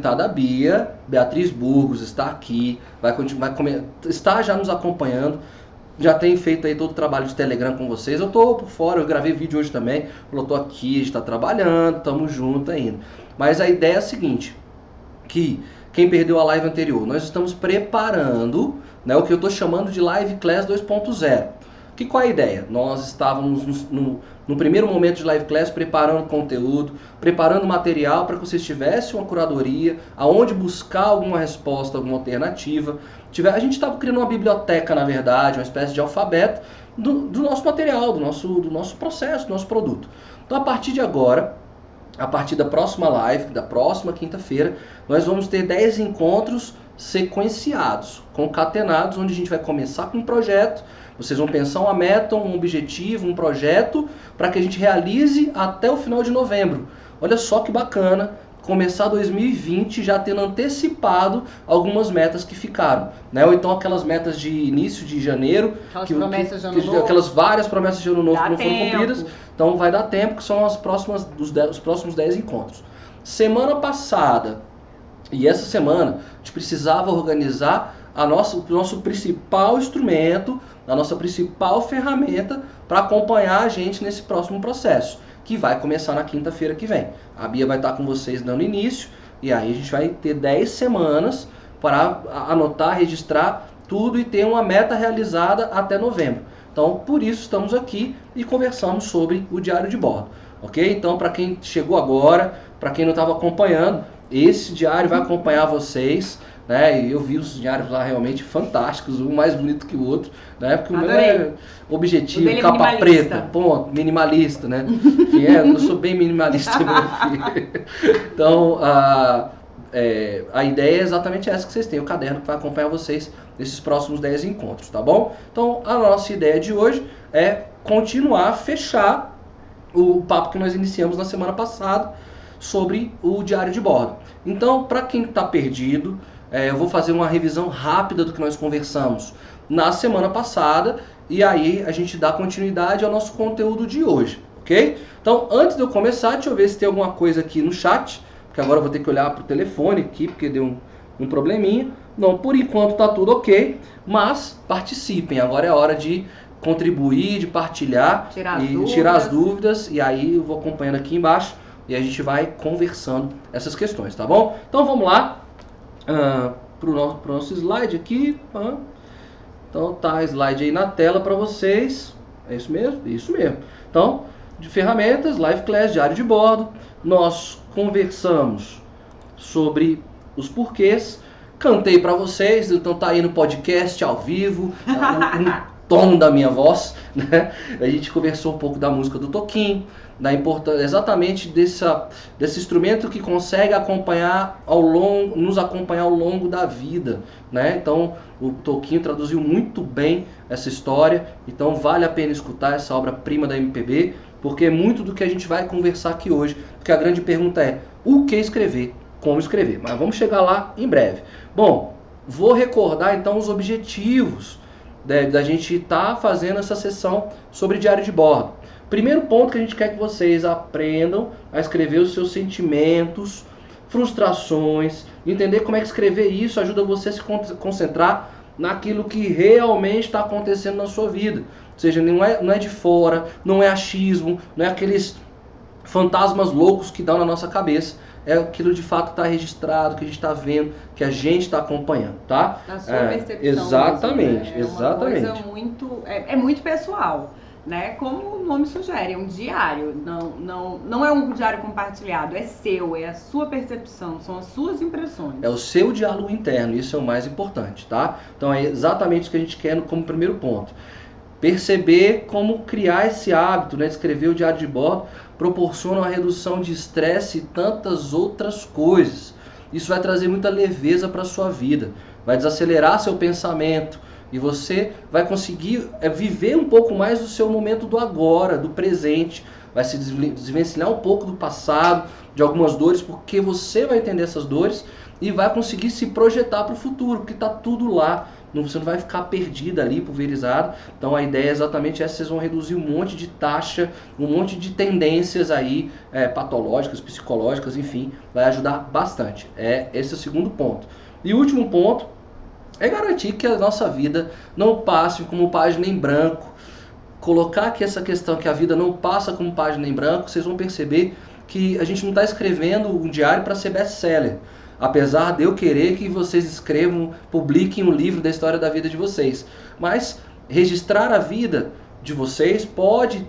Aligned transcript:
apresentada 0.00 0.24
a 0.24 0.28
Bia, 0.28 0.90
Beatriz 1.06 1.50
Burgos 1.50 2.00
está 2.00 2.26
aqui, 2.26 2.80
vai 3.00 3.14
continuar, 3.14 3.54
está 4.08 4.42
já 4.42 4.56
nos 4.56 4.68
acompanhando, 4.68 5.38
já 5.98 6.14
tem 6.14 6.36
feito 6.36 6.66
aí 6.66 6.74
todo 6.74 6.92
o 6.92 6.94
trabalho 6.94 7.26
de 7.26 7.34
Telegram 7.34 7.76
com 7.76 7.86
vocês. 7.86 8.20
Eu 8.20 8.30
tô 8.30 8.54
por 8.54 8.68
fora, 8.68 9.00
eu 9.00 9.06
gravei 9.06 9.32
vídeo 9.32 9.58
hoje 9.58 9.70
também, 9.70 10.06
eu 10.32 10.44
tô 10.44 10.54
aqui, 10.54 10.96
a 10.96 10.98
gente 11.00 11.12
tá 11.12 11.20
trabalhando, 11.20 11.98
estamos 11.98 12.32
juntos 12.32 12.72
ainda. 12.72 12.98
Mas 13.36 13.60
a 13.60 13.68
ideia 13.68 13.94
é 13.94 13.98
a 13.98 14.02
seguinte, 14.02 14.56
que 15.28 15.62
quem 15.92 16.08
perdeu 16.08 16.40
a 16.40 16.44
live 16.44 16.66
anterior, 16.66 17.06
nós 17.06 17.22
estamos 17.24 17.52
preparando 17.52 18.76
né, 19.04 19.14
o 19.16 19.22
que 19.22 19.32
eu 19.32 19.36
estou 19.36 19.50
chamando 19.50 19.90
de 19.90 20.00
Live 20.00 20.36
Class 20.36 20.66
2.0. 20.66 21.59
Que 22.00 22.06
qual 22.06 22.22
é 22.22 22.28
a 22.28 22.30
ideia? 22.30 22.66
Nós 22.70 23.08
estávamos 23.08 23.66
no, 23.66 23.74
no, 23.90 24.20
no, 24.48 24.56
primeiro 24.56 24.86
momento 24.88 25.18
de 25.18 25.24
live 25.24 25.44
class 25.44 25.68
preparando 25.68 26.26
conteúdo, 26.28 26.94
preparando 27.20 27.66
material 27.66 28.24
para 28.24 28.36
que 28.36 28.46
vocês 28.46 28.64
tivessem 28.64 29.20
uma 29.20 29.26
curadoria, 29.26 29.98
aonde 30.16 30.54
buscar 30.54 31.02
alguma 31.02 31.38
resposta, 31.38 31.98
alguma 31.98 32.16
alternativa. 32.16 32.98
Tiver, 33.30 33.50
a 33.50 33.58
gente 33.58 33.74
estava 33.74 33.98
criando 33.98 34.16
uma 34.16 34.24
biblioteca, 34.24 34.94
na 34.94 35.04
verdade, 35.04 35.58
uma 35.58 35.62
espécie 35.62 35.92
de 35.92 36.00
alfabeto 36.00 36.62
do, 36.96 37.28
do 37.28 37.42
nosso 37.42 37.66
material, 37.66 38.14
do 38.14 38.20
nosso, 38.20 38.48
do 38.48 38.70
nosso 38.70 38.96
processo, 38.96 39.46
do 39.46 39.52
nosso 39.52 39.66
produto. 39.66 40.08
Então, 40.46 40.56
a 40.56 40.62
partir 40.62 40.92
de 40.92 41.02
agora, 41.02 41.54
a 42.18 42.26
partir 42.26 42.56
da 42.56 42.64
próxima 42.64 43.10
live, 43.10 43.52
da 43.52 43.62
próxima 43.62 44.14
quinta-feira, 44.14 44.74
nós 45.06 45.26
vamos 45.26 45.48
ter 45.48 45.64
10 45.64 45.98
encontros 45.98 46.72
sequenciados, 46.96 48.22
concatenados, 48.32 49.18
onde 49.18 49.34
a 49.34 49.36
gente 49.36 49.50
vai 49.50 49.58
começar 49.58 50.06
com 50.06 50.18
um 50.18 50.22
projeto, 50.22 50.82
vocês 51.20 51.38
vão 51.38 51.46
pensar 51.46 51.80
uma 51.80 51.92
meta, 51.92 52.34
um 52.34 52.54
objetivo, 52.54 53.26
um 53.26 53.34
projeto, 53.34 54.08
para 54.38 54.48
que 54.48 54.58
a 54.58 54.62
gente 54.62 54.78
realize 54.78 55.52
até 55.54 55.90
o 55.90 55.96
final 55.96 56.22
de 56.22 56.30
novembro. 56.30 56.88
Olha 57.20 57.36
só 57.36 57.60
que 57.60 57.70
bacana 57.70 58.32
começar 58.62 59.08
2020 59.08 60.02
já 60.02 60.18
tendo 60.18 60.40
antecipado 60.40 61.44
algumas 61.66 62.10
metas 62.10 62.44
que 62.44 62.54
ficaram, 62.54 63.10
né? 63.32 63.44
Ou 63.44 63.52
então 63.52 63.70
aquelas 63.70 64.04
metas 64.04 64.38
de 64.38 64.48
início 64.48 65.04
de 65.04 65.20
janeiro, 65.20 65.74
aquelas 65.88 66.08
que, 66.08 66.14
promessas 66.14 66.60
de 66.60 66.66
ano 66.66 66.80
que, 66.80 66.86
novo. 66.86 66.98
aquelas 66.98 67.28
várias 67.28 67.68
promessas 67.68 68.02
de 68.02 68.08
ano 68.08 68.22
novo 68.22 68.36
Dá 68.36 68.44
que 68.44 68.50
não 68.50 68.58
foram 68.58 68.70
tempo. 68.70 68.90
cumpridas, 68.90 69.26
então 69.54 69.76
vai 69.76 69.90
dar 69.90 70.04
tempo, 70.04 70.36
que 70.36 70.44
são 70.44 70.64
as 70.64 70.76
próximas 70.76 71.24
dos 71.24 71.50
dez, 71.50 71.70
os 71.70 71.78
próximos 71.78 72.14
10 72.14 72.36
encontros. 72.36 72.82
Semana 73.22 73.76
passada 73.76 74.62
e 75.32 75.46
essa 75.46 75.64
semana 75.64 76.18
a 76.34 76.36
gente 76.38 76.52
precisava 76.52 77.10
organizar 77.10 77.94
a 78.14 78.26
nossa, 78.26 78.56
o 78.56 78.64
nosso 78.68 79.00
principal 79.00 79.78
instrumento, 79.78 80.60
a 80.90 80.96
nossa 80.96 81.14
principal 81.14 81.80
ferramenta 81.82 82.62
para 82.88 82.98
acompanhar 82.98 83.62
a 83.62 83.68
gente 83.68 84.02
nesse 84.02 84.22
próximo 84.22 84.60
processo, 84.60 85.20
que 85.44 85.56
vai 85.56 85.78
começar 85.78 86.14
na 86.14 86.24
quinta-feira 86.24 86.74
que 86.74 86.84
vem. 86.84 87.08
A 87.38 87.46
Bia 87.46 87.64
vai 87.64 87.76
estar 87.76 87.92
com 87.92 88.04
vocês 88.04 88.42
dando 88.42 88.62
início 88.62 89.08
e 89.40 89.52
aí 89.52 89.70
a 89.70 89.74
gente 89.74 89.90
vai 89.90 90.08
ter 90.08 90.34
10 90.34 90.68
semanas 90.68 91.46
para 91.80 92.22
anotar, 92.48 92.98
registrar 92.98 93.68
tudo 93.86 94.18
e 94.18 94.24
ter 94.24 94.44
uma 94.44 94.62
meta 94.64 94.96
realizada 94.96 95.66
até 95.66 95.96
novembro. 95.96 96.42
Então, 96.72 97.02
por 97.06 97.22
isso 97.22 97.42
estamos 97.42 97.72
aqui 97.72 98.16
e 98.34 98.42
conversamos 98.42 99.04
sobre 99.04 99.46
o 99.50 99.60
diário 99.60 99.88
de 99.88 99.96
bordo, 99.96 100.28
ok? 100.60 100.92
Então, 100.92 101.16
para 101.16 101.30
quem 101.30 101.56
chegou 101.62 101.96
agora, 101.96 102.54
para 102.80 102.90
quem 102.90 103.04
não 103.04 103.12
estava 103.12 103.32
acompanhando, 103.32 104.04
esse 104.30 104.72
diário 104.72 105.08
vai 105.08 105.20
acompanhar 105.20 105.66
vocês, 105.66 106.38
né? 106.70 107.02
E 107.02 107.10
eu 107.10 107.18
vi 107.18 107.36
os 107.36 107.60
diários 107.60 107.90
lá 107.90 108.04
realmente 108.04 108.44
fantásticos, 108.44 109.20
um 109.20 109.34
mais 109.34 109.56
bonito 109.56 109.86
que 109.86 109.96
o 109.96 110.06
outro, 110.06 110.30
né? 110.60 110.76
Porque 110.76 110.94
o 110.94 110.96
meu 110.96 111.10
Adorei. 111.10 111.28
é 111.28 111.52
objetivo, 111.88 112.48
é 112.48 112.60
capa 112.60 112.92
preta, 112.96 113.40
ponto, 113.52 113.92
minimalista, 113.92 114.68
né? 114.68 114.86
Enfim, 114.88 115.46
é, 115.46 115.68
eu 115.68 115.80
sou 115.80 115.96
bem 115.96 116.14
minimalista. 116.16 116.78
Então, 118.32 118.78
a, 118.80 119.50
é, 119.92 120.44
a 120.52 120.62
ideia 120.62 121.00
é 121.00 121.02
exatamente 121.02 121.50
essa 121.50 121.66
que 121.66 121.72
vocês 121.72 121.88
têm, 121.88 121.98
o 121.98 122.04
caderno 122.04 122.40
que 122.40 122.46
vai 122.46 122.54
acompanhar 122.56 122.88
vocês 122.88 123.32
nesses 123.58 123.80
próximos 123.80 124.20
10 124.20 124.44
encontros, 124.44 124.88
tá 124.88 125.02
bom? 125.02 125.34
Então, 125.50 125.82
a 125.84 125.94
nossa 125.94 126.32
ideia 126.32 126.60
de 126.60 126.72
hoje 126.72 127.04
é 127.32 127.64
continuar, 127.82 128.52
fechar 128.52 129.36
o 129.92 130.22
papo 130.22 130.50
que 130.50 130.58
nós 130.58 130.74
iniciamos 130.74 131.18
na 131.18 131.24
semana 131.24 131.52
passada 131.52 132.14
sobre 132.60 133.12
o 133.22 133.42
diário 133.42 133.72
de 133.72 133.80
bordo. 133.80 134.16
Então, 134.46 134.84
para 134.84 135.02
quem 135.02 135.24
está 135.24 135.44
perdido, 135.44 136.18
é, 136.50 136.70
eu 136.70 136.76
vou 136.76 136.88
fazer 136.88 137.12
uma 137.12 137.26
revisão 137.28 137.68
rápida 137.68 138.24
do 138.24 138.32
que 138.32 138.40
nós 138.40 138.56
conversamos 138.56 139.32
na 139.68 139.92
semana 139.92 140.28
passada 140.28 140.96
e 141.28 141.44
aí 141.44 141.84
a 141.86 141.92
gente 141.92 142.16
dá 142.16 142.32
continuidade 142.32 143.04
ao 143.04 143.10
nosso 143.10 143.34
conteúdo 143.34 143.86
de 143.86 144.02
hoje, 144.02 144.42
ok? 144.60 144.98
Então, 145.22 145.48
antes 145.50 145.76
de 145.76 145.82
eu 145.82 145.88
começar, 145.88 146.32
deixa 146.32 146.50
eu 146.50 146.56
ver 146.56 146.68
se 146.68 146.76
tem 146.78 146.86
alguma 146.86 147.12
coisa 147.12 147.40
aqui 147.40 147.62
no 147.62 147.72
chat, 147.72 148.20
porque 148.48 148.60
agora 148.60 148.78
eu 148.78 148.82
vou 148.82 148.90
ter 148.90 148.98
que 148.98 149.08
olhar 149.08 149.30
para 149.30 149.42
o 149.42 149.44
telefone 149.44 150.00
aqui, 150.00 150.26
porque 150.26 150.48
deu 150.48 150.64
um, 150.64 150.76
um 151.20 151.28
probleminha. 151.28 151.88
Não, 152.18 152.36
por 152.36 152.56
enquanto 152.56 152.96
tá 152.96 153.06
tudo 153.06 153.30
ok, 153.32 153.78
mas 154.04 154.58
participem. 154.66 155.38
Agora 155.38 155.66
é 155.66 155.70
hora 155.70 155.94
de 155.94 156.26
contribuir, 156.60 157.38
de 157.38 157.46
partilhar 157.46 158.28
Tirar 158.34 158.62
e 158.62 158.68
dúvidas. 158.68 158.90
tirar 158.92 159.14
as 159.14 159.28
dúvidas. 159.28 159.88
E 159.90 160.00
aí 160.00 160.34
eu 160.34 160.42
vou 160.42 160.58
acompanhando 160.58 160.96
aqui 160.96 161.14
embaixo 161.14 161.54
e 161.88 161.94
a 161.94 162.00
gente 162.00 162.20
vai 162.22 162.46
conversando 162.46 163.28
essas 163.52 163.74
questões, 163.76 164.14
tá 164.14 164.26
bom? 164.26 164.58
Então 164.68 164.84
vamos 164.84 165.04
lá 165.04 165.44
ah, 166.06 166.52
pro 166.78 166.92
nosso, 166.92 167.16
pro 167.16 167.32
nosso 167.34 167.54
slide 167.54 167.96
aqui. 167.96 168.40
ah. 168.54 168.76
Então 169.68 169.94
tá 169.94 170.22
slide 170.24 170.64
aí 170.64 170.72
na 170.72 170.86
tela 170.86 171.20
para 171.20 171.34
vocês. 171.34 172.14
É 172.48 172.56
isso 172.56 172.72
mesmo? 172.72 173.06
Isso 173.06 173.30
mesmo. 173.30 173.58
Então, 173.88 174.24
de 174.58 174.68
ferramentas, 174.68 175.38
Live 175.38 175.62
Class, 175.62 175.92
diário 175.92 176.16
de 176.16 176.24
bordo. 176.24 176.68
Nós 177.04 177.62
conversamos 177.74 178.82
sobre 179.36 180.02
os 180.36 180.48
porquês. 180.48 181.20
Cantei 181.58 181.98
para 181.98 182.14
vocês, 182.14 182.70
então 182.70 182.94
tá 182.94 183.08
aí 183.08 183.22
no 183.22 183.30
podcast 183.30 184.02
ao 184.02 184.18
vivo, 184.18 184.72
um, 184.88 184.92
um 185.48 185.62
tom 185.88 186.16
da 186.16 186.30
minha 186.30 186.48
voz, 186.48 186.94
né? 187.14 187.52
A 187.80 187.84
gente 187.84 188.10
conversou 188.10 188.54
um 188.54 188.58
pouco 188.58 188.78
da 188.78 188.90
música 188.90 189.18
do 189.18 189.28
Toquinho, 189.28 189.86
da 190.20 190.32
importância 190.32 190.82
exatamente 190.82 191.48
dessa, 191.48 192.08
desse 192.38 192.60
instrumento 192.60 193.08
que 193.08 193.18
consegue 193.18 193.72
acompanhar 193.72 194.62
ao 194.66 194.80
longo, 194.80 195.36
nos 195.36 195.56
acompanhar 195.56 196.02
ao 196.02 196.10
longo 196.10 196.46
da 196.46 196.66
vida, 196.66 197.20
né? 197.50 197.76
Então 197.80 198.14
o 198.40 198.50
Toquinho 198.50 199.00
traduziu 199.00 199.40
muito 199.40 199.80
bem 199.82 200.26
essa 200.48 200.68
história, 200.68 201.26
então 201.48 201.74
vale 201.74 202.04
a 202.04 202.08
pena 202.08 202.32
escutar 202.32 202.74
essa 202.74 202.94
obra-prima 202.94 203.46
da 203.46 203.56
MPB, 203.56 204.14
porque 204.42 204.66
é 204.66 204.70
muito 204.70 205.02
do 205.02 205.14
que 205.14 205.24
a 205.24 205.28
gente 205.28 205.48
vai 205.48 205.66
conversar 205.66 206.10
aqui 206.10 206.30
hoje, 206.30 206.56
porque 206.76 206.92
a 206.92 206.96
grande 206.96 207.22
pergunta 207.22 207.62
é 207.62 207.78
o 208.04 208.26
que 208.26 208.36
escrever, 208.36 208.94
como 209.20 209.40
escrever, 209.40 209.80
mas 209.82 209.98
vamos 209.98 210.16
chegar 210.16 210.42
lá 210.42 210.74
em 210.76 210.86
breve. 210.86 211.22
Bom, 211.56 211.94
vou 212.28 212.52
recordar 212.52 213.16
então 213.16 213.38
os 213.38 213.48
objetivos 213.48 214.58
da, 215.04 215.22
da 215.22 215.42
gente 215.42 215.74
estar 215.74 216.16
fazendo 216.16 216.58
essa 216.58 216.74
sessão 216.74 217.28
sobre 217.50 217.78
diário 217.78 218.04
de 218.04 218.12
bordo. 218.12 218.52
Primeiro 218.90 219.22
ponto 219.22 219.52
que 219.52 219.58
a 219.58 219.60
gente 219.60 219.76
quer 219.76 219.90
que 219.92 219.98
vocês 219.98 220.44
aprendam 220.44 221.30
a 221.52 221.60
escrever 221.60 221.98
os 222.00 222.12
seus 222.12 222.32
sentimentos, 222.32 223.44
frustrações, 223.88 225.06
entender 225.26 225.60
como 225.60 225.76
é 225.76 225.80
que 225.80 225.86
escrever 225.86 226.28
isso 226.28 226.60
ajuda 226.60 226.84
você 226.84 227.08
a 227.08 227.12
se 227.12 227.22
con- 227.22 227.38
concentrar 227.58 228.30
naquilo 228.58 229.04
que 229.04 229.28
realmente 229.28 230.06
está 230.06 230.20
acontecendo 230.20 230.76
na 230.76 230.86
sua 230.86 231.08
vida. 231.08 231.40
Ou 231.40 231.78
seja, 231.78 232.02
não 232.02 232.22
é, 232.24 232.42
não 232.42 232.52
é 232.52 232.58
de 232.58 232.68
fora, 232.68 233.26
não 233.44 233.62
é 233.62 233.68
achismo, 233.68 234.40
não 234.56 234.66
é 234.66 234.68
aqueles 234.68 235.16
fantasmas 235.84 236.52
loucos 236.52 236.90
que 236.90 237.02
dão 237.02 237.18
na 237.18 237.24
nossa 237.24 237.48
cabeça. 237.48 237.96
É 238.26 238.34
aquilo 238.34 238.74
de 238.74 238.82
fato 238.82 239.06
que 239.06 239.10
está 239.12 239.24
registrado, 239.24 239.96
que 239.96 240.04
a 240.04 240.06
gente 240.06 240.16
está 240.16 240.34
vendo, 240.34 240.74
que 240.94 241.02
a 241.02 241.10
gente 241.10 241.42
está 241.42 241.58
acompanhando, 241.58 242.18
tá? 242.28 242.60
Na 242.68 242.78
sua 242.78 242.94
É, 242.96 243.08
percepção. 243.08 243.48
exatamente, 243.48 244.50
mesmo, 244.50 244.50
né? 244.50 244.58
exatamente. 244.60 245.24
É 245.24 245.28
uma 245.28 245.32
coisa 245.32 245.48
muito. 245.48 246.02
É, 246.04 246.32
é 246.32 246.36
muito 246.36 246.60
pessoal. 246.62 247.34
Né? 247.66 247.90
Como 247.90 248.36
o 248.36 248.44
nome 248.44 248.66
sugere, 248.66 249.12
é 249.12 249.18
um 249.18 249.26
diário. 249.26 249.94
Não, 249.94 250.30
não, 250.30 250.78
não 250.78 251.04
é 251.04 251.12
um 251.12 251.32
diário 251.32 251.60
compartilhado, 251.60 252.34
é 252.34 252.42
seu, 252.42 252.96
é 252.96 253.08
a 253.08 253.14
sua 253.14 253.46
percepção, 253.46 254.18
são 254.20 254.38
as 254.38 254.46
suas 254.46 254.80
impressões. 254.80 255.36
É 255.42 255.48
o 255.48 255.58
seu 255.58 255.92
diálogo 255.92 256.30
interno, 256.30 256.74
isso 256.74 256.96
é 256.96 256.98
o 256.98 257.02
mais 257.02 257.26
importante, 257.26 257.86
tá? 257.86 258.18
Então 258.36 258.52
é 258.52 258.62
exatamente 258.62 259.22
isso 259.22 259.30
que 259.30 259.36
a 259.36 259.40
gente 259.40 259.56
quer 259.58 259.80
como 259.82 260.02
primeiro 260.02 260.36
ponto. 260.36 260.72
Perceber 261.38 262.26
como 262.26 262.60
criar 262.60 263.06
esse 263.06 263.32
hábito, 263.32 263.76
né? 263.76 263.86
Escrever 263.86 264.28
o 264.28 264.34
diário 264.34 264.58
de 264.58 264.66
bordo 264.66 265.06
proporciona 265.36 266.00
uma 266.00 266.08
redução 266.08 266.60
de 266.60 266.72
estresse 266.72 267.38
e 267.38 267.40
tantas 267.42 268.14
outras 268.14 268.64
coisas. 268.64 269.34
Isso 269.72 269.88
vai 269.88 270.00
trazer 270.00 270.28
muita 270.28 270.48
leveza 270.48 271.08
para 271.08 271.24
sua 271.24 271.50
vida, 271.50 271.90
vai 272.24 272.36
desacelerar 272.36 272.98
seu 273.00 273.16
pensamento 273.16 274.00
e 274.32 274.38
você 274.38 274.92
vai 275.10 275.26
conseguir 275.26 275.88
é, 276.00 276.08
viver 276.08 276.56
um 276.56 276.64
pouco 276.64 276.94
mais 276.94 277.18
do 277.18 277.26
seu 277.26 277.48
momento 277.48 277.86
do 277.86 277.98
agora, 277.98 278.56
do 278.56 278.70
presente, 278.70 279.44
vai 279.74 279.84
se 279.84 279.96
desvencilhar 279.98 280.90
um 280.90 280.98
pouco 280.98 281.24
do 281.24 281.34
passado, 281.34 282.08
de 282.34 282.42
algumas 282.42 282.76
dores, 282.76 283.02
porque 283.02 283.40
você 283.40 283.86
vai 283.86 283.98
entender 283.98 284.22
essas 284.22 284.44
dores 284.44 284.84
e 285.20 285.30
vai 285.30 285.52
conseguir 285.52 285.90
se 285.90 286.06
projetar 286.06 286.64
para 286.64 286.72
o 286.72 286.76
futuro, 286.76 287.18
porque 287.18 287.34
está 287.34 287.48
tudo 287.48 287.92
lá. 287.92 288.28
Você 288.52 288.78
não 288.78 288.84
vai 288.84 288.98
ficar 288.98 289.22
perdido 289.24 289.80
ali, 289.80 290.00
pulverizado. 290.00 290.74
Então 290.98 291.14
a 291.14 291.22
ideia 291.22 291.48
é 291.48 291.52
exatamente 291.52 292.02
essa: 292.02 292.16
vocês 292.16 292.28
vão 292.28 292.38
reduzir 292.38 292.74
um 292.74 292.80
monte 292.80 293.14
de 293.14 293.28
taxa, 293.28 293.92
um 294.18 294.26
monte 294.26 294.56
de 294.56 294.70
tendências 294.70 295.52
aí 295.52 295.90
é, 296.10 296.26
patológicas, 296.26 297.00
psicológicas, 297.00 297.76
enfim, 297.76 298.10
vai 298.34 298.44
ajudar 298.44 298.90
bastante. 298.92 299.48
É 299.56 299.88
esse 299.94 300.14
é 300.14 300.16
o 300.16 300.18
segundo 300.18 300.50
ponto. 300.50 300.88
E 301.22 301.32
o 301.32 301.38
último 301.38 301.70
ponto 301.70 302.06
é 302.80 302.88
garantir 302.88 303.32
que 303.32 303.46
a 303.46 303.58
nossa 303.58 303.88
vida 303.88 304.30
não 304.56 304.78
passe 304.80 305.22
como 305.24 305.50
página 305.50 305.86
em 305.86 305.96
branco. 305.96 306.50
Colocar 307.20 307.66
aqui 307.66 307.84
essa 307.84 308.00
questão 308.00 308.36
que 308.36 308.48
a 308.48 308.52
vida 308.52 308.74
não 308.74 308.94
passa 308.94 309.32
como 309.32 309.52
página 309.52 309.86
em 309.86 309.92
branco, 309.92 310.30
vocês 310.30 310.46
vão 310.46 310.56
perceber 310.56 311.14
que 311.46 311.78
a 311.78 311.84
gente 311.84 312.02
não 312.02 312.10
está 312.10 312.24
escrevendo 312.24 312.88
um 312.88 313.10
diário 313.10 313.44
para 313.44 313.54
ser 313.54 313.70
best-seller. 313.70 314.38
Apesar 314.80 315.32
de 315.32 315.42
eu 315.42 315.54
querer 315.54 315.96
que 315.98 316.08
vocês 316.08 316.46
escrevam, 316.46 317.12
publiquem 317.30 317.84
um 317.84 317.90
livro 317.90 318.22
da 318.22 318.30
história 318.30 318.58
da 318.58 318.70
vida 318.70 318.88
de 318.88 318.96
vocês. 318.96 319.44
Mas 319.78 320.18
registrar 320.48 321.12
a 321.12 321.18
vida 321.18 321.70
de 322.02 322.14
vocês 322.14 322.64
pode 322.64 323.26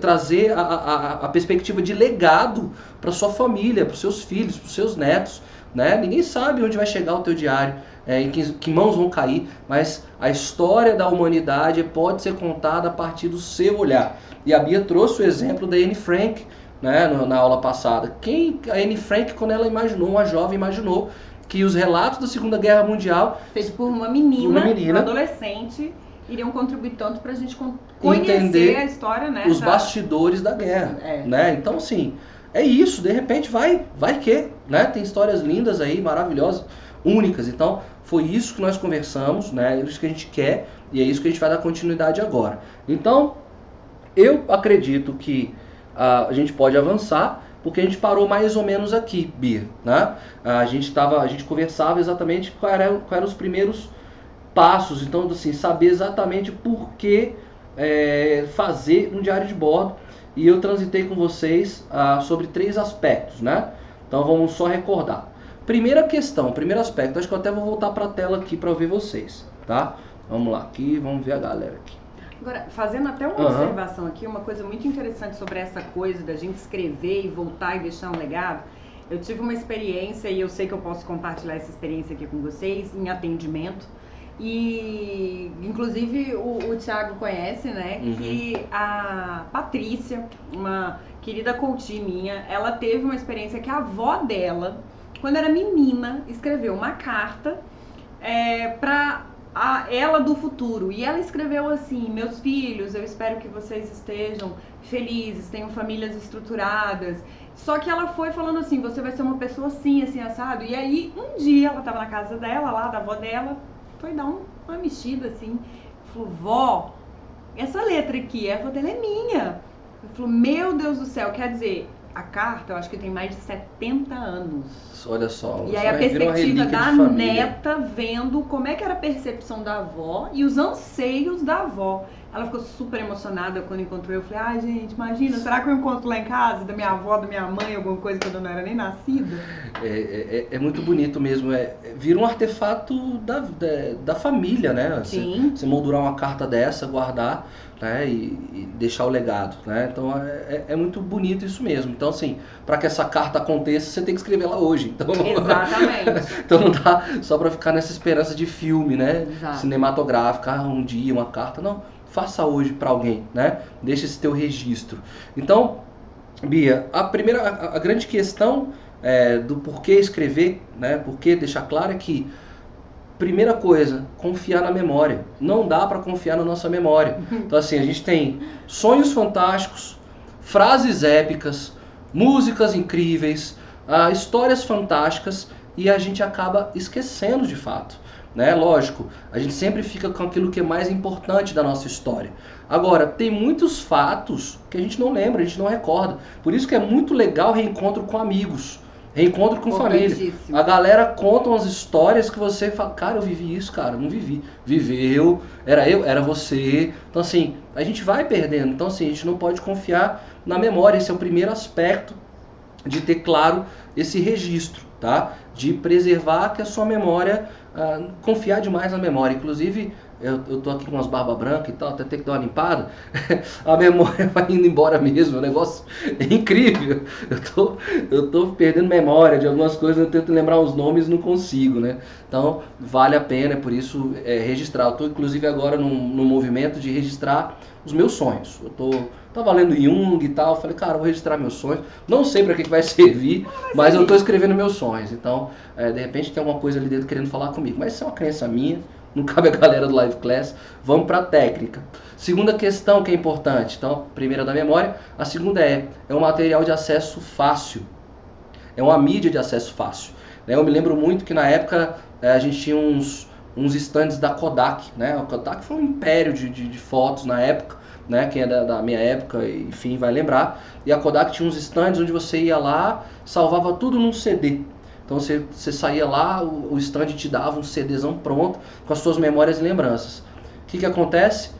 trazer 0.00 0.52
a, 0.52 0.60
a, 0.60 1.12
a 1.24 1.28
perspectiva 1.28 1.82
de 1.82 1.92
legado 1.92 2.72
para 3.00 3.10
sua 3.10 3.32
família, 3.32 3.84
para 3.84 3.96
seus 3.96 4.22
filhos, 4.22 4.56
para 4.56 4.68
seus 4.68 4.96
netos. 4.96 5.42
Né? 5.74 5.96
Ninguém 5.96 6.22
sabe 6.22 6.62
onde 6.62 6.76
vai 6.76 6.86
chegar 6.86 7.14
o 7.14 7.22
teu 7.22 7.34
diário, 7.34 7.74
é, 8.06 8.20
em 8.20 8.30
que, 8.30 8.52
que, 8.52 8.70
mãos 8.70 8.96
vão 8.96 9.10
cair, 9.10 9.48
mas 9.68 10.04
a 10.20 10.30
história 10.30 10.94
da 10.94 11.08
humanidade 11.08 11.82
pode 11.82 12.22
ser 12.22 12.34
contada 12.34 12.88
a 12.88 12.92
partir 12.92 13.28
do 13.28 13.38
seu 13.38 13.78
olhar. 13.78 14.18
E 14.44 14.54
a 14.54 14.58
Bia 14.60 14.80
trouxe 14.80 15.22
o 15.22 15.24
exemplo 15.24 15.66
da 15.66 15.76
Anne 15.76 15.94
Frank 15.94 16.46
né, 16.80 17.08
na 17.08 17.36
aula 17.36 17.60
passada. 17.60 18.16
Quem 18.20 18.60
a 18.70 18.74
Anne 18.74 18.96
Frank, 18.96 19.34
quando 19.34 19.50
ela 19.50 19.66
imaginou, 19.66 20.08
uma 20.08 20.24
jovem 20.24 20.54
imaginou 20.54 21.10
que 21.48 21.64
os 21.64 21.74
relatos 21.74 22.18
da 22.18 22.26
Segunda 22.26 22.58
Guerra 22.58 22.84
Mundial, 22.84 23.40
feito 23.52 23.72
por 23.72 23.88
uma 23.88 24.08
menina, 24.08 24.48
uma 24.48 24.64
menina, 24.64 25.00
adolescente, 25.00 25.92
iriam 26.28 26.50
contribuir 26.50 26.90
tanto 26.90 27.20
para 27.20 27.32
a 27.32 27.34
gente 27.34 27.56
conhecer 28.00 28.36
entender 28.36 28.76
a 28.76 28.84
história, 28.84 29.30
né? 29.30 29.44
Os 29.46 29.60
bastidores 29.60 30.42
da 30.42 30.52
guerra, 30.52 30.98
é. 31.02 31.22
né? 31.22 31.54
Então, 31.54 31.76
assim, 31.76 32.14
é 32.52 32.62
isso. 32.62 33.00
De 33.00 33.12
repente, 33.12 33.48
vai, 33.48 33.84
vai 33.96 34.18
que, 34.18 34.48
né? 34.68 34.84
Tem 34.86 35.02
histórias 35.02 35.40
lindas 35.40 35.80
aí, 35.80 36.00
maravilhosas, 36.00 36.64
únicas. 37.06 37.48
Então, 37.48 37.82
foi 38.02 38.24
isso 38.24 38.54
que 38.54 38.60
nós 38.60 38.76
conversamos, 38.76 39.52
né? 39.52 39.80
É 39.80 39.82
isso 39.82 39.98
que 39.98 40.06
a 40.06 40.08
gente 40.08 40.26
quer 40.26 40.68
e 40.92 41.00
é 41.00 41.04
isso 41.04 41.22
que 41.22 41.28
a 41.28 41.30
gente 41.30 41.40
vai 41.40 41.48
dar 41.48 41.58
continuidade 41.58 42.20
agora. 42.20 42.58
Então, 42.88 43.34
eu 44.16 44.44
acredito 44.48 45.12
que 45.14 45.54
a 45.94 46.32
gente 46.32 46.52
pode 46.52 46.76
avançar, 46.76 47.42
porque 47.62 47.80
a 47.80 47.82
gente 47.82 47.96
parou 47.96 48.28
mais 48.28 48.54
ou 48.54 48.62
menos 48.62 48.92
aqui, 48.92 49.32
Bia. 49.38 49.64
Né? 49.84 50.14
A 50.44 50.66
gente 50.66 50.92
tava, 50.92 51.20
a 51.20 51.26
gente 51.26 51.44
conversava 51.44 51.98
exatamente 52.00 52.50
quais 52.52 52.80
eram, 52.80 53.00
qual 53.00 53.16
eram 53.16 53.26
os 53.26 53.34
primeiros 53.34 53.88
passos, 54.54 55.02
então 55.02 55.26
assim, 55.30 55.52
saber 55.52 55.86
exatamente 55.86 56.50
por 56.50 56.90
que 56.96 57.34
é, 57.76 58.46
fazer 58.54 59.12
um 59.14 59.20
diário 59.20 59.46
de 59.46 59.54
bordo. 59.54 59.96
E 60.34 60.46
eu 60.46 60.60
transitei 60.60 61.04
com 61.04 61.14
vocês 61.14 61.86
ah, 61.90 62.20
sobre 62.20 62.46
três 62.46 62.76
aspectos, 62.76 63.40
né? 63.40 63.70
Então 64.06 64.22
vamos 64.22 64.52
só 64.52 64.66
recordar. 64.66 65.28
Primeira 65.66 66.04
questão, 66.04 66.52
primeiro 66.52 66.80
aspecto, 66.80 67.18
acho 67.18 67.26
que 67.26 67.34
eu 67.34 67.38
até 67.38 67.50
vou 67.50 67.64
voltar 67.64 67.90
para 67.90 68.04
a 68.04 68.08
tela 68.08 68.38
aqui 68.38 68.56
para 68.56 68.72
ver 68.72 68.86
vocês, 68.86 69.44
tá? 69.66 69.96
Vamos 70.30 70.52
lá, 70.52 70.62
aqui, 70.62 70.98
vamos 70.98 71.26
ver 71.26 71.32
a 71.32 71.38
galera 71.38 71.74
aqui. 71.74 71.96
Agora, 72.40 72.66
fazendo 72.70 73.08
até 73.08 73.26
uma 73.26 73.36
uhum. 73.36 73.46
observação 73.46 74.06
aqui, 74.06 74.26
uma 74.26 74.40
coisa 74.40 74.62
muito 74.62 74.86
interessante 74.86 75.36
sobre 75.36 75.58
essa 75.58 75.82
coisa 75.82 76.22
da 76.22 76.36
gente 76.36 76.56
escrever 76.56 77.24
e 77.24 77.28
voltar 77.28 77.76
e 77.76 77.80
deixar 77.80 78.10
um 78.10 78.16
legado. 78.16 78.62
Eu 79.10 79.20
tive 79.20 79.40
uma 79.40 79.52
experiência 79.52 80.28
e 80.28 80.40
eu 80.40 80.48
sei 80.48 80.68
que 80.68 80.74
eu 80.74 80.78
posso 80.78 81.04
compartilhar 81.04 81.54
essa 81.54 81.70
experiência 81.70 82.14
aqui 82.14 82.26
com 82.26 82.40
vocês 82.40 82.94
em 82.94 83.08
atendimento. 83.08 83.86
E 84.38 85.50
inclusive 85.62 86.34
o, 86.34 86.58
o 86.70 86.76
Thiago 86.76 87.16
conhece, 87.16 87.68
né? 87.68 88.00
Uhum. 88.02 88.16
Que 88.16 88.66
a 88.70 89.46
Patrícia, 89.50 90.24
uma 90.52 91.00
querida 91.22 91.54
coach 91.54 91.98
minha, 91.98 92.44
ela 92.48 92.72
teve 92.72 93.02
uma 93.04 93.14
experiência 93.14 93.60
que 93.60 93.70
a 93.70 93.78
avó 93.78 94.18
dela, 94.18 94.82
quando 95.20 95.36
era 95.36 95.48
menina, 95.48 96.22
escreveu 96.28 96.74
uma 96.74 96.92
carta 96.92 97.60
é, 98.20 98.68
para 98.68 99.26
ela 99.90 100.20
do 100.20 100.34
futuro. 100.34 100.92
E 100.92 101.04
ela 101.04 101.18
escreveu 101.18 101.68
assim: 101.68 102.10
Meus 102.10 102.40
filhos, 102.40 102.94
eu 102.94 103.02
espero 103.02 103.40
que 103.40 103.48
vocês 103.48 103.90
estejam 103.90 104.54
felizes, 104.82 105.48
tenham 105.48 105.70
famílias 105.70 106.14
estruturadas. 106.14 107.22
Só 107.54 107.78
que 107.78 107.88
ela 107.88 108.08
foi 108.08 108.32
falando 108.32 108.58
assim: 108.58 108.80
Você 108.80 109.00
vai 109.00 109.12
ser 109.12 109.22
uma 109.22 109.38
pessoa 109.38 109.68
assim, 109.68 110.02
assim, 110.02 110.20
assado. 110.20 110.64
E 110.64 110.74
aí, 110.74 111.12
um 111.16 111.38
dia, 111.38 111.68
ela 111.68 111.80
tava 111.80 111.98
na 111.98 112.06
casa 112.06 112.36
dela, 112.36 112.70
lá 112.70 112.88
da 112.88 112.98
avó 112.98 113.14
dela, 113.14 113.56
foi 113.98 114.12
dar 114.12 114.26
um, 114.26 114.40
uma 114.68 114.78
mexida 114.78 115.28
assim. 115.28 115.58
Falou: 116.12 116.28
Vó, 116.28 116.94
essa 117.56 117.82
letra 117.82 118.16
aqui, 118.18 118.50
a 118.50 118.56
avó 118.58 118.68
dela 118.68 118.90
é 118.90 119.00
minha. 119.00 119.42
Ela 120.02 120.12
falou: 120.14 120.30
Meu 120.30 120.74
Deus 120.74 120.98
do 120.98 121.06
céu, 121.06 121.32
quer 121.32 121.52
dizer, 121.52 121.88
a 122.16 122.22
carta, 122.22 122.72
eu 122.72 122.76
acho 122.78 122.88
que 122.88 122.96
tem 122.96 123.10
mais 123.10 123.28
de 123.28 123.42
70 123.42 124.14
anos. 124.14 125.06
Olha 125.06 125.28
só. 125.28 125.66
E 125.68 125.76
aí 125.76 125.86
a 125.86 125.98
perspectiva 125.98 126.64
da 126.64 126.90
neta 126.90 127.78
vendo 127.78 128.40
como 128.44 128.66
é 128.66 128.74
que 128.74 128.82
era 128.82 128.94
a 128.94 128.96
percepção 128.96 129.62
da 129.62 129.80
avó 129.80 130.30
e 130.32 130.42
os 130.42 130.56
anseios 130.56 131.42
da 131.42 131.58
avó. 131.58 132.06
Ela 132.36 132.44
ficou 132.44 132.60
super 132.60 133.00
emocionada 133.00 133.62
quando 133.62 133.80
encontrou 133.80 134.14
eu. 134.14 134.22
falei, 134.22 134.38
ai 134.38 134.60
gente, 134.60 134.92
imagina, 134.92 135.38
será 135.38 135.62
que 135.62 135.70
eu 135.70 135.74
encontro 135.74 136.06
lá 136.06 136.18
em 136.18 136.24
casa 136.24 136.66
da 136.66 136.74
minha 136.74 136.90
avó, 136.90 137.16
da 137.16 137.26
minha 137.26 137.46
mãe, 137.46 137.74
alguma 137.74 137.96
coisa 137.96 138.20
quando 138.20 138.34
eu 138.34 138.40
não 138.42 138.50
era 138.50 138.60
nem 138.60 138.74
nascida? 138.74 139.38
É, 139.82 139.86
é, 139.86 140.46
é, 140.52 140.56
é 140.56 140.58
muito 140.58 140.82
bonito 140.82 141.18
mesmo. 141.18 141.50
É, 141.50 141.74
vira 141.96 142.18
um 142.18 142.26
artefato 142.26 142.94
da, 143.20 143.38
da, 143.38 143.94
da 144.04 144.14
família, 144.14 144.74
né? 144.74 145.02
Sim. 145.02 145.52
Você, 145.54 145.60
você 145.60 145.66
moldurar 145.66 146.02
uma 146.02 146.14
carta 146.14 146.46
dessa, 146.46 146.86
guardar 146.86 147.48
né, 147.80 148.06
e, 148.06 148.38
e, 148.52 148.68
deixar 148.74 149.04
o 149.04 149.08
legado, 149.08 149.56
né? 149.66 149.88
Então 149.90 150.16
é, 150.16 150.28
é, 150.28 150.64
é, 150.68 150.76
muito 150.76 151.00
bonito 151.00 151.44
isso 151.44 151.62
mesmo. 151.62 151.92
Então 151.92 152.08
assim, 152.08 152.38
para 152.64 152.78
que 152.78 152.86
essa 152.86 153.04
carta 153.04 153.38
aconteça, 153.38 153.90
você 153.90 154.02
tem 154.02 154.14
que 154.14 154.20
escrever 154.20 154.44
ela 154.44 154.58
hoje. 154.58 154.88
Então, 154.88 155.08
Exatamente. 155.10 156.40
então 156.44 156.60
não 156.60 156.70
dá 156.70 157.02
só 157.22 157.38
para 157.38 157.50
ficar 157.50 157.72
nessa 157.72 157.92
esperança 157.92 158.34
de 158.34 158.46
filme, 158.46 158.96
né? 158.96 159.26
Exato. 159.30 159.58
Cinematográfica, 159.58 160.52
ah, 160.52 160.62
um 160.62 160.84
dia 160.84 161.12
uma 161.12 161.26
carta, 161.26 161.60
não. 161.60 161.95
Faça 162.10 162.44
hoje 162.44 162.72
para 162.72 162.90
alguém, 162.90 163.24
né? 163.34 163.60
Deixa 163.82 164.04
esse 164.04 164.18
teu 164.18 164.32
registro. 164.32 164.98
Então, 165.36 165.80
Bia, 166.42 166.86
a 166.92 167.04
primeira, 167.04 167.42
a, 167.42 167.76
a 167.76 167.78
grande 167.78 168.06
questão 168.06 168.72
é, 169.02 169.38
do 169.38 169.56
porquê 169.56 169.94
escrever, 169.94 170.62
né? 170.78 170.98
Porquê 170.98 171.36
deixar 171.36 171.62
claro 171.62 171.92
é 171.92 171.96
que 171.96 172.26
Primeira 173.18 173.54
coisa, 173.54 174.04
confiar 174.18 174.60
na 174.60 174.70
memória. 174.70 175.24
Não 175.40 175.66
dá 175.66 175.86
para 175.86 176.00
confiar 176.00 176.36
na 176.36 176.44
nossa 176.44 176.68
memória. 176.68 177.18
Então 177.32 177.58
assim, 177.58 177.78
a 177.78 177.82
gente 177.82 178.04
tem 178.04 178.40
sonhos 178.66 179.12
fantásticos, 179.12 179.98
frases 180.40 181.02
épicas, 181.02 181.72
músicas 182.12 182.74
incríveis, 182.74 183.56
uh, 183.88 184.12
histórias 184.12 184.64
fantásticas 184.64 185.48
e 185.76 185.88
a 185.88 185.96
gente 185.96 186.22
acaba 186.22 186.70
esquecendo 186.74 187.46
de 187.46 187.56
fato. 187.56 187.98
Né? 188.36 188.54
Lógico, 188.54 189.06
a 189.32 189.38
gente 189.38 189.54
sempre 189.54 189.82
fica 189.82 190.10
com 190.10 190.24
aquilo 190.24 190.50
que 190.50 190.60
é 190.60 190.62
mais 190.62 190.90
importante 190.90 191.54
da 191.54 191.62
nossa 191.62 191.86
história. 191.86 192.30
Agora, 192.68 193.06
tem 193.06 193.30
muitos 193.30 193.80
fatos 193.80 194.58
que 194.68 194.76
a 194.76 194.80
gente 194.80 195.00
não 195.00 195.10
lembra, 195.10 195.40
a 195.40 195.44
gente 195.46 195.58
não 195.58 195.66
recorda. 195.66 196.18
Por 196.42 196.52
isso 196.52 196.68
que 196.68 196.74
é 196.74 196.78
muito 196.78 197.14
legal 197.14 197.50
o 197.50 197.54
reencontro 197.54 198.02
com 198.02 198.18
amigos. 198.18 198.78
Reencontro 199.14 199.62
com 199.62 199.72
família. 199.72 200.34
A 200.52 200.62
galera 200.62 201.06
conta 201.06 201.48
umas 201.48 201.64
histórias 201.64 202.28
que 202.28 202.38
você 202.38 202.70
fala, 202.70 202.90
cara, 202.90 203.16
eu 203.16 203.22
vivi 203.22 203.56
isso, 203.56 203.72
cara, 203.72 203.96
não 203.96 204.10
vivi. 204.10 204.42
Viveu, 204.66 205.40
era 205.64 205.88
eu, 205.88 206.04
era 206.04 206.20
você. 206.20 206.92
Então, 207.08 207.22
assim, 207.22 207.56
a 207.74 207.82
gente 207.82 208.04
vai 208.04 208.26
perdendo. 208.26 208.74
Então, 208.74 208.88
assim, 208.88 209.06
a 209.06 209.08
gente 209.08 209.26
não 209.26 209.38
pode 209.38 209.62
confiar 209.62 210.22
na 210.44 210.58
memória. 210.58 210.98
Esse 210.98 211.10
é 211.10 211.14
o 211.14 211.16
primeiro 211.16 211.50
aspecto 211.50 212.12
de 212.84 213.00
ter 213.00 213.16
claro 213.16 213.64
esse 213.96 214.20
registro, 214.20 214.84
tá? 215.00 215.32
De 215.54 215.72
preservar 215.72 216.50
que 216.50 216.60
a 216.60 216.66
sua 216.66 216.84
memória, 216.84 217.48
uh, 217.76 218.12
confiar 218.22 218.60
demais 218.60 218.92
na 218.92 218.98
memória. 218.98 219.34
Inclusive, 219.34 219.92
eu, 220.20 220.40
eu 220.48 220.60
tô 220.60 220.70
aqui 220.70 220.86
com 220.86 220.92
umas 220.92 221.06
barbas 221.06 221.36
brancas 221.36 221.68
e 221.68 221.72
tal, 221.72 221.90
até 221.90 222.02
ter 222.02 222.18
que 222.18 222.24
dar 222.24 222.32
uma 222.32 222.38
limpada, 222.38 222.90
a 223.64 223.76
memória 223.76 224.28
vai 224.32 224.46
indo 224.48 224.66
embora 224.66 224.98
mesmo, 224.98 225.38
o 225.38 225.40
negócio 225.40 225.84
é 226.18 226.24
incrível. 226.32 227.02
Eu 227.30 227.40
tô, 227.54 227.76
eu 228.10 228.30
tô 228.30 228.46
perdendo 228.48 228.88
memória 228.88 229.38
de 229.38 229.46
algumas 229.46 229.76
coisas, 229.76 230.02
eu 230.02 230.10
tento 230.10 230.32
lembrar 230.32 230.58
os 230.58 230.74
nomes 230.74 231.08
não 231.08 231.18
consigo, 231.18 231.78
né? 231.80 231.98
Então, 232.26 232.62
vale 232.80 233.14
a 233.14 233.20
pena, 233.20 233.54
é 233.54 233.56
por 233.56 233.72
isso, 233.72 234.12
é, 234.24 234.38
registrar. 234.38 234.86
Eu 234.86 234.92
tô, 234.92 235.06
inclusive, 235.06 235.46
agora 235.46 235.76
num 235.76 236.24
movimento 236.24 236.80
de 236.80 236.90
registrar 236.90 237.58
os 237.84 237.92
meus 237.92 238.12
sonhos. 238.12 238.58
Eu 238.62 238.70
tô, 238.70 238.90
tava 239.36 239.52
lendo 239.52 239.74
Jung 239.74 240.24
e 240.24 240.28
tal, 240.30 240.60
falei, 240.60 240.74
cara, 240.74 240.94
vou 240.94 241.06
registrar 241.06 241.36
meus 241.36 241.54
sonhos. 241.54 241.84
Não 242.08 242.24
sei 242.24 242.42
para 242.42 242.54
que, 242.54 242.62
que 242.64 242.70
vai 242.70 242.82
servir, 242.84 243.46
mas 243.74 243.94
eu 243.94 244.06
tô 244.06 244.14
escrevendo 244.14 244.54
meus 244.54 244.74
sonhos. 244.74 245.12
Então, 245.12 245.50
é, 245.76 245.92
de 245.92 246.00
repente 246.00 246.32
tem 246.32 246.40
alguma 246.40 246.58
coisa 246.58 246.78
ali 246.78 246.88
dentro 246.88 247.06
querendo 247.06 247.28
falar 247.28 247.52
comigo. 247.52 247.76
Mas 247.78 247.94
isso 247.94 248.04
é 248.04 248.06
uma 248.06 248.12
crença 248.14 248.48
minha, 248.48 248.80
não 249.14 249.24
cabe 249.24 249.48
a 249.48 249.50
galera 249.52 249.86
do 249.86 249.94
Live 249.94 250.16
Class. 250.16 250.54
Vamos 250.82 251.06
para 251.06 251.18
a 251.18 251.22
técnica. 251.22 251.82
Segunda 252.16 252.54
questão 252.54 253.02
que 253.02 253.10
é 253.10 253.14
importante. 253.14 253.76
Então, 253.76 254.06
primeira 254.14 254.44
da 254.44 254.54
memória. 254.54 254.96
A 255.18 255.24
segunda 255.24 255.60
é, 255.60 255.86
é 256.08 256.14
um 256.14 256.20
material 256.20 256.64
de 256.64 256.72
acesso 256.72 257.20
fácil. 257.20 257.82
É 258.76 258.82
uma 258.82 258.98
mídia 258.98 259.30
de 259.30 259.38
acesso 259.38 259.74
fácil. 259.74 260.12
Né? 260.46 260.54
Eu 260.54 260.64
me 260.64 260.70
lembro 260.70 260.96
muito 260.96 261.24
que 261.24 261.34
na 261.34 261.46
época 261.46 261.96
eh, 262.22 262.30
a 262.30 262.38
gente 262.38 262.60
tinha 262.60 262.76
uns, 262.76 263.28
uns 263.56 263.74
stands 263.74 264.18
da 264.18 264.30
Kodak. 264.30 264.92
Né? 264.96 265.12
A 265.12 265.22
Kodak 265.22 265.64
foi 265.64 265.76
um 265.76 265.82
império 265.82 266.32
de, 266.32 266.48
de, 266.48 266.68
de 266.68 266.78
fotos 266.78 267.24
na 267.24 267.40
época. 267.40 267.76
Né? 268.08 268.26
Quem 268.28 268.42
é 268.42 268.46
da, 268.46 268.64
da, 268.64 268.82
minha 268.82 268.98
época, 268.98 269.48
enfim, 269.48 269.96
vai 269.98 270.12
lembrar. 270.12 270.62
E 270.84 270.92
a 270.92 270.98
Kodak 270.98 271.32
tinha 271.32 271.48
uns 271.48 271.56
stands 271.56 272.00
onde 272.00 272.12
você 272.12 272.38
ia 272.38 272.56
lá, 272.56 273.04
salvava 273.24 273.72
tudo 273.74 273.98
num 273.98 274.12
CD. 274.12 274.60
Então 275.04 275.20
você, 275.20 275.44
você 275.50 275.72
saía 275.72 276.06
lá, 276.06 276.42
o, 276.42 276.74
o 276.74 276.78
stand 276.78 277.06
te 277.06 277.28
dava 277.28 277.58
um 277.58 277.62
CDzão 277.62 278.18
pronto 278.18 278.58
com 278.86 278.92
as 278.92 279.00
suas 279.00 279.18
memórias 279.18 279.58
e 279.58 279.62
lembranças. 279.62 280.18
O 280.18 280.66
que, 280.66 280.78
que 280.78 280.86
acontece? 280.86 281.50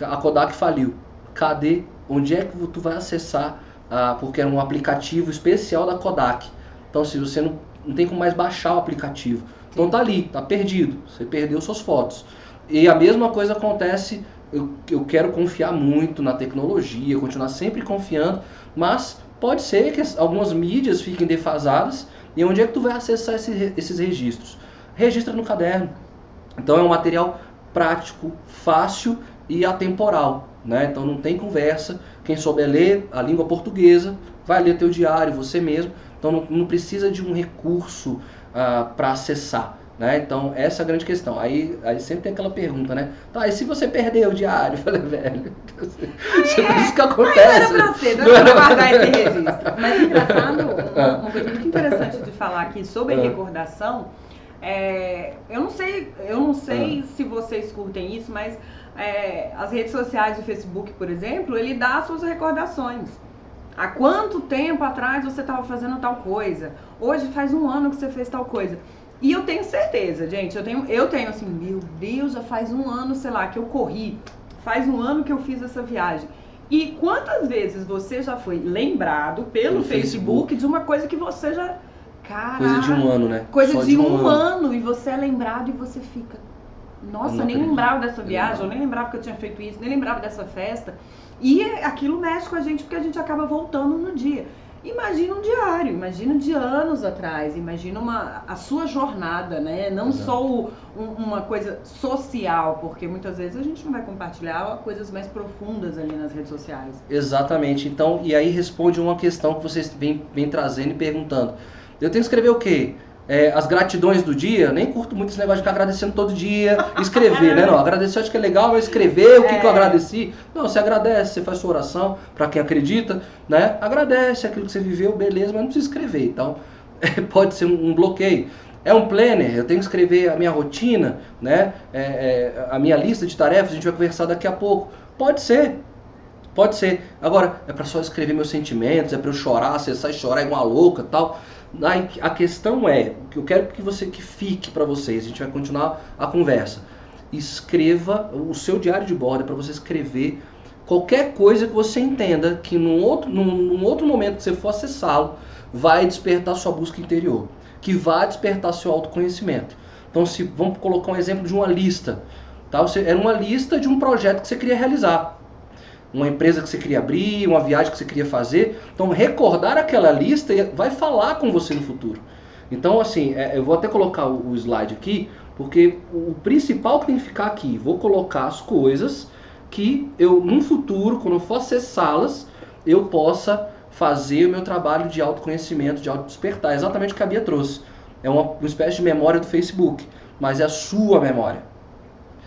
A 0.00 0.16
Kodak 0.16 0.52
faliu. 0.52 0.94
Cadê? 1.34 1.84
Onde 2.08 2.34
é 2.34 2.44
que 2.44 2.56
tu 2.68 2.80
vai 2.80 2.96
acessar? 2.96 3.60
Ah, 3.90 4.16
porque 4.18 4.40
era 4.40 4.50
um 4.50 4.60
aplicativo 4.60 5.30
especial 5.30 5.86
da 5.86 5.96
Kodak. 5.96 6.48
Então 6.90 7.04
se 7.04 7.18
você 7.18 7.40
não, 7.40 7.58
não 7.84 7.94
tem 7.94 8.06
como 8.06 8.18
mais 8.18 8.34
baixar 8.34 8.74
o 8.74 8.78
aplicativo. 8.78 9.44
Então 9.70 9.88
tá 9.88 9.98
ali, 9.98 10.24
tá 10.24 10.42
perdido. 10.42 10.96
Você 11.06 11.24
perdeu 11.24 11.60
suas 11.60 11.80
fotos. 11.80 12.24
E 12.68 12.88
a 12.88 12.94
mesma 12.94 13.30
coisa 13.30 13.52
acontece 13.52 14.24
eu, 14.52 14.70
eu 14.90 15.04
quero 15.04 15.32
confiar 15.32 15.72
muito 15.72 16.22
na 16.22 16.32
tecnologia, 16.32 17.18
continuar 17.18 17.48
sempre 17.48 17.82
confiando, 17.82 18.40
mas 18.74 19.20
pode 19.40 19.62
ser 19.62 19.92
que 19.92 20.02
algumas 20.18 20.52
mídias 20.52 21.00
fiquem 21.00 21.26
defasadas 21.26 22.08
e 22.36 22.44
onde 22.44 22.60
é 22.60 22.66
que 22.66 22.72
tu 22.72 22.80
vai 22.80 22.92
acessar 22.92 23.34
esse, 23.34 23.72
esses 23.76 23.98
registros? 23.98 24.58
Registra 24.94 25.32
no 25.32 25.44
caderno. 25.44 25.90
Então 26.56 26.78
é 26.78 26.82
um 26.82 26.88
material 26.88 27.40
prático, 27.72 28.32
fácil 28.46 29.18
e 29.48 29.64
atemporal. 29.64 30.48
Né? 30.64 30.86
Então 30.90 31.06
não 31.06 31.18
tem 31.18 31.38
conversa. 31.38 32.00
Quem 32.24 32.36
souber 32.36 32.68
ler 32.68 33.08
a 33.12 33.22
língua 33.22 33.44
portuguesa 33.44 34.16
vai 34.44 34.62
ler 34.62 34.76
teu 34.76 34.90
diário, 34.90 35.32
você 35.32 35.60
mesmo. 35.60 35.92
Então 36.18 36.32
não, 36.32 36.46
não 36.50 36.66
precisa 36.66 37.10
de 37.10 37.24
um 37.24 37.32
recurso 37.32 38.20
ah, 38.54 38.90
para 38.96 39.12
acessar. 39.12 39.78
Né? 39.98 40.18
Então, 40.18 40.52
essa 40.54 40.82
é 40.82 40.84
a 40.84 40.86
grande 40.86 41.04
questão. 41.04 41.38
Aí, 41.40 41.76
aí 41.82 41.98
sempre 41.98 42.24
tem 42.24 42.32
aquela 42.32 42.50
pergunta, 42.50 42.94
né? 42.94 43.10
Tá, 43.32 43.48
e 43.48 43.52
se 43.52 43.64
você 43.64 43.88
perder 43.88 44.28
o 44.28 44.34
diário? 44.34 44.78
Eu 44.78 44.82
falei, 44.84 45.00
velho, 45.00 45.52
isso 45.82 46.60
é 46.60 46.80
isso 46.82 46.94
que 46.94 47.00
acontece. 47.00 47.72
Não 47.72 47.80
era 47.80 47.84
pra 47.84 47.94
ser, 47.94 48.16
não 48.16 48.24
era 48.26 48.44
pra 48.44 48.54
guardar 48.54 48.94
esse 48.94 49.10
registro. 49.10 49.44
Mas 49.78 50.02
engraçado, 50.02 50.60
uma, 50.60 51.16
uma 51.18 51.30
coisa 51.30 51.50
muito 51.50 51.66
interessante 51.66 52.16
de 52.18 52.30
falar 52.30 52.62
aqui 52.62 52.86
sobre 52.86 53.14
ah. 53.14 53.20
recordação, 53.20 54.08
é, 54.62 55.34
eu 55.50 55.62
não 55.62 55.70
sei, 55.70 56.12
eu 56.28 56.40
não 56.40 56.54
sei 56.54 57.02
ah. 57.04 57.06
se 57.16 57.24
vocês 57.24 57.72
curtem 57.72 58.14
isso, 58.14 58.30
mas 58.30 58.56
é, 58.96 59.52
as 59.56 59.72
redes 59.72 59.90
sociais, 59.90 60.38
o 60.38 60.42
Facebook, 60.42 60.92
por 60.92 61.10
exemplo, 61.10 61.56
ele 61.56 61.74
dá 61.74 62.02
suas 62.02 62.22
recordações. 62.22 63.08
Há 63.76 63.86
quanto 63.88 64.40
tempo 64.40 64.82
atrás 64.82 65.24
você 65.24 65.40
estava 65.40 65.62
fazendo 65.62 66.00
tal 66.00 66.16
coisa? 66.16 66.72
Hoje 67.00 67.28
faz 67.28 67.54
um 67.54 67.68
ano 67.68 67.90
que 67.90 67.96
você 67.96 68.08
fez 68.08 68.28
tal 68.28 68.44
coisa. 68.44 68.76
E 69.20 69.32
eu 69.32 69.42
tenho 69.42 69.64
certeza, 69.64 70.28
gente, 70.28 70.56
eu 70.56 70.62
tenho, 70.62 70.84
eu 70.86 71.08
tenho 71.08 71.28
assim, 71.28 71.46
meu 71.46 71.80
Deus, 71.98 72.32
já 72.32 72.42
faz 72.42 72.72
um 72.72 72.88
ano, 72.88 73.14
sei 73.14 73.30
lá, 73.30 73.48
que 73.48 73.58
eu 73.58 73.64
corri. 73.64 74.18
Faz 74.62 74.86
um 74.86 75.00
ano 75.00 75.24
que 75.24 75.32
eu 75.32 75.38
fiz 75.38 75.62
essa 75.62 75.82
viagem. 75.82 76.28
E 76.70 76.96
quantas 77.00 77.48
vezes 77.48 77.84
você 77.84 78.22
já 78.22 78.36
foi 78.36 78.58
lembrado 78.58 79.44
pelo 79.44 79.82
Facebook, 79.82 79.88
Facebook, 79.88 80.56
de 80.56 80.66
uma 80.66 80.80
coisa 80.80 81.06
que 81.06 81.16
você 81.16 81.54
já. 81.54 81.76
Caraca, 82.22 82.58
coisa 82.58 82.80
de 82.80 82.92
um 82.92 83.10
ano, 83.10 83.28
né? 83.28 83.46
Coisa 83.50 83.80
de, 83.80 83.86
de, 83.86 83.96
um, 83.96 84.22
um 84.22 84.26
ano. 84.26 84.66
ano. 84.66 84.74
e 84.74 84.80
você 84.80 85.10
é 85.10 85.16
lembrado 85.16 85.70
e 85.70 85.72
você 85.72 85.98
fica. 85.98 86.38
Nossa, 87.10 87.36
nem 87.36 87.42
acredito. 87.44 87.68
lembrava 87.68 88.00
dessa 88.00 88.22
viagem, 88.22 88.62
eu 88.62 88.68
nem 88.68 88.80
lembrava 88.80 89.10
que 89.10 89.16
eu 89.16 89.20
tinha 89.20 89.36
feito 89.36 89.62
isso, 89.62 89.80
nem 89.80 89.88
lembrava 89.88 90.20
dessa 90.20 90.44
festa. 90.44 90.94
E 91.40 91.62
aquilo 91.62 92.20
mexe 92.20 92.48
com 92.48 92.56
a 92.56 92.60
gente 92.60 92.82
porque 92.82 92.96
a 92.96 93.02
gente 93.02 93.18
acaba 93.18 93.46
voltando 93.46 93.96
no 93.96 94.14
dia. 94.14 94.46
Imagina 94.82 95.34
um 95.34 95.40
diário, 95.42 95.92
imagina 95.92 96.38
de 96.38 96.52
anos 96.52 97.02
atrás, 97.02 97.56
imagina 97.56 97.98
uma, 98.00 98.44
a 98.46 98.54
sua 98.56 98.86
jornada, 98.86 99.60
né? 99.60 99.90
Não 99.90 100.08
Exato. 100.08 100.24
só 100.24 100.46
o, 100.46 100.72
um, 100.94 101.04
uma 101.14 101.42
coisa 101.42 101.84
social, 101.84 102.78
porque 102.78 103.08
muitas 103.08 103.38
vezes 103.38 103.56
a 103.58 103.62
gente 103.62 103.84
não 103.84 103.92
vai 103.92 104.04
compartilhar 104.04 104.78
coisas 104.84 105.10
mais 105.10 105.26
profundas 105.26 105.98
ali 105.98 106.16
nas 106.16 106.32
redes 106.32 106.48
sociais. 106.48 107.04
Exatamente. 107.08 107.88
Então, 107.88 108.20
e 108.22 108.34
aí 108.34 108.50
responde 108.50 109.00
uma 109.00 109.16
questão 109.16 109.54
que 109.56 109.62
vocês 109.62 109.92
vêm, 109.94 110.30
vêm 110.32 110.48
trazendo 110.48 110.92
e 110.92 110.94
perguntando. 110.94 111.56
Eu 112.00 112.10
tenho 112.10 112.22
que 112.22 112.28
escrever 112.28 112.50
o 112.50 112.58
quê? 112.58 113.00
É, 113.28 113.52
as 113.52 113.66
gratidões 113.66 114.22
do 114.22 114.34
dia, 114.34 114.72
nem 114.72 114.86
curto 114.90 115.14
muito 115.14 115.28
esse 115.28 115.38
negócio 115.38 115.56
de 115.56 115.62
ficar 115.62 115.72
agradecendo 115.72 116.14
todo 116.14 116.32
dia, 116.32 116.78
escrever, 116.98 117.54
né? 117.54 117.66
Não, 117.66 117.78
agradecer 117.78 118.20
acho 118.20 118.30
que 118.30 118.36
é 118.38 118.40
legal, 118.40 118.72
mas 118.72 118.84
escrever 118.84 119.38
o 119.40 119.44
que, 119.44 119.54
é. 119.54 119.60
que 119.60 119.66
eu 119.66 119.70
é. 119.70 119.72
agradeci. 119.72 120.34
Não, 120.54 120.62
você 120.62 120.78
agradece, 120.78 121.34
você 121.34 121.42
faz 121.42 121.58
sua 121.58 121.70
oração, 121.70 122.16
para 122.34 122.48
quem 122.48 122.62
acredita, 122.62 123.20
né? 123.46 123.76
Agradece 123.80 124.46
aquilo 124.46 124.64
que 124.64 124.72
você 124.72 124.80
viveu, 124.80 125.14
beleza, 125.14 125.52
mas 125.52 125.60
não 125.60 125.66
precisa 125.66 125.86
escrever. 125.86 126.24
Então, 126.24 126.56
pode 127.28 127.54
ser 127.54 127.66
um, 127.66 127.90
um 127.90 127.94
bloqueio. 127.94 128.48
É 128.84 128.94
um 128.94 129.06
planner, 129.06 129.54
eu 129.54 129.64
tenho 129.64 129.80
que 129.80 129.84
escrever 129.84 130.30
a 130.30 130.36
minha 130.36 130.50
rotina, 130.50 131.18
né? 131.42 131.74
É, 131.92 132.00
é, 132.00 132.68
a 132.70 132.78
minha 132.78 132.96
lista 132.96 133.26
de 133.26 133.36
tarefas, 133.36 133.72
a 133.72 133.74
gente 133.74 133.84
vai 133.84 133.92
conversar 133.92 134.24
daqui 134.24 134.46
a 134.46 134.52
pouco. 134.52 134.88
Pode 135.18 135.42
ser, 135.42 135.74
pode 136.58 136.74
ser. 136.74 137.02
Agora, 137.22 137.62
é 137.68 137.72
para 137.72 137.84
só 137.84 138.00
escrever 138.00 138.32
meus 138.32 138.50
sentimentos, 138.50 139.12
é 139.12 139.16
para 139.16 139.28
eu 139.30 139.32
chorar, 139.32 139.76
acessar 139.76 140.10
e 140.10 140.14
chorar 140.14 140.42
igual 140.42 140.66
uma 140.66 140.74
louca 140.74 141.04
tal. 141.04 141.40
A 142.20 142.30
questão 142.30 142.88
é, 142.88 143.14
que 143.30 143.36
eu 143.36 143.44
quero 143.44 143.68
que 143.68 143.80
você 143.80 144.06
que 144.06 144.20
fique 144.20 144.68
para 144.68 144.84
vocês, 144.84 145.24
a 145.24 145.28
gente 145.28 145.40
vai 145.40 145.52
continuar 145.52 146.00
a 146.18 146.26
conversa. 146.26 146.80
Escreva 147.32 148.32
o 148.34 148.52
seu 148.54 148.76
diário 148.76 149.06
de 149.06 149.14
bordo 149.14 149.44
para 149.44 149.54
você 149.54 149.70
escrever 149.70 150.42
qualquer 150.84 151.32
coisa 151.34 151.64
que 151.68 151.72
você 151.72 152.00
entenda 152.00 152.56
que 152.56 152.76
num 152.76 153.04
outro, 153.04 153.30
num, 153.30 153.44
num 153.44 153.84
outro 153.84 154.04
momento 154.04 154.38
que 154.38 154.42
você 154.42 154.52
for 154.52 154.70
acessá-lo, 154.70 155.36
vai 155.72 156.06
despertar 156.06 156.56
sua 156.56 156.72
busca 156.72 157.00
interior, 157.00 157.46
que 157.80 157.92
vai 157.92 158.26
despertar 158.26 158.72
seu 158.72 158.90
autoconhecimento. 158.90 159.76
Então, 160.10 160.26
se 160.26 160.42
vamos 160.42 160.78
colocar 160.78 161.12
um 161.12 161.16
exemplo 161.16 161.46
de 161.46 161.54
uma 161.54 161.68
lista, 161.68 162.20
tá? 162.68 162.82
Você, 162.82 163.02
era 163.02 163.16
uma 163.16 163.34
lista 163.34 163.78
de 163.78 163.86
um 163.86 164.00
projeto 164.00 164.40
que 164.40 164.48
você 164.48 164.56
queria 164.56 164.74
realizar 164.74 165.37
uma 166.12 166.26
empresa 166.26 166.62
que 166.62 166.68
você 166.68 166.78
queria 166.78 166.98
abrir, 166.98 167.46
uma 167.46 167.60
viagem 167.60 167.92
que 167.92 167.98
você 167.98 168.04
queria 168.04 168.24
fazer. 168.24 168.80
Então, 168.94 169.08
recordar 169.08 169.76
aquela 169.76 170.10
lista 170.10 170.54
vai 170.74 170.90
falar 170.90 171.36
com 171.36 171.52
você 171.52 171.74
no 171.74 171.82
futuro. 171.82 172.20
Então, 172.70 173.00
assim, 173.00 173.34
é, 173.34 173.56
eu 173.56 173.64
vou 173.64 173.74
até 173.74 173.88
colocar 173.88 174.26
o, 174.26 174.54
slide 174.54 174.94
aqui, 174.94 175.28
porque 175.56 175.98
o 176.12 176.34
principal 176.42 177.00
que 177.00 177.06
tem 177.06 177.16
que 177.16 177.24
ficar 177.24 177.46
aqui, 177.46 177.78
vou 177.78 177.98
colocar 177.98 178.46
as 178.46 178.60
coisas 178.60 179.28
que 179.70 180.10
eu, 180.18 180.40
no 180.40 180.62
futuro, 180.62 181.18
quando 181.18 181.34
eu 181.34 181.40
for 181.40 181.56
acessá-las, 181.56 182.46
eu 182.86 183.06
possa 183.06 183.68
fazer 183.90 184.46
o 184.46 184.50
meu 184.50 184.62
trabalho 184.62 185.08
de 185.08 185.20
autoconhecimento, 185.20 186.00
de 186.00 186.08
auto-despertar. 186.08 186.74
Exatamente 186.74 187.12
o 187.12 187.16
que 187.16 187.22
a 187.22 187.26
Bia 187.26 187.40
trouxe. 187.40 187.80
É 188.22 188.30
uma, 188.30 188.42
uma 188.42 188.66
espécie 188.66 188.96
de 188.96 189.02
memória 189.02 189.40
do 189.40 189.46
Facebook, 189.46 190.06
mas 190.40 190.60
é 190.60 190.64
a 190.64 190.68
sua 190.68 191.20
memória. 191.20 191.62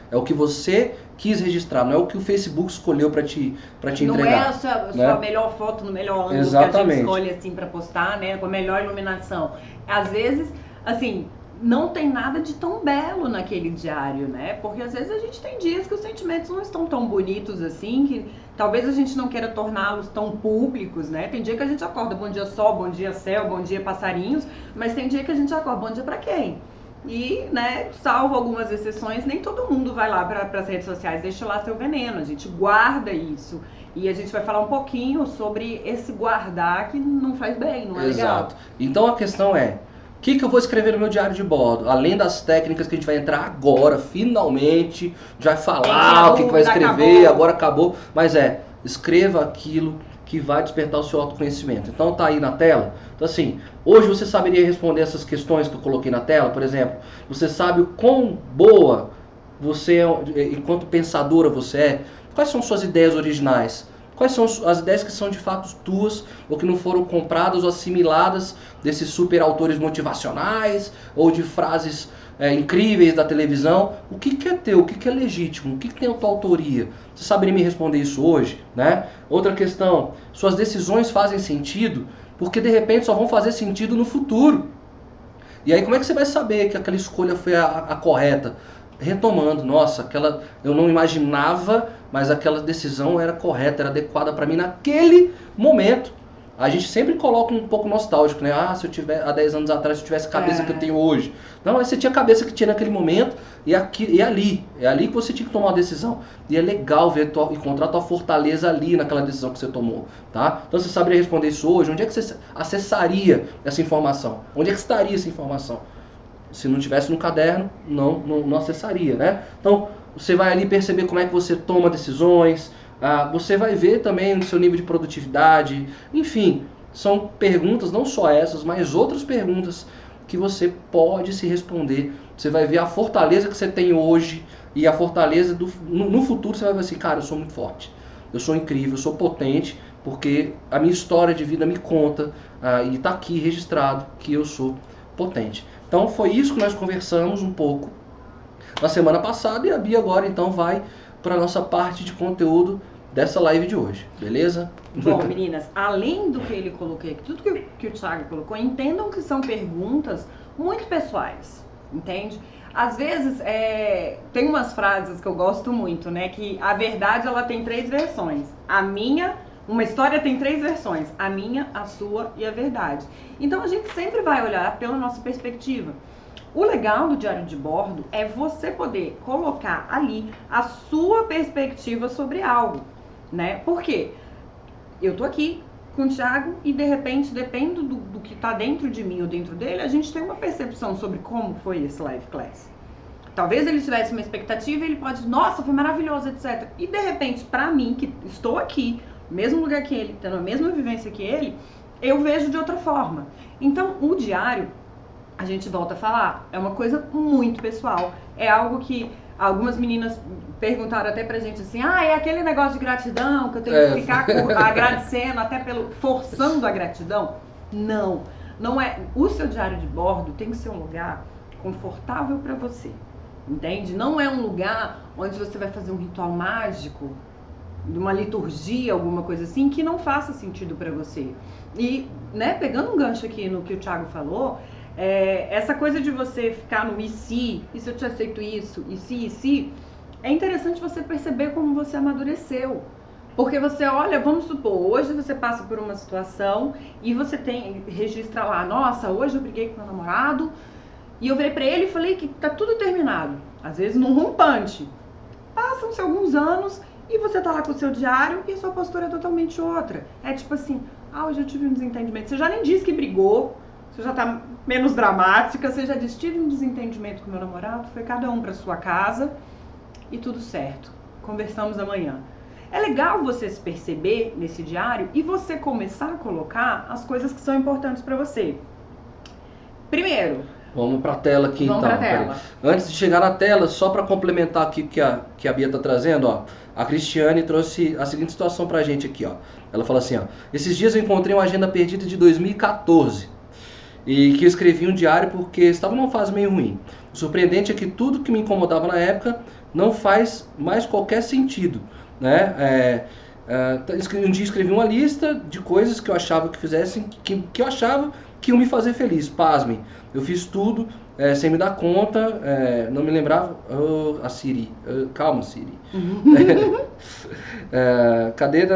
É 0.10 0.18
o 0.18 0.24
que 0.24 0.34
você 0.34 0.96
quis 1.22 1.40
registrar, 1.40 1.86
não 1.86 1.94
é 1.94 1.98
o 1.98 2.08
que 2.08 2.18
o 2.18 2.20
Facebook 2.20 2.72
escolheu 2.72 3.12
para 3.12 3.22
te, 3.22 3.56
pra 3.80 3.92
te 3.92 4.04
entregar. 4.04 4.32
Não 4.32 4.38
é 4.38 4.48
a 4.48 4.54
sua, 4.54 4.72
a 4.72 4.92
sua 4.92 5.14
né? 5.14 5.20
melhor 5.20 5.56
foto 5.56 5.86
no 5.86 5.92
melhor 5.92 6.26
ângulo 6.26 6.40
Exatamente. 6.40 6.72
que 6.72 6.80
a 6.80 6.84
gente 6.84 7.00
escolhe 7.00 7.30
assim 7.30 7.52
para 7.52 7.68
postar, 7.68 8.18
né? 8.18 8.38
Com 8.38 8.48
a 8.48 8.50
melhor 8.50 8.84
iluminação. 8.84 9.52
Às 9.88 10.10
vezes, 10.10 10.52
assim, 10.84 11.28
não 11.62 11.90
tem 11.90 12.10
nada 12.10 12.40
de 12.40 12.56
tão 12.56 12.84
belo 12.84 13.30
naquele 13.30 13.70
diário, 13.70 14.28
né? 14.28 14.58
Porque 14.64 14.82
às 14.82 14.94
vezes 14.94 15.12
a 15.12 15.20
gente 15.20 15.40
tem 15.40 15.60
dias 15.60 15.86
que 15.86 15.94
os 15.94 16.00
sentimentos 16.00 16.50
não 16.50 16.60
estão 16.60 16.88
tão 16.88 17.06
bonitos 17.06 17.62
assim, 17.62 18.08
que 18.08 18.26
talvez 18.58 18.90
a 18.90 18.92
gente 18.92 19.16
não 19.16 19.28
queira 19.28 19.50
torná-los 19.50 20.08
tão 20.08 20.32
públicos, 20.32 21.08
né? 21.08 21.28
Tem 21.28 21.44
dia 21.44 21.56
que 21.56 21.62
a 21.62 21.68
gente 21.68 21.84
acorda, 21.84 22.16
bom 22.16 22.32
dia 22.32 22.48
sol, 22.48 22.78
bom 22.78 22.90
dia 22.90 23.14
céu, 23.14 23.48
bom 23.48 23.62
dia 23.62 23.80
passarinhos, 23.80 24.44
mas 24.76 24.96
tem 24.96 25.08
dia 25.08 25.24
que 25.24 25.32
a 25.32 25.36
gente 25.36 25.54
acorda, 25.54 25.88
bom 25.88 25.94
dia 25.94 26.04
para 26.04 26.18
quem? 26.18 26.58
E, 27.06 27.48
né, 27.52 27.90
salvo 28.04 28.36
algumas 28.36 28.72
exceções, 28.72 29.26
nem 29.26 29.40
todo 29.40 29.72
mundo 29.72 29.94
vai 29.94 30.10
lá 30.10 30.24
para 30.24 30.60
as 30.60 30.68
redes 30.68 30.86
sociais, 30.86 31.22
deixa 31.22 31.46
lá 31.46 31.64
seu 31.64 31.76
veneno, 31.76 32.20
a 32.20 32.24
gente 32.24 32.48
guarda 32.48 33.12
isso. 33.12 33.60
E 33.96 34.08
a 34.08 34.14
gente 34.14 34.32
vai 34.32 34.44
falar 34.44 34.60
um 34.62 34.68
pouquinho 34.68 35.26
sobre 35.26 35.82
esse 35.84 36.12
guardar 36.12 36.90
que 36.90 36.98
não 36.98 37.36
faz 37.36 37.58
bem, 37.58 37.88
não 37.88 38.00
é 38.00 38.08
Exato. 38.08 38.56
legal. 38.56 38.68
Então 38.80 39.08
a 39.08 39.16
questão 39.16 39.56
é, 39.56 39.80
o 40.18 40.22
que, 40.22 40.38
que 40.38 40.46
eu 40.46 40.50
vou 40.50 40.60
escrever 40.60 40.94
no 40.94 41.00
meu 41.00 41.10
diário 41.10 41.34
de 41.34 41.44
bordo? 41.44 41.90
Além 41.90 42.16
das 42.16 42.42
técnicas 42.42 42.88
que 42.88 42.94
a 42.94 42.98
gente 42.98 43.08
vai 43.08 43.18
entrar 43.18 43.44
agora, 43.44 43.98
finalmente, 43.98 45.16
já 45.40 45.56
vai 45.56 45.64
falar 45.64 46.32
o 46.32 46.36
que, 46.36 46.44
que 46.44 46.52
vai 46.52 46.62
escrever, 46.62 47.26
acabou. 47.26 47.28
agora 47.28 47.52
acabou. 47.52 47.96
Mas 48.14 48.36
é, 48.36 48.62
escreva 48.86 49.42
aquilo 49.42 50.00
que 50.24 50.40
vai 50.40 50.62
despertar 50.62 51.00
o 51.00 51.04
seu 51.04 51.20
autoconhecimento. 51.20 51.90
Então 51.90 52.14
tá 52.14 52.28
aí 52.28 52.40
na 52.40 52.52
tela. 52.52 52.94
Então 53.22 53.30
assim, 53.30 53.60
hoje 53.86 54.08
você 54.08 54.26
saberia 54.26 54.66
responder 54.66 55.02
essas 55.02 55.24
questões 55.24 55.68
que 55.68 55.76
eu 55.76 55.80
coloquei 55.80 56.10
na 56.10 56.22
tela, 56.22 56.50
por 56.50 56.64
exemplo, 56.64 56.98
você 57.30 57.48
sabe 57.48 57.80
o 57.80 57.86
quão 57.86 58.40
boa 58.56 59.12
você 59.60 59.98
é, 60.36 60.44
enquanto 60.46 60.88
pensadora 60.88 61.48
você 61.48 61.78
é, 61.78 62.02
quais 62.34 62.50
são 62.50 62.64
suas 62.64 62.82
ideias 62.82 63.14
originais, 63.14 63.88
quais 64.16 64.32
são 64.32 64.46
as 64.46 64.80
ideias 64.80 65.04
que 65.04 65.12
são 65.12 65.30
de 65.30 65.38
fato 65.38 65.76
tuas, 65.84 66.24
ou 66.50 66.58
que 66.58 66.66
não 66.66 66.76
foram 66.76 67.06
compradas 67.06 67.62
ou 67.62 67.70
assimiladas 67.70 68.56
desses 68.82 69.10
super 69.10 69.40
autores 69.40 69.78
motivacionais, 69.78 70.92
ou 71.16 71.30
de 71.30 71.44
frases 71.44 72.10
é, 72.40 72.52
incríveis 72.52 73.14
da 73.14 73.24
televisão. 73.24 73.94
O 74.10 74.18
que, 74.18 74.36
que 74.36 74.50
é 74.50 74.56
teu? 74.56 74.80
O 74.80 74.84
que, 74.84 74.96
que 74.96 75.08
é 75.08 75.12
legítimo? 75.12 75.76
O 75.76 75.78
que, 75.78 75.90
que 75.90 76.00
tem 76.00 76.10
a 76.10 76.14
tua 76.16 76.30
autoria? 76.30 76.90
Você 77.14 77.24
saberia 77.24 77.54
me 77.54 77.62
responder 77.62 78.00
isso 78.00 78.26
hoje? 78.26 78.60
Né? 78.76 79.06
Outra 79.30 79.54
questão, 79.54 80.14
suas 80.34 80.56
decisões 80.56 81.12
fazem 81.12 81.38
sentido? 81.38 82.08
Porque 82.42 82.60
de 82.60 82.72
repente 82.72 83.06
só 83.06 83.14
vão 83.14 83.28
fazer 83.28 83.52
sentido 83.52 83.96
no 83.96 84.04
futuro. 84.04 84.68
E 85.64 85.72
aí 85.72 85.84
como 85.84 85.94
é 85.94 86.00
que 86.00 86.06
você 86.08 86.14
vai 86.16 86.26
saber 86.26 86.70
que 86.70 86.76
aquela 86.76 86.98
escolha 86.98 87.36
foi 87.36 87.54
a, 87.54 87.68
a 87.68 87.96
correta? 87.96 88.56
Retomando, 88.98 89.64
nossa, 89.64 90.02
aquela 90.02 90.42
eu 90.64 90.74
não 90.74 90.90
imaginava, 90.90 91.90
mas 92.12 92.32
aquela 92.32 92.60
decisão 92.60 93.20
era 93.20 93.32
correta, 93.32 93.84
era 93.84 93.90
adequada 93.92 94.34
para 94.34 94.48
mim 94.48 94.56
naquele 94.56 95.36
momento. 95.56 96.12
A 96.62 96.70
gente 96.70 96.88
sempre 96.88 97.16
coloca 97.16 97.56
um 97.56 97.68
pouco 97.68 97.90
nostálgico, 97.90 98.44
né? 98.44 98.52
Ah, 98.52 98.76
se 98.76 98.86
eu 98.86 98.92
tiver 98.92 99.20
há 99.24 99.32
10 99.32 99.56
anos 99.56 99.72
atrás, 99.72 99.98
se 99.98 100.04
eu 100.04 100.06
tivesse 100.06 100.28
a 100.28 100.30
cabeça 100.30 100.62
é. 100.62 100.66
que 100.66 100.72
eu 100.72 100.78
tenho 100.78 100.96
hoje. 100.96 101.34
Não, 101.66 101.74
mas 101.74 101.88
você 101.88 101.98
tinha 101.98 102.12
a 102.12 102.14
cabeça 102.14 102.46
que 102.46 102.54
tinha 102.54 102.68
naquele 102.68 102.92
momento 102.92 103.36
e, 103.66 103.74
aqui, 103.74 104.06
e 104.08 104.22
ali. 104.22 104.64
É 104.80 104.86
ali 104.86 105.08
que 105.08 105.14
você 105.16 105.34
tinha 105.34 105.48
que 105.48 105.52
tomar 105.52 105.70
uma 105.70 105.74
decisão. 105.74 106.20
E 106.48 106.56
é 106.56 106.62
legal 106.62 107.10
ver 107.10 107.32
tua, 107.32 107.52
encontrar 107.52 107.88
tua 107.88 108.02
fortaleza 108.02 108.70
ali 108.70 108.96
naquela 108.96 109.24
decisão 109.24 109.50
que 109.50 109.58
você 109.58 109.66
tomou, 109.66 110.08
tá? 110.32 110.62
Então 110.68 110.80
você 110.80 110.88
saberia 110.88 111.18
responder 111.18 111.48
isso 111.48 111.68
hoje? 111.68 111.90
Onde 111.90 112.04
é 112.04 112.06
que 112.06 112.14
você 112.14 112.36
acessaria 112.54 113.46
essa 113.66 113.82
informação? 113.82 114.42
Onde 114.56 114.70
é 114.70 114.74
que 114.74 114.80
estaria 114.80 115.16
essa 115.16 115.28
informação? 115.28 115.80
Se 116.52 116.68
não 116.68 116.80
tivesse 116.80 117.12
no 117.12 117.18
caderno, 117.18 117.72
não, 117.88 118.20
não, 118.20 118.42
não 118.42 118.58
acessaria, 118.58 119.16
né? 119.16 119.46
Então, 119.60 119.88
você 120.16 120.36
vai 120.36 120.52
ali 120.52 120.68
perceber 120.68 121.06
como 121.06 121.20
é 121.20 121.26
que 121.26 121.34
você 121.34 121.56
toma 121.56 121.90
decisões, 121.90 122.72
ah, 123.02 123.26
você 123.26 123.58
vai 123.58 123.74
ver 123.74 124.00
também 124.00 124.38
o 124.38 124.44
seu 124.44 124.60
nível 124.60 124.78
de 124.78 124.84
produtividade, 124.84 125.88
enfim, 126.14 126.66
são 126.94 127.32
perguntas, 127.40 127.92
não 127.92 128.06
só 128.06 128.30
essas, 128.30 128.64
mas 128.64 128.94
outras 128.94 129.24
perguntas 129.24 129.88
que 130.28 130.38
você 130.38 130.74
pode 130.92 131.34
se 131.34 131.48
responder. 131.48 132.14
Você 132.38 132.50
vai 132.50 132.68
ver 132.68 132.78
a 132.78 132.86
fortaleza 132.86 133.48
que 133.48 133.58
você 133.58 133.68
tem 133.68 133.92
hoje 133.92 134.46
e 134.76 134.86
a 134.88 134.94
fortaleza 134.94 135.54
do, 135.54 135.68
no, 135.88 136.10
no 136.10 136.22
futuro 136.22 136.58
você 136.58 136.66
vai 136.66 136.74
ver 136.74 136.80
assim, 136.82 136.96
cara, 136.96 137.20
eu 137.20 137.24
sou 137.24 137.38
muito 137.38 137.54
forte, 137.54 137.92
eu 138.34 138.40
sou 138.40 138.56
incrível, 138.56 138.94
eu 138.94 138.98
sou 138.98 139.16
potente, 139.16 139.80
porque 140.04 140.54
a 140.70 140.80
minha 140.80 140.94
história 140.94 141.34
de 141.34 141.44
vida 141.44 141.66
me 141.66 141.78
conta 141.78 142.32
ah, 142.62 142.84
e 142.84 142.96
está 142.96 143.10
aqui 143.10 143.40
registrado 143.40 144.06
que 144.20 144.34
eu 144.34 144.46
sou 144.46 144.76
potente. 145.18 145.66
Então 145.88 146.08
foi 146.08 146.30
isso 146.30 146.54
que 146.54 146.60
nós 146.60 146.74
conversamos 146.74 147.42
um 147.42 147.52
pouco 147.52 147.90
na 148.82 148.88
semana 148.88 149.20
passada 149.20 149.68
e 149.68 149.72
a 149.72 149.78
Bia 149.78 150.00
agora 150.00 150.28
então 150.28 150.52
vai 150.52 150.82
para 151.22 151.36
a 151.36 151.38
nossa 151.38 151.62
parte 151.62 152.04
de 152.04 152.14
conteúdo 152.14 152.82
dessa 153.14 153.40
live 153.40 153.68
de 153.68 153.76
hoje, 153.76 154.08
beleza? 154.20 154.72
Bom, 154.96 155.24
meninas, 155.24 155.70
além 155.76 156.32
do 156.32 156.40
que 156.40 156.54
ele 156.54 156.72
colocou 156.72 157.10
aqui, 157.10 157.22
tudo 157.24 157.44
que, 157.44 157.66
que 157.78 157.88
o 157.88 157.92
Thiago 157.92 158.26
colocou, 158.26 158.56
entendam 158.56 159.10
que 159.10 159.22
são 159.22 159.42
perguntas 159.42 160.28
muito 160.58 160.86
pessoais, 160.86 161.66
entende? 161.94 162.40
Às 162.74 162.96
vezes, 162.96 163.42
é, 163.42 164.18
tem 164.32 164.48
umas 164.48 164.74
frases 164.74 165.20
que 165.20 165.28
eu 165.28 165.36
gosto 165.36 165.74
muito, 165.74 166.10
né? 166.10 166.30
Que 166.30 166.58
a 166.62 166.74
verdade, 166.74 167.28
ela 167.28 167.44
tem 167.44 167.66
três 167.66 167.90
versões. 167.90 168.48
A 168.66 168.82
minha, 168.82 169.36
uma 169.68 169.84
história 169.84 170.22
tem 170.22 170.40
três 170.40 170.62
versões. 170.62 171.10
A 171.20 171.30
minha, 171.30 171.68
a 171.74 171.84
sua 171.86 172.32
e 172.38 172.46
a 172.46 172.52
verdade. 172.52 173.06
Então, 173.42 173.62
a 173.62 173.68
gente 173.68 173.92
sempre 173.94 174.22
vai 174.22 174.42
olhar 174.42 174.80
pela 174.80 174.96
nossa 174.96 175.20
perspectiva. 175.20 175.94
O 176.56 176.64
legal 176.64 177.10
do 177.10 177.18
diário 177.18 177.46
de 177.46 177.58
bordo 177.58 178.06
é 178.10 178.26
você 178.26 178.72
poder 178.72 179.18
colocar 179.26 179.88
ali 179.90 180.34
a 180.50 180.64
sua 180.64 181.26
perspectiva 181.26 182.08
sobre 182.08 182.42
algo 182.42 182.82
né? 183.32 183.58
Por 183.58 183.82
quê? 183.82 184.12
Eu 185.02 185.16
tô 185.16 185.24
aqui 185.24 185.64
com 185.96 186.04
o 186.04 186.10
Thiago 186.10 186.56
e 186.64 186.72
de 186.72 186.84
repente, 186.84 187.34
depende 187.34 187.82
do, 187.82 187.96
do 187.96 188.20
que 188.20 188.36
tá 188.36 188.54
dentro 188.54 188.90
de 188.90 189.04
mim 189.04 189.22
ou 189.22 189.28
dentro 189.28 189.56
dele, 189.56 189.82
a 189.82 189.88
gente 189.88 190.12
tem 190.12 190.22
uma 190.22 190.36
percepção 190.36 190.96
sobre 190.96 191.20
como 191.20 191.56
foi 191.56 191.84
esse 191.84 192.02
live 192.02 192.26
class. 192.28 192.70
Talvez 193.36 193.66
ele 193.66 193.82
tivesse 193.82 194.12
uma 194.12 194.22
expectativa 194.22 194.84
e 194.84 194.90
ele 194.90 194.96
pode, 194.98 195.28
nossa, 195.28 195.64
foi 195.64 195.74
maravilhoso, 195.74 196.30
etc. 196.30 196.68
E 196.78 196.88
de 196.88 196.98
repente, 196.98 197.44
para 197.46 197.72
mim, 197.72 197.96
que 197.98 198.14
estou 198.26 198.58
aqui, 198.58 199.02
mesmo 199.30 199.62
lugar 199.62 199.82
que 199.84 199.96
ele, 199.96 200.16
tendo 200.22 200.36
a 200.36 200.42
mesma 200.42 200.70
vivência 200.70 201.10
que 201.10 201.24
ele, 201.24 201.56
eu 202.02 202.20
vejo 202.22 202.50
de 202.50 202.58
outra 202.58 202.78
forma. 202.78 203.28
Então, 203.60 203.96
o 204.02 204.16
diário, 204.16 204.70
a 205.38 205.46
gente 205.46 205.70
volta 205.70 205.94
a 205.94 205.98
falar, 205.98 206.48
é 206.52 206.60
uma 206.60 206.72
coisa 206.72 207.08
muito 207.14 207.62
pessoal. 207.62 208.14
É 208.38 208.50
algo 208.50 208.80
que 208.80 209.10
algumas 209.42 209.76
meninas 209.76 210.20
perguntaram 210.60 211.10
até 211.10 211.24
pra 211.24 211.40
gente 211.40 211.62
assim, 211.62 211.82
ah, 211.82 212.06
é 212.06 212.14
aquele 212.14 212.44
negócio 212.44 212.74
de 212.74 212.80
gratidão 212.86 213.50
que 213.50 213.58
eu 213.58 213.62
tenho 213.64 213.76
é. 213.76 213.94
que 213.94 214.02
ficar 214.02 214.28
agradecendo, 214.56 215.40
até 215.40 215.58
pelo 215.60 215.90
forçando 215.94 216.66
a 216.68 216.72
gratidão? 216.72 217.38
Não, 217.72 218.22
não 218.60 218.80
é. 218.80 219.00
O 219.16 219.28
seu 219.30 219.48
diário 219.48 219.78
de 219.78 219.88
bordo 219.88 220.32
tem 220.34 220.52
que 220.52 220.58
ser 220.58 220.70
um 220.70 220.78
lugar 220.78 221.26
confortável 221.64 222.38
para 222.38 222.54
você, 222.54 222.92
entende? 223.48 223.94
Não 223.94 224.22
é 224.22 224.30
um 224.30 224.42
lugar 224.42 225.02
onde 225.18 225.40
você 225.40 225.58
vai 225.58 225.72
fazer 225.72 225.92
um 225.92 225.98
ritual 225.98 226.30
mágico, 226.30 227.10
de 227.84 227.98
uma 227.98 228.14
liturgia, 228.14 228.94
alguma 228.94 229.24
coisa 229.24 229.44
assim, 229.44 229.70
que 229.70 229.82
não 229.82 229.98
faça 229.98 230.34
sentido 230.34 230.76
para 230.76 230.92
você. 230.92 231.34
E, 231.76 232.08
né, 232.32 232.54
pegando 232.54 232.94
um 232.94 232.98
gancho 232.98 233.26
aqui 233.26 233.50
no 233.50 233.64
que 233.64 233.74
o 233.74 233.78
Thiago 233.78 234.06
falou, 234.12 234.60
é, 234.98 235.48
essa 235.50 235.74
coisa 235.74 236.02
de 236.02 236.12
você 236.12 236.52
ficar 236.52 236.86
no 236.86 237.00
e 237.00 237.10
se, 237.10 237.64
e 237.74 237.80
se 237.80 237.90
eu 237.90 237.96
te 237.96 238.06
aceito 238.06 238.42
isso, 238.42 238.86
e 238.90 238.98
se, 238.98 239.26
e 239.26 239.30
se, 239.30 239.74
é 240.24 240.32
interessante 240.32 240.82
você 240.82 241.02
perceber 241.02 241.52
como 241.52 241.74
você 241.74 241.98
amadureceu. 241.98 242.84
Porque 243.36 243.60
você 243.60 243.86
olha, 243.86 244.20
vamos 244.20 244.46
supor, 244.46 244.74
hoje 244.74 245.14
você 245.14 245.34
passa 245.34 245.64
por 245.64 245.80
uma 245.80 245.96
situação 245.96 246.74
e 247.02 247.14
você 247.14 247.38
tem 247.38 247.82
registra 247.88 248.44
lá, 248.44 248.66
nossa, 248.66 249.10
hoje 249.10 249.36
eu 249.36 249.42
briguei 249.42 249.70
com 249.70 249.78
meu 249.78 249.88
namorado 249.88 250.52
e 251.22 251.30
eu 251.30 251.36
virei 251.36 251.52
para 251.52 251.64
ele 251.64 251.86
e 251.86 251.92
falei 251.92 252.16
que 252.16 252.28
tá 252.28 252.50
tudo 252.50 252.76
terminado. 252.76 253.38
Às 253.64 253.78
vezes 253.78 253.96
num 253.96 254.14
rompante. 254.14 254.88
Passam-se 255.56 256.02
alguns 256.02 256.36
anos 256.36 256.82
e 257.10 257.18
você 257.20 257.40
tá 257.40 257.52
lá 257.52 257.62
com 257.62 257.72
o 257.72 257.76
seu 257.76 257.92
diário 257.92 258.44
e 258.48 258.54
a 258.54 258.58
sua 258.58 258.72
postura 258.72 259.06
é 259.06 259.10
totalmente 259.10 259.62
outra. 259.62 260.06
É 260.24 260.34
tipo 260.34 260.54
assim, 260.54 260.82
ah, 261.14 261.28
hoje 261.28 261.40
eu 261.40 261.46
tive 261.46 261.66
um 261.68 261.74
desentendimento. 261.74 262.30
Você 262.30 262.38
já 262.38 262.50
nem 262.50 262.64
disse 262.64 262.84
que 262.84 262.92
brigou, 262.92 263.58
você 263.92 264.04
já 264.04 264.14
tá 264.14 264.42
menos 264.66 264.96
dramática, 264.96 265.70
você 265.70 265.86
já 265.86 265.96
disse, 265.96 266.18
tive 266.18 266.40
um 266.40 266.48
desentendimento 266.48 267.22
com 267.24 267.32
meu 267.32 267.40
namorado, 267.40 267.90
foi 267.90 268.04
cada 268.04 268.30
um 268.30 268.42
para 268.42 268.54
sua 268.54 268.78
casa 268.78 269.34
e 270.10 270.18
tudo 270.18 270.40
certo. 270.40 270.92
Conversamos 271.22 271.78
amanhã. 271.78 272.20
É 272.72 272.80
legal 272.80 273.22
você 273.22 273.50
se 273.50 273.60
perceber 273.60 274.34
nesse 274.38 274.64
diário 274.64 275.10
e 275.14 275.22
você 275.22 275.58
começar 275.58 276.14
a 276.14 276.18
colocar 276.18 276.88
as 276.90 277.04
coisas 277.04 277.34
que 277.34 277.42
são 277.42 277.54
importantes 277.54 278.02
para 278.02 278.16
você. 278.16 278.56
Primeiro, 279.90 280.46
Vamos 280.74 281.02
para 281.02 281.12
a 281.12 281.16
tela 281.18 281.50
aqui 281.50 281.66
Vamos 281.66 281.84
então. 281.84 282.00
Tela. 282.00 282.38
Antes 282.64 282.90
de 282.90 282.96
chegar 282.96 283.20
na 283.20 283.32
tela, 283.32 283.68
só 283.68 283.90
para 283.90 284.04
complementar 284.04 284.68
aqui 284.68 284.84
que 284.84 285.02
a, 285.02 285.20
que 285.36 285.50
a 285.50 285.52
Bia 285.52 285.66
está 285.66 285.80
trazendo, 285.80 286.30
ó, 286.30 286.46
a 286.74 286.86
Cristiane 286.86 287.44
trouxe 287.44 287.98
a 288.00 288.06
seguinte 288.06 288.32
situação 288.32 288.66
para 288.66 288.78
a 288.78 288.84
gente 288.84 289.06
aqui. 289.06 289.26
Ó. 289.26 289.34
Ela 289.74 289.84
fala 289.84 290.00
assim: 290.00 290.16
ó, 290.16 290.22
Esses 290.54 290.78
dias 290.78 290.96
eu 290.96 291.02
encontrei 291.04 291.36
uma 291.36 291.44
agenda 291.44 291.68
perdida 291.68 292.06
de 292.06 292.16
2014 292.16 293.41
e 294.06 294.34
que 294.34 294.46
eu 294.46 294.48
escrevi 294.48 294.88
um 294.88 294.94
diário 294.94 295.30
porque 295.30 295.62
estava 295.62 295.96
numa 295.96 296.10
fase 296.10 296.32
meio 296.32 296.50
ruim. 296.50 296.80
O 297.14 297.18
surpreendente 297.18 297.72
é 297.72 297.76
que 297.76 297.86
tudo 297.86 298.20
que 298.20 298.32
me 298.32 298.40
incomodava 298.40 298.88
na 298.88 298.98
época 298.98 299.42
não 299.74 299.92
faz 299.92 300.48
mais 300.58 300.86
qualquer 300.86 301.22
sentido. 301.22 301.82
Né? 302.20 302.56
É, 302.58 303.06
é, 303.48 304.26
um 304.26 304.32
dia 304.32 304.44
escrevi 304.44 304.72
uma 304.72 304.86
lista 304.86 305.36
de 305.36 305.60
coisas 305.60 306.00
que 306.00 306.10
eu 306.10 306.16
achava 306.16 306.50
que 306.50 306.58
fizessem, 306.58 307.06
que, 307.24 307.44
que 307.54 307.62
eu 307.62 307.68
achava 307.68 308.12
que 308.40 308.52
iam 308.52 308.58
me 308.58 308.66
fazer 308.66 308.94
feliz. 308.94 309.30
Pasmem, 309.30 309.80
eu 310.14 310.22
fiz 310.22 310.46
tudo 310.46 310.88
é, 311.18 311.36
sem 311.36 311.50
me 311.50 311.58
dar 311.58 311.76
conta, 311.76 312.42
é, 312.44 312.90
não 312.90 313.04
me 313.04 313.12
lembrava. 313.12 313.56
Oh, 313.70 314.18
a 314.24 314.30
Siri, 314.30 314.72
oh, 314.88 315.08
calma, 315.10 315.42
Siri. 315.44 315.74
Uhum. 315.94 316.78
É, 317.74 318.34
cadê? 318.36 318.68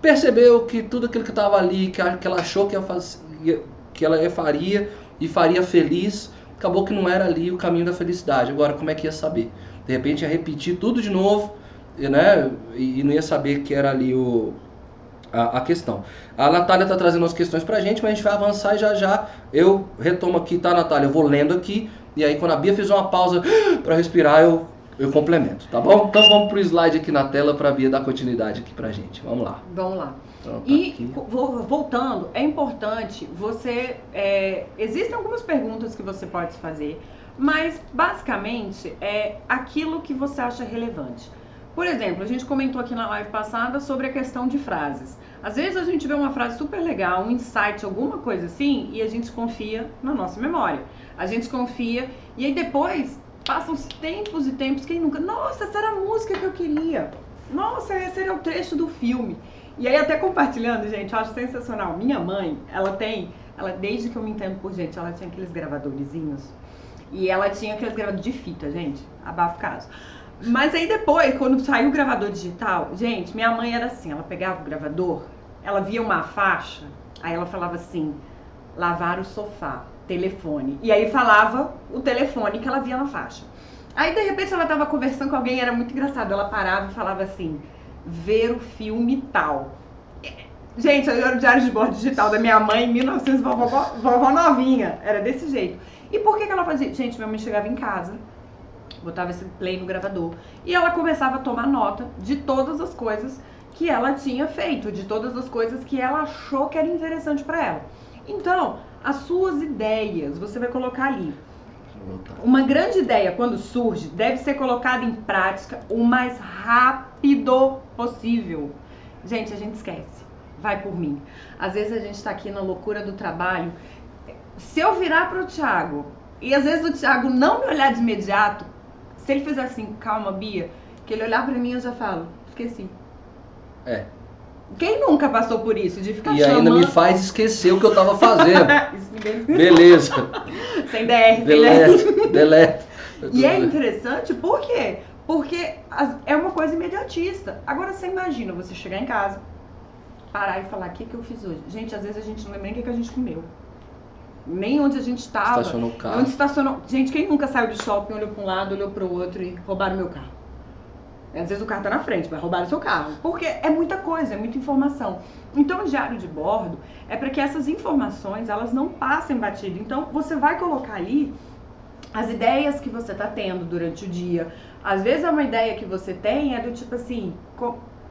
Percebeu 0.00 0.64
que 0.64 0.82
tudo 0.82 1.06
aquilo 1.06 1.22
que 1.22 1.30
estava 1.30 1.58
ali, 1.58 1.88
que, 1.88 2.02
que 2.16 2.26
ela 2.26 2.40
achou 2.40 2.66
que, 2.66 2.74
ia 2.74 2.80
fazer, 2.80 3.62
que 4.00 4.04
ela 4.06 4.30
faria 4.30 4.88
e 5.20 5.28
faria 5.28 5.62
feliz, 5.62 6.32
acabou 6.56 6.86
que 6.86 6.92
não 6.94 7.06
era 7.06 7.26
ali 7.26 7.50
o 7.50 7.58
caminho 7.58 7.84
da 7.84 7.92
felicidade. 7.92 8.50
Agora, 8.50 8.72
como 8.72 8.88
é 8.88 8.94
que 8.94 9.06
ia 9.06 9.12
saber? 9.12 9.52
De 9.86 9.92
repente 9.92 10.22
ia 10.22 10.28
repetir 10.28 10.76
tudo 10.76 11.02
de 11.02 11.10
novo, 11.10 11.54
né? 11.98 12.50
E 12.74 13.02
não 13.02 13.12
ia 13.12 13.20
saber 13.20 13.60
que 13.60 13.74
era 13.74 13.90
ali 13.90 14.14
o, 14.14 14.54
a, 15.30 15.58
a 15.58 15.60
questão. 15.60 16.02
A 16.38 16.50
Natália 16.50 16.84
está 16.84 16.96
trazendo 16.96 17.26
as 17.26 17.34
questões 17.34 17.62
para 17.62 17.76
a 17.76 17.80
gente, 17.82 18.02
mas 18.02 18.12
a 18.12 18.14
gente 18.14 18.24
vai 18.24 18.32
avançar 18.32 18.74
e 18.74 18.78
já 18.78 18.94
já 18.94 19.28
eu 19.52 19.86
retomo 19.98 20.38
aqui, 20.38 20.56
tá, 20.56 20.72
Natália? 20.72 21.06
Eu 21.06 21.12
vou 21.12 21.24
lendo 21.24 21.52
aqui, 21.52 21.90
e 22.16 22.24
aí 22.24 22.36
quando 22.36 22.52
a 22.52 22.56
Bia 22.56 22.72
fizer 22.72 22.94
uma 22.94 23.08
pausa 23.08 23.42
para 23.84 23.96
respirar, 23.96 24.40
eu, 24.40 24.66
eu 24.98 25.12
complemento, 25.12 25.68
tá 25.70 25.78
bom? 25.78 26.06
Então 26.08 26.26
vamos 26.26 26.48
para 26.48 26.56
o 26.56 26.60
slide 26.60 26.96
aqui 26.96 27.12
na 27.12 27.24
tela 27.24 27.52
para 27.52 27.68
a 27.68 27.72
Bia 27.72 27.90
dar 27.90 28.00
continuidade 28.00 28.60
aqui 28.60 28.72
para 28.72 28.88
a 28.88 28.92
gente. 28.92 29.20
Vamos 29.20 29.44
lá. 29.44 29.62
Vamos 29.74 29.98
lá. 29.98 30.14
Então, 30.40 30.60
tá 30.60 30.66
e 30.66 30.90
aqui. 30.90 31.04
voltando, 31.04 32.30
é 32.32 32.42
importante 32.42 33.26
você. 33.26 33.96
É, 34.12 34.66
existem 34.78 35.14
algumas 35.14 35.42
perguntas 35.42 35.94
que 35.94 36.02
você 36.02 36.26
pode 36.26 36.54
fazer, 36.54 37.00
mas 37.38 37.80
basicamente 37.92 38.96
é 39.00 39.36
aquilo 39.48 40.00
que 40.00 40.14
você 40.14 40.40
acha 40.40 40.64
relevante. 40.64 41.30
Por 41.74 41.86
exemplo, 41.86 42.22
a 42.22 42.26
gente 42.26 42.44
comentou 42.44 42.80
aqui 42.80 42.94
na 42.94 43.08
live 43.08 43.30
passada 43.30 43.78
sobre 43.80 44.08
a 44.08 44.12
questão 44.12 44.48
de 44.48 44.58
frases. 44.58 45.16
Às 45.42 45.56
vezes 45.56 45.76
a 45.76 45.84
gente 45.84 46.06
vê 46.06 46.14
uma 46.14 46.32
frase 46.32 46.58
super 46.58 46.80
legal, 46.80 47.24
um 47.24 47.30
insight, 47.30 47.84
alguma 47.84 48.18
coisa 48.18 48.46
assim, 48.46 48.90
e 48.92 49.00
a 49.00 49.06
gente 49.06 49.30
confia 49.30 49.90
na 50.02 50.12
nossa 50.12 50.40
memória. 50.40 50.82
A 51.16 51.26
gente 51.26 51.48
confia 51.48 52.10
e 52.36 52.44
aí 52.44 52.52
depois 52.52 53.18
passam 53.46 53.74
os 53.74 53.84
tempos 53.84 54.46
e 54.46 54.52
tempos, 54.52 54.84
quem 54.84 55.00
nunca. 55.00 55.20
Nossa, 55.20 55.64
essa 55.64 55.78
era 55.78 55.90
a 55.92 55.94
música 55.96 56.36
que 56.36 56.44
eu 56.44 56.52
queria. 56.52 57.10
Nossa, 57.52 57.96
esse 57.96 58.20
era 58.20 58.34
o 58.34 58.38
trecho 58.38 58.76
do 58.76 58.88
filme. 58.88 59.36
E 59.80 59.88
aí 59.88 59.96
até 59.96 60.18
compartilhando, 60.18 60.86
gente, 60.90 61.14
eu 61.14 61.18
acho 61.18 61.32
sensacional. 61.32 61.96
Minha 61.96 62.20
mãe, 62.20 62.58
ela 62.70 62.92
tem, 62.98 63.32
ela 63.56 63.70
desde 63.70 64.10
que 64.10 64.16
eu 64.16 64.22
me 64.22 64.30
entendo 64.30 64.60
por 64.60 64.74
gente, 64.74 64.98
ela 64.98 65.10
tinha 65.10 65.26
aqueles 65.26 65.50
gravadorzinhos. 65.50 66.52
E 67.10 67.30
ela 67.30 67.48
tinha 67.48 67.72
aqueles 67.72 67.94
gravadores 67.94 68.22
de 68.22 68.30
fita, 68.30 68.70
gente, 68.70 69.02
abafo 69.24 69.58
caso. 69.58 69.88
Mas 70.44 70.74
aí 70.74 70.86
depois, 70.86 71.34
quando 71.38 71.58
saiu 71.60 71.88
o 71.88 71.92
gravador 71.92 72.30
digital, 72.30 72.90
gente, 72.94 73.34
minha 73.34 73.52
mãe 73.52 73.74
era 73.74 73.86
assim, 73.86 74.12
ela 74.12 74.22
pegava 74.22 74.60
o 74.60 74.64
gravador, 74.64 75.22
ela 75.64 75.80
via 75.80 76.02
uma 76.02 76.24
faixa, 76.24 76.84
aí 77.22 77.32
ela 77.32 77.46
falava 77.46 77.76
assim, 77.76 78.14
lavar 78.76 79.18
o 79.18 79.24
sofá, 79.24 79.84
telefone. 80.06 80.78
E 80.82 80.92
aí 80.92 81.10
falava 81.10 81.72
o 81.90 82.00
telefone 82.00 82.58
que 82.58 82.68
ela 82.68 82.80
via 82.80 82.98
na 82.98 83.06
faixa. 83.06 83.44
Aí 83.96 84.14
de 84.14 84.20
repente 84.20 84.52
ela 84.52 84.66
tava 84.66 84.84
conversando 84.84 85.30
com 85.30 85.36
alguém, 85.36 85.58
era 85.58 85.72
muito 85.72 85.92
engraçado, 85.92 86.34
ela 86.34 86.50
parava 86.50 86.90
e 86.90 86.94
falava 86.94 87.22
assim, 87.22 87.58
ver 88.06 88.52
o 88.52 88.60
filme 88.60 89.22
tal. 89.32 89.72
Gente, 90.76 91.10
era 91.10 91.36
o 91.36 91.38
diário 91.38 91.62
de 91.62 91.70
bordo 91.70 91.94
digital 91.94 92.30
da 92.30 92.38
minha 92.38 92.58
mãe 92.60 92.84
em 92.84 92.92
1900, 92.92 93.42
vovó, 93.42 93.66
vovó 94.00 94.30
novinha, 94.30 94.98
era 95.02 95.20
desse 95.20 95.50
jeito. 95.50 95.78
E 96.12 96.18
por 96.20 96.38
que, 96.38 96.46
que 96.46 96.52
ela 96.52 96.64
fazia? 96.64 96.92
Gente, 96.94 97.16
minha 97.16 97.26
mãe 97.26 97.38
chegava 97.38 97.68
em 97.68 97.74
casa, 97.74 98.14
botava 99.02 99.30
esse 99.30 99.44
play 99.58 99.78
no 99.78 99.86
gravador 99.86 100.34
e 100.64 100.74
ela 100.74 100.90
começava 100.90 101.36
a 101.36 101.40
tomar 101.40 101.66
nota 101.66 102.06
de 102.18 102.36
todas 102.36 102.80
as 102.80 102.94
coisas 102.94 103.40
que 103.72 103.88
ela 103.88 104.14
tinha 104.14 104.46
feito, 104.46 104.90
de 104.90 105.04
todas 105.04 105.36
as 105.36 105.48
coisas 105.48 105.84
que 105.84 106.00
ela 106.00 106.20
achou 106.20 106.68
que 106.68 106.78
era 106.78 106.86
interessante 106.86 107.44
para 107.44 107.64
ela. 107.64 107.82
Então, 108.26 108.78
as 109.02 109.16
suas 109.16 109.62
ideias, 109.62 110.38
você 110.38 110.58
vai 110.58 110.68
colocar 110.68 111.06
ali. 111.06 111.34
Uma 112.42 112.62
grande 112.62 112.98
ideia, 112.98 113.32
quando 113.32 113.58
surge, 113.58 114.08
deve 114.08 114.38
ser 114.38 114.54
colocada 114.54 115.04
em 115.04 115.14
prática 115.14 115.80
o 115.88 116.02
mais 116.02 116.38
rápido 116.38 117.78
possível. 117.96 118.70
Gente, 119.24 119.52
a 119.52 119.56
gente 119.56 119.74
esquece. 119.74 120.24
Vai 120.60 120.80
por 120.82 120.94
mim. 120.94 121.20
Às 121.58 121.74
vezes 121.74 121.92
a 121.92 122.00
gente 122.00 122.14
está 122.14 122.30
aqui 122.30 122.50
na 122.50 122.60
loucura 122.60 123.04
do 123.04 123.12
trabalho. 123.12 123.72
Se 124.56 124.80
eu 124.80 124.94
virar 124.94 125.28
para 125.30 125.42
o 125.42 125.46
Thiago 125.46 126.06
e 126.40 126.54
às 126.54 126.64
vezes 126.64 126.88
o 126.88 126.92
Thiago 126.92 127.28
não 127.28 127.60
me 127.60 127.66
olhar 127.66 127.92
de 127.92 128.00
imediato, 128.00 128.64
se 129.16 129.32
ele 129.32 129.44
fizer 129.44 129.62
assim, 129.62 129.94
calma, 130.00 130.32
Bia, 130.32 130.70
que 131.06 131.14
ele 131.14 131.22
olhar 131.22 131.44
para 131.44 131.54
mim, 131.54 131.72
eu 131.72 131.80
já 131.80 131.92
falo, 131.92 132.26
esqueci. 132.48 132.88
É. 133.86 134.06
Quem 134.78 135.00
nunca 135.00 135.28
passou 135.28 135.60
por 135.60 135.76
isso? 135.76 136.00
De 136.00 136.14
ficar 136.14 136.34
e 136.34 136.38
chamando... 136.38 136.58
ainda 136.58 136.70
me 136.70 136.86
faz 136.86 137.24
esquecer 137.24 137.72
o 137.72 137.80
que 137.80 137.86
eu 137.86 137.94
tava 137.94 138.16
fazendo. 138.16 138.66
Beleza. 139.46 140.14
Sem 140.90 141.06
DR, 141.06 141.44
delete, 141.44 142.28
delete. 142.28 142.84
E 143.32 143.44
é 143.44 143.58
interessante 143.58 144.32
por 144.34 144.60
quê? 144.60 144.98
Porque 145.26 145.74
é 146.26 146.34
uma 146.34 146.50
coisa 146.50 146.74
imediatista. 146.74 147.60
Agora 147.66 147.92
você 147.92 148.06
imagina 148.06 148.52
você 148.52 148.74
chegar 148.74 148.98
em 148.98 149.06
casa, 149.06 149.40
parar 150.32 150.60
e 150.60 150.64
falar: 150.64 150.88
o 150.88 150.92
que, 150.92 151.04
que 151.04 151.14
eu 151.14 151.22
fiz 151.22 151.44
hoje? 151.44 151.60
Gente, 151.68 151.94
às 151.94 152.02
vezes 152.02 152.16
a 152.16 152.26
gente 152.26 152.44
não 152.44 152.52
lembra 152.52 152.62
nem 152.62 152.72
o 152.72 152.74
que, 152.76 152.82
que 152.82 152.90
a 152.90 152.94
gente 152.94 153.10
comeu. 153.10 153.44
Nem 154.46 154.80
onde 154.80 154.98
a 154.98 155.02
gente 155.02 155.18
estava. 155.18 155.60
Estacionou 155.60 155.90
o 155.90 155.94
carro. 155.94 156.20
Onde 156.20 156.30
estacionou. 156.30 156.80
Gente, 156.88 157.12
quem 157.12 157.28
nunca 157.28 157.46
saiu 157.46 157.68
do 157.68 157.82
shopping, 157.82 158.14
olhou 158.14 158.28
para 158.28 158.42
um 158.42 158.46
lado, 158.46 158.74
olhou 158.74 158.90
para 158.90 159.04
o 159.04 159.12
outro 159.12 159.42
e 159.42 159.54
roubaram 159.66 159.96
meu 159.96 160.08
carro? 160.08 160.39
Às 161.34 161.48
vezes 161.48 161.62
o 161.62 161.66
carro 161.66 161.82
tá 161.82 161.90
na 161.90 162.00
frente, 162.00 162.28
vai 162.28 162.40
roubar 162.40 162.62
o 162.62 162.66
seu 162.66 162.80
carro. 162.80 163.12
Porque 163.22 163.44
é 163.44 163.70
muita 163.70 163.96
coisa, 163.98 164.34
é 164.34 164.36
muita 164.36 164.58
informação. 164.58 165.20
Então, 165.56 165.84
o 165.84 165.88
diário 165.88 166.18
de 166.18 166.26
bordo 166.26 166.78
é 167.08 167.16
para 167.16 167.30
que 167.30 167.40
essas 167.40 167.68
informações, 167.68 168.48
elas 168.48 168.72
não 168.72 168.88
passem 168.88 169.36
batido. 169.36 169.78
Então, 169.78 170.06
você 170.12 170.34
vai 170.34 170.58
colocar 170.58 170.94
ali 170.94 171.32
as 172.12 172.28
ideias 172.30 172.80
que 172.80 172.88
você 172.88 173.14
tá 173.14 173.28
tendo 173.28 173.64
durante 173.64 174.04
o 174.04 174.08
dia. 174.08 174.52
Às 174.82 175.02
vezes, 175.02 175.24
é 175.24 175.30
uma 175.30 175.44
ideia 175.44 175.76
que 175.76 175.84
você 175.84 176.12
tem 176.12 176.56
é 176.56 176.60
do 176.60 176.72
tipo 176.72 176.96
assim, 176.96 177.32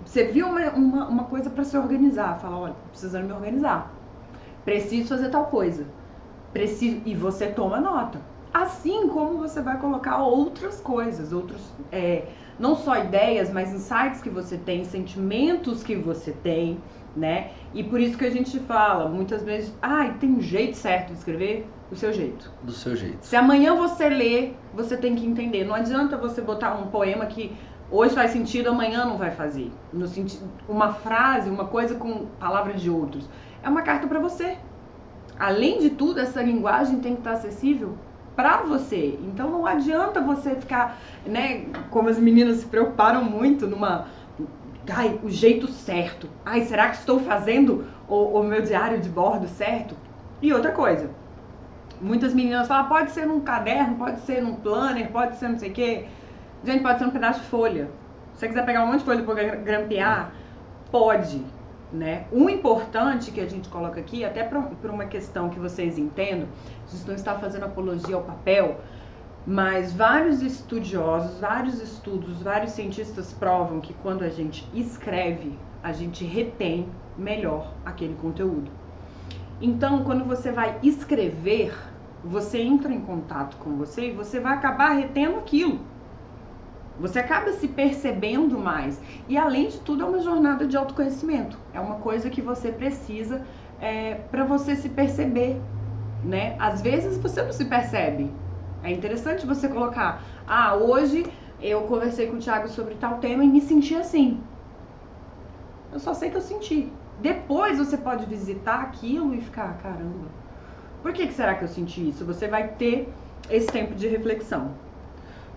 você 0.06 0.24
viu 0.24 0.48
uma, 0.48 0.70
uma, 0.70 1.08
uma 1.08 1.24
coisa 1.26 1.50
para 1.50 1.66
se 1.66 1.78
organizar. 1.78 2.40
Fala, 2.40 2.58
olha, 2.58 2.76
precisando 2.90 3.26
me 3.26 3.34
organizar. 3.34 3.92
Preciso 4.64 5.10
fazer 5.10 5.30
tal 5.30 5.46
coisa. 5.46 5.86
Preciso, 6.54 7.02
e 7.06 7.14
você 7.14 7.48
toma 7.48 7.82
nota. 7.82 8.29
Assim 8.54 9.08
como 9.08 9.38
você 9.38 9.62
vai 9.62 9.78
colocar 9.78 10.18
outras 10.24 10.80
coisas, 10.82 11.32
outros... 11.32 11.62
É, 11.92 12.28
não 12.60 12.76
só 12.76 12.98
ideias, 12.98 13.50
mas 13.50 13.74
insights 13.74 14.22
que 14.22 14.30
você 14.30 14.58
tem, 14.58 14.84
sentimentos 14.84 15.82
que 15.82 15.96
você 15.96 16.32
tem, 16.32 16.78
né? 17.16 17.52
E 17.74 17.84
por 17.84 18.00
isso 18.02 18.18
que 18.18 18.26
a 18.26 18.30
gente 18.30 18.60
fala 18.60 19.08
muitas 19.08 19.44
vezes, 19.44 19.74
ah, 19.82 20.14
tem 20.20 20.30
um 20.30 20.42
jeito 20.42 20.76
certo 20.76 21.08
de 21.08 21.20
escrever, 21.20 21.68
do 21.90 21.96
seu 21.96 22.12
jeito. 22.12 22.52
Do 22.62 22.72
seu 22.74 22.96
jeito. 22.96 23.18
Se 23.22 23.36
amanhã 23.36 23.76
você 23.76 24.10
lê, 24.10 24.52
você 24.74 24.98
tem 24.98 25.16
que 25.16 25.26
entender. 25.26 25.64
Não 25.64 25.74
adianta 25.74 26.18
você 26.18 26.42
botar 26.42 26.76
um 26.76 26.88
poema 26.88 27.26
que 27.26 27.56
hoje 27.90 28.14
faz 28.14 28.32
sentido, 28.32 28.70
amanhã 28.70 29.06
não 29.06 29.18
vai 29.18 29.32
fazer. 29.32 29.72
No 29.92 30.06
sentido, 30.06 30.48
uma 30.68 30.94
frase, 30.94 31.50
uma 31.50 31.66
coisa 31.66 31.96
com 31.96 32.26
palavras 32.40 32.82
de 32.82 32.90
outros. 32.90 33.28
É 33.64 33.70
uma 33.70 33.82
carta 33.82 34.06
para 34.06 34.20
você. 34.20 34.58
Além 35.40 35.80
de 35.80 35.92
tudo, 35.92 36.20
essa 36.20 36.44
linguagem 36.44 37.00
tem 37.00 37.14
que 37.14 37.22
estar 37.22 37.32
acessível 37.32 37.96
para 38.40 38.62
você. 38.62 39.20
Então 39.22 39.50
não 39.50 39.66
adianta 39.66 40.22
você 40.22 40.56
ficar, 40.56 40.98
né, 41.26 41.66
como 41.92 42.08
as 42.08 42.18
meninas 42.18 42.60
se 42.60 42.66
preocuparam 42.66 43.22
muito 43.22 43.68
numa 43.68 44.06
ai, 44.90 45.20
o 45.22 45.30
jeito 45.30 45.68
certo. 45.68 46.30
Ai, 46.46 46.62
será 46.62 46.88
que 46.88 46.96
estou 46.96 47.20
fazendo 47.20 47.86
o, 48.08 48.40
o 48.40 48.44
meu 48.44 48.62
diário 48.62 48.98
de 49.02 49.10
bordo 49.10 49.46
certo? 49.50 49.94
E 50.42 50.54
outra 50.54 50.72
coisa, 50.72 51.10
muitas 52.00 52.34
meninas 52.34 52.66
falam, 52.66 52.88
pode 52.88 53.12
ser 53.12 53.28
num 53.28 53.42
caderno, 53.42 53.98
pode 53.98 54.22
ser 54.22 54.42
num 54.42 54.56
planner, 54.56 55.12
pode 55.12 55.36
ser 55.36 55.50
não 55.50 55.60
sei 55.60 55.72
o 55.72 55.74
quê. 55.74 56.06
Gente, 56.64 56.82
pode 56.82 56.98
ser 56.98 57.06
um 57.06 57.12
pedaço 57.12 57.42
de 57.42 57.48
folha. 57.48 57.92
Se 58.36 58.40
você 58.40 58.48
quiser 58.48 58.66
pegar 58.66 58.86
um 58.86 58.88
monte 58.88 59.00
de 59.00 59.06
folha 59.06 59.22
para 59.22 59.56
grampear, 59.58 60.32
pode 60.90 61.44
né? 61.92 62.26
O 62.32 62.50
importante 62.50 63.32
que 63.32 63.42
a 63.42 63.48
gente 63.48 63.70
coloca 63.70 64.00
aqui, 64.00 64.24
até 64.24 64.44
para 64.44 64.92
uma 64.92 65.06
questão 65.06 65.50
que 65.50 65.60
vocês 65.60 65.98
entendam, 65.98 66.48
a 66.88 66.92
gente 66.96 67.08
não 67.08 67.16
está 67.16 67.36
fazendo 67.36 67.66
apologia 67.66 68.16
ao 68.16 68.24
papel, 68.24 68.80
mas 69.46 69.94
vários 69.94 70.42
estudiosos, 70.42 71.40
vários 71.40 71.82
estudos, 71.82 72.42
vários 72.42 72.72
cientistas 72.74 73.34
provam 73.34 73.80
que 73.80 73.94
quando 73.96 74.24
a 74.24 74.30
gente 74.30 74.68
escreve, 74.74 75.58
a 75.82 75.92
gente 75.92 76.24
retém 76.24 76.88
melhor 77.18 77.74
aquele 77.86 78.16
conteúdo. 78.16 78.70
Então, 79.62 80.04
quando 80.04 80.24
você 80.26 80.52
vai 80.52 80.78
escrever, 80.84 81.74
você 82.24 82.62
entra 82.62 82.94
em 82.94 83.02
contato 83.02 83.58
com 83.58 83.76
você 83.76 84.10
e 84.10 84.12
você 84.12 84.40
vai 84.40 84.54
acabar 84.54 84.92
retendo 84.92 85.38
aquilo. 85.38 85.80
Você 87.00 87.20
acaba 87.20 87.54
se 87.54 87.68
percebendo 87.68 88.60
mais. 88.60 89.00
E 89.28 89.38
além 89.38 89.70
de 89.70 89.80
tudo, 89.80 90.04
é 90.04 90.06
uma 90.06 90.20
jornada 90.20 90.68
de 90.68 90.76
autoconhecimento. 90.76 91.58
É 91.74 91.80
uma 91.80 91.96
coisa 91.96 92.30
que 92.30 92.42
você 92.42 92.72
precisa 92.72 93.42
é, 93.80 94.16
para 94.16 94.44
você 94.44 94.76
se 94.76 94.90
perceber. 94.90 95.60
Né? 96.24 96.56
Às 96.60 96.82
vezes 96.82 97.18
você 97.18 97.42
não 97.42 97.54
se 97.54 97.66
percebe. 97.66 98.30
É 98.84 98.92
interessante 98.92 99.46
você 99.46 99.70
colocar: 99.70 100.22
ah, 100.46 100.76
hoje 100.76 101.26
eu 101.62 101.82
conversei 101.84 102.28
com 102.28 102.36
o 102.36 102.40
Thiago 102.40 102.68
sobre 102.68 102.96
tal 102.96 103.18
tema 103.20 103.44
e 103.44 103.48
me 103.48 103.62
senti 103.62 103.96
assim. 103.96 104.42
Eu 105.92 106.00
só 106.00 106.14
sei 106.14 106.30
que 106.30 106.38
eu 106.38 106.42
senti. 106.42 106.92
Depois 107.22 107.78
você 107.78 107.98
pode 107.98 108.26
visitar 108.26 108.82
aquilo 108.82 109.34
e 109.34 109.42
ficar: 109.42 109.78
caramba, 109.78 110.28
por 111.02 111.14
que, 111.14 111.28
que 111.28 111.34
será 111.34 111.56
que 111.56 111.64
eu 111.64 111.68
senti 111.70 112.10
isso? 112.10 112.26
Você 112.26 112.48
vai 112.48 112.68
ter 112.68 113.10
esse 113.50 113.68
tempo 113.68 113.96
de 113.96 114.08
reflexão. 114.08 114.74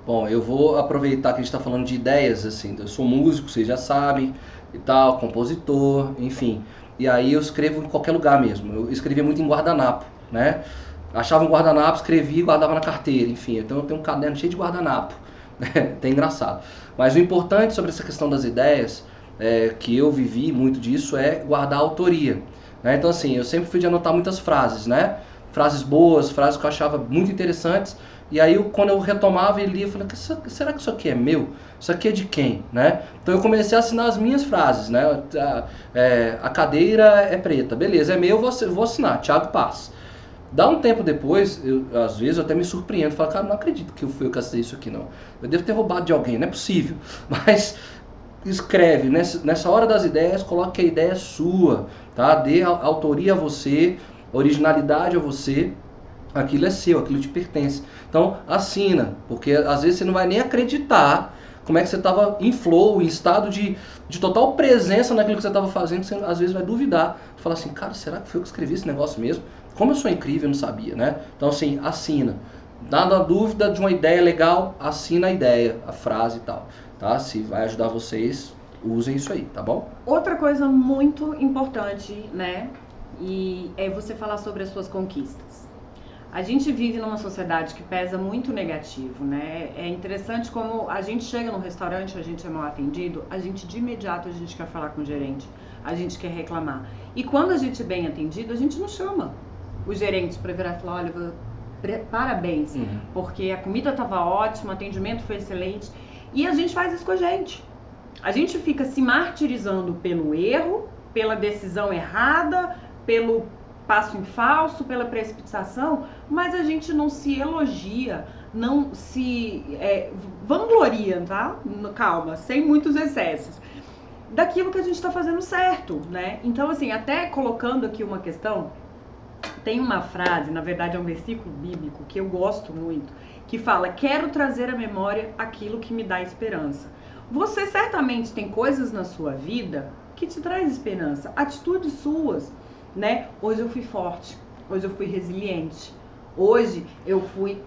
Bom, 0.05 0.27
eu 0.29 0.43
vou 0.43 0.79
aproveitar 0.79 1.31
que 1.31 1.35
a 1.35 1.39
gente 1.39 1.47
está 1.47 1.61
falando 1.61 1.87
de 1.87 1.95
ideias, 1.95 2.45
assim, 2.45 2.77
eu 2.77 2.89
sou 2.89 3.05
músico, 3.05 3.49
vocês 3.49 3.67
já 3.69 3.77
sabem, 3.77 4.35
e 4.75 4.79
tal, 4.79 5.19
compositor, 5.19 6.15
enfim. 6.19 6.65
E 6.99 7.09
aí 7.09 7.33
eu 7.33 7.41
escrevo 7.41 7.83
em 7.83 7.89
qualquer 7.89 8.13
lugar 8.13 8.41
mesmo. 8.41 8.73
Eu 8.73 8.91
escrevia 8.91 9.23
muito 9.23 9.41
em 9.41 9.47
guardanapo, 9.47 10.05
né? 10.31 10.65
Achava 11.15 11.45
um 11.45 11.49
guardanapo, 11.49 11.99
escrevia 11.99 12.41
e 12.41 12.43
guardava 12.43 12.75
na 12.75 12.81
carteira, 12.81 13.31
enfim. 13.31 13.59
Então 13.59 13.79
eu 13.79 13.85
tenho 13.85 14.01
um 14.01 14.03
caderno 14.03 14.37
cheio 14.37 14.51
de 14.51 14.57
guardanapo? 14.57 15.15
Até 15.61 16.09
engraçado. 16.09 16.65
Mas 16.97 17.15
o 17.15 17.19
importante 17.19 17.75
sobre 17.75 17.91
essa 17.91 18.03
questão 18.03 18.29
das 18.29 18.45
ideias, 18.45 19.05
é, 19.39 19.69
que 19.79 19.97
eu 19.97 20.11
vivi 20.11 20.51
muito 20.53 20.81
disso, 20.81 21.17
é 21.17 21.37
guardar 21.37 21.79
a 21.79 21.83
autoria. 21.83 22.43
Né? 22.83 22.97
Então 22.97 23.11
assim, 23.11 23.37
eu 23.37 23.45
sempre 23.45 23.71
fui 23.71 23.79
de 23.79 23.87
anotar 23.87 24.13
muitas 24.13 24.39
frases, 24.39 24.87
né? 24.87 25.19
Frases 25.53 25.83
boas, 25.83 26.31
frases 26.31 26.59
que 26.59 26.65
eu 26.65 26.69
achava 26.69 26.99
muito 26.99 27.31
interessantes, 27.31 27.97
e 28.33 28.41
aí, 28.41 28.59
quando 28.73 28.89
eu 28.89 28.99
retomava 28.99 29.61
e 29.61 29.67
lia, 29.67 29.85
eu 29.85 29.91
falei, 29.91 30.09
será 30.47 30.73
que 30.73 30.81
isso 30.81 30.91
aqui 30.91 31.11
é 31.11 31.15
meu? 31.15 31.51
Isso 31.79 31.93
aqui 31.93 32.09
é 32.09 32.13
de 32.13 32.25
quem? 32.25 32.65
Né? 32.73 33.03
Então 33.23 33.35
eu 33.35 33.43
comecei 33.43 33.77
a 33.77 33.81
assinar 33.81 34.07
as 34.07 34.17
minhas 34.17 34.43
frases, 34.43 34.89
né? 34.89 35.23
A, 35.39 35.65
é, 35.95 36.39
a 36.43 36.49
cadeira 36.49 37.29
é 37.31 37.37
preta, 37.37 37.77
beleza, 37.77 38.15
é 38.15 38.17
meu, 38.17 38.41
vou, 38.41 38.51
vou 38.71 38.85
assinar, 38.85 39.21
Thiago 39.21 39.49
Paz. 39.49 39.93
Dá 40.51 40.67
um 40.67 40.81
tempo 40.81 41.03
depois, 41.03 41.61
eu, 41.63 41.85
às 42.03 42.19
vezes 42.19 42.39
eu 42.39 42.45
até 42.45 42.55
me 42.55 42.65
surpreendo, 42.65 43.15
falo, 43.15 43.31
cara, 43.31 43.45
não 43.45 43.55
acredito 43.55 43.93
que 43.93 44.03
eu 44.03 44.09
fui 44.09 44.27
eu 44.27 44.31
que 44.31 44.39
assinei 44.39 44.63
isso 44.63 44.77
aqui 44.77 44.89
não. 44.89 45.09
Eu 45.43 45.49
devo 45.49 45.63
ter 45.63 45.73
roubado 45.73 46.07
de 46.07 46.13
alguém, 46.15 46.39
não 46.39 46.47
é 46.47 46.51
possível. 46.51 46.97
Mas 47.29 47.77
escreve 48.47 49.11
nessa, 49.11 49.45
nessa 49.45 49.69
hora 49.69 49.87
das 49.87 50.07
ideias, 50.07 50.43
coloque 50.43 50.81
que 50.81 50.81
a 50.81 50.85
ideia 50.85 51.15
sua, 51.17 51.87
tá? 52.15 52.35
Dê 52.35 52.63
autoria 52.63 53.35
a 53.35 53.37
você, 53.37 53.99
originalidade 54.33 55.19
a 55.19 55.21
você. 55.21 55.75
Aquilo 56.35 56.67
é 56.67 56.71
seu, 56.71 56.99
aquilo 56.99 57.21
te 57.21 57.29
pertence. 57.29 57.83
Então 58.09 58.39
assina, 58.47 59.15
porque 59.29 59.53
às 59.53 59.83
vezes 59.83 59.99
você 59.99 60.05
não 60.05 60.15
vai 60.15 60.27
nem 60.27 60.41
acreditar 60.41 61.35
como 61.65 61.79
é 61.79 61.83
que 61.83 61.89
você 61.89 61.97
estava 61.97 62.37
em 62.41 62.53
flow, 62.53 63.01
em 63.01 63.07
estado 63.07 63.49
de, 63.49 63.77
de 64.09 64.19
total 64.19 64.55
presença 64.55 65.15
naquilo 65.15 65.37
que 65.37 65.43
você 65.43 65.49
estava 65.49 65.69
fazendo, 65.69 66.03
você 66.03 66.15
às 66.17 66.41
vezes 66.41 66.53
vai 66.53 66.65
duvidar, 66.65 67.21
falar 67.37 67.55
assim, 67.55 67.69
cara, 67.71 67.95
será 67.95 68.19
que 68.19 68.29
foi 68.29 68.41
eu 68.41 68.43
que 68.43 68.49
escrevi 68.49 68.75
esse 68.75 68.87
negócio 68.87 69.21
mesmo? 69.21 69.45
Como 69.77 69.93
eu 69.93 69.95
sou 69.95 70.11
incrível, 70.11 70.45
eu 70.45 70.49
não 70.49 70.55
sabia, 70.55 70.97
né? 70.97 71.21
Então 71.37 71.49
assim, 71.49 71.79
assina. 71.83 72.37
Nada 72.91 73.21
dúvida 73.21 73.71
de 73.71 73.79
uma 73.79 73.93
ideia 73.93 74.21
legal, 74.21 74.75
assina 74.81 75.29
a 75.29 75.33
ideia, 75.33 75.79
a 75.87 75.93
frase 75.93 76.39
e 76.39 76.41
tal, 76.41 76.67
tá? 76.99 77.17
Se 77.19 77.41
vai 77.43 77.65
ajudar 77.65 77.89
vocês, 77.89 78.53
usem 78.85 79.17
isso 79.17 79.33
aí, 79.33 79.45
tá 79.55 79.63
bom? 79.63 79.89
Outra 80.05 80.35
coisa 80.37 80.67
muito 80.67 81.35
importante, 81.41 82.29
né? 82.35 82.71
E 83.21 83.71
é 83.77 83.89
você 83.89 84.15
falar 84.15 84.39
sobre 84.39 84.65
as 84.65 84.71
suas 84.71 84.89
conquistas. 84.89 85.52
A 86.33 86.41
gente 86.41 86.73
vive 86.73 86.99
numa 86.99 87.19
sociedade 87.19 87.75
que 87.75 87.83
pesa 87.83 88.17
muito 88.17 88.55
negativo, 88.55 89.23
né? 89.23 89.71
É 89.77 89.87
interessante 89.87 90.51
como 90.51 90.89
a 90.89 91.03
gente 91.03 91.25
chega 91.25 91.53
num 91.53 91.59
restaurante, 91.59 92.19
a 92.19 92.23
gente 92.23 92.47
é 92.47 92.49
mal 92.49 92.63
atendido, 92.63 93.23
a 93.29 93.39
gente 93.39 93.67
de 93.67 93.77
imediato 93.77 94.31
a 94.31 94.33
gente 94.33 94.57
quer 94.57 94.67
falar 94.67 94.89
com 94.91 95.03
o 95.03 95.05
gerente, 95.05 95.47
a 95.85 95.95
gente 95.95 96.19
quer 96.19 96.31
reclamar. 96.31 96.89
E 97.15 97.23
quando 97.23 97.51
a 97.51 97.59
gente 97.59 97.83
é 97.83 97.85
bem 97.85 98.07
atendido, 98.07 98.51
a 98.51 98.57
gente 98.57 98.79
não 98.79 98.89
chama 98.89 99.35
o 99.87 99.95
gerente 99.95 100.39
para 100.39 100.55
virar 100.55 100.79
e 100.79 100.81
falar, 100.81 101.03
olha, 101.03 101.35
parabéns, 102.11 102.75
uhum. 102.77 103.01
porque 103.13 103.51
a 103.51 103.59
comida 103.59 103.91
estava 103.91 104.21
ótima, 104.21 104.71
o 104.71 104.73
atendimento 104.73 105.23
foi 105.25 105.37
excelente. 105.37 105.91
E 106.33 106.47
a 106.47 106.55
gente 106.55 106.73
faz 106.73 106.95
isso 106.95 107.05
com 107.05 107.13
a 107.13 107.17
gente. 107.17 107.63
A 108.23 108.33
gente 108.33 108.59
fica 108.59 108.87
se 108.87 109.03
martirizando 109.03 109.93
pelo 109.95 110.35
erro, 110.35 110.89
pela 111.13 111.35
decisão 111.35 111.93
errada, 111.93 112.75
pelo 113.05 113.45
passo 113.87 114.17
em 114.17 114.25
falso, 114.25 114.85
pela 114.85 115.05
precipitação, 115.05 116.07
mas 116.31 116.55
a 116.55 116.63
gente 116.63 116.93
não 116.93 117.09
se 117.09 117.41
elogia, 117.41 118.27
não 118.55 118.95
se 118.95 119.65
é, 119.81 120.11
vangloria, 120.45 121.23
tá? 121.27 121.57
Calma, 121.95 122.37
sem 122.37 122.65
muitos 122.65 122.97
excessos. 122.97 123.61
Daquilo 124.31 124.71
que 124.71 124.79
a 124.79 124.83
gente 124.83 124.95
está 124.95 125.11
fazendo 125.11 125.43
certo, 125.43 126.01
né? 126.11 126.41
Então, 126.43 126.71
assim, 126.71 126.91
até 126.91 127.27
colocando 127.27 127.85
aqui 127.85 128.03
uma 128.03 128.19
questão, 128.19 128.73
tem 129.65 129.79
uma 129.79 130.01
frase, 130.01 130.51
na 130.51 130.61
verdade 130.61 130.97
é 130.97 131.01
um 131.01 131.05
versículo 131.05 131.55
bíblico 131.57 132.05
que 132.09 132.19
eu 132.19 132.29
gosto 132.29 132.73
muito, 132.73 133.13
que 133.47 133.59
fala: 133.59 133.91
Quero 133.91 134.31
trazer 134.31 134.71
à 134.71 134.77
memória 134.77 135.35
aquilo 135.37 135.81
que 135.81 135.93
me 135.93 136.03
dá 136.03 136.23
esperança. 136.23 136.89
Você 137.31 137.67
certamente 137.67 138.33
tem 138.33 138.49
coisas 138.49 138.93
na 138.93 139.05
sua 139.05 139.33
vida 139.33 139.91
que 140.17 140.27
te 140.27 140.41
traz 140.41 140.71
esperança, 140.71 141.33
atitudes 141.35 141.93
suas 141.95 142.53
né? 142.95 143.29
Hoje 143.41 143.61
eu 143.61 143.69
fui 143.69 143.83
forte, 143.83 144.37
hoje 144.71 144.85
eu 144.85 144.91
fui 144.91 145.07
resiliente, 145.07 145.93
hoje 146.37 146.87
eu 147.07 147.21
fui 147.21 147.63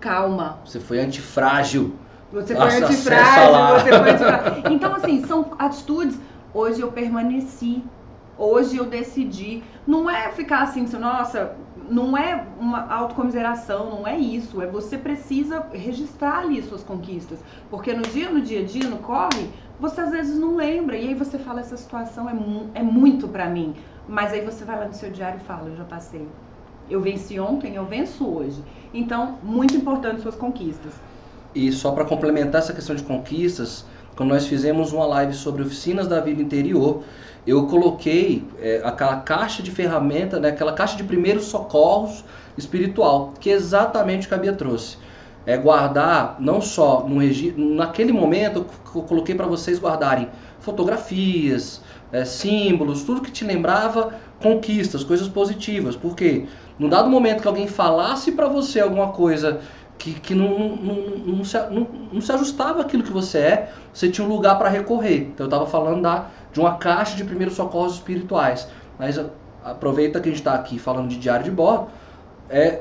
calma. 0.00 0.58
Você 0.64 0.80
foi 0.80 1.00
antifrágil. 1.00 1.94
Você 2.32 2.54
foi 2.54 2.64
Nossa, 2.64 2.86
antifrágil, 2.86 3.80
você 3.80 3.98
foi 3.98 4.10
antifrágil. 4.10 4.72
Então, 4.72 4.94
assim, 4.94 5.24
são 5.26 5.52
atitudes. 5.58 6.18
Hoje 6.54 6.80
eu 6.80 6.90
permaneci, 6.90 7.82
hoje 8.38 8.76
eu 8.76 8.86
decidi. 8.86 9.62
Não 9.86 10.08
é 10.08 10.30
ficar 10.30 10.62
assim, 10.62 10.86
nossa, 10.98 11.56
não 11.88 12.16
é 12.16 12.46
uma 12.58 12.88
autocomiseração, 12.92 13.90
não 13.90 14.06
é 14.06 14.16
isso. 14.16 14.62
É 14.62 14.66
você 14.66 14.96
precisa 14.96 15.66
registrar 15.72 16.40
ali 16.40 16.62
suas 16.62 16.84
conquistas. 16.84 17.40
Porque 17.68 17.92
no 17.92 18.02
dia, 18.02 18.30
no 18.30 18.40
dia 18.40 18.60
a 18.60 18.64
dia, 18.64 18.88
no 18.88 18.98
corre, 18.98 19.50
você 19.78 20.00
às 20.00 20.10
vezes 20.10 20.38
não 20.38 20.56
lembra. 20.56 20.96
E 20.96 21.08
aí 21.08 21.14
você 21.14 21.38
fala, 21.38 21.60
essa 21.60 21.76
situação 21.76 22.28
é, 22.28 22.32
mu 22.32 22.70
é 22.74 22.82
muito 22.82 23.26
para 23.28 23.48
mim. 23.48 23.74
Mas 24.08 24.32
aí 24.32 24.44
você 24.44 24.64
vai 24.64 24.78
lá 24.78 24.86
no 24.86 24.94
seu 24.94 25.10
diário 25.10 25.40
e 25.42 25.44
fala, 25.44 25.68
eu 25.68 25.76
já 25.76 25.84
passei. 25.84 26.26
Eu 26.88 27.00
venci 27.00 27.38
ontem, 27.38 27.76
eu 27.76 27.84
venço 27.84 28.26
hoje. 28.26 28.62
Então, 28.92 29.38
muito 29.42 29.76
importante 29.76 30.22
suas 30.22 30.34
conquistas. 30.34 30.92
E 31.54 31.70
só 31.72 31.92
para 31.92 32.04
complementar 32.04 32.60
essa 32.60 32.72
questão 32.72 32.94
de 32.96 33.02
conquistas, 33.02 33.84
quando 34.16 34.30
nós 34.30 34.46
fizemos 34.46 34.92
uma 34.92 35.06
live 35.06 35.32
sobre 35.32 35.62
oficinas 35.62 36.06
da 36.06 36.20
vida 36.20 36.42
interior, 36.42 37.02
eu 37.46 37.66
coloquei 37.66 38.44
é, 38.60 38.82
aquela 38.84 39.16
caixa 39.20 39.62
de 39.62 39.70
ferramenta, 39.70 40.38
né, 40.38 40.50
aquela 40.50 40.72
caixa 40.72 40.96
de 40.96 41.04
primeiros 41.04 41.44
socorros 41.44 42.24
espiritual, 42.56 43.32
que 43.40 43.50
é 43.50 43.54
exatamente 43.54 44.26
o 44.26 44.28
que 44.28 44.34
a 44.34 44.38
Bia 44.38 44.52
trouxe. 44.52 44.98
É 45.46 45.56
guardar 45.56 46.36
não 46.38 46.60
só 46.60 47.04
no 47.08 47.18
registro, 47.18 47.64
naquele 47.64 48.12
momento 48.12 48.66
eu 48.94 49.02
coloquei 49.02 49.34
para 49.34 49.46
vocês 49.46 49.80
guardarem 49.80 50.28
fotografias, 50.58 51.80
é, 52.12 52.24
símbolos, 52.24 53.02
tudo 53.02 53.20
que 53.20 53.30
te 53.30 53.44
lembrava 53.44 54.14
conquistas, 54.40 55.04
coisas 55.04 55.28
positivas. 55.28 55.96
Porque 55.96 56.46
num 56.78 56.88
dado 56.88 57.08
momento 57.08 57.42
que 57.42 57.48
alguém 57.48 57.66
falasse 57.66 58.32
para 58.32 58.48
você 58.48 58.80
alguma 58.80 59.08
coisa 59.08 59.60
que, 59.98 60.14
que 60.14 60.34
não, 60.34 60.76
não, 60.76 60.94
não, 61.26 61.44
se, 61.44 61.58
não, 61.70 61.86
não 62.12 62.20
se 62.20 62.32
ajustava 62.32 62.80
aquilo 62.80 63.02
que 63.02 63.12
você 63.12 63.38
é, 63.38 63.72
você 63.92 64.08
tinha 64.08 64.26
um 64.26 64.30
lugar 64.30 64.58
para 64.58 64.68
recorrer. 64.68 65.28
Então 65.34 65.44
eu 65.44 65.48
estava 65.48 65.66
falando 65.66 66.02
da, 66.02 66.26
de 66.52 66.58
uma 66.58 66.76
caixa 66.76 67.16
de 67.16 67.24
primeiros 67.24 67.54
socorros 67.54 67.94
espirituais. 67.94 68.66
Mas 68.98 69.18
aproveita 69.62 70.20
que 70.20 70.28
a 70.28 70.32
gente 70.32 70.40
está 70.40 70.54
aqui 70.54 70.78
falando 70.78 71.08
de 71.08 71.16
diário 71.16 71.44
de 71.44 71.50
bordo, 71.50 71.88
é, 72.48 72.80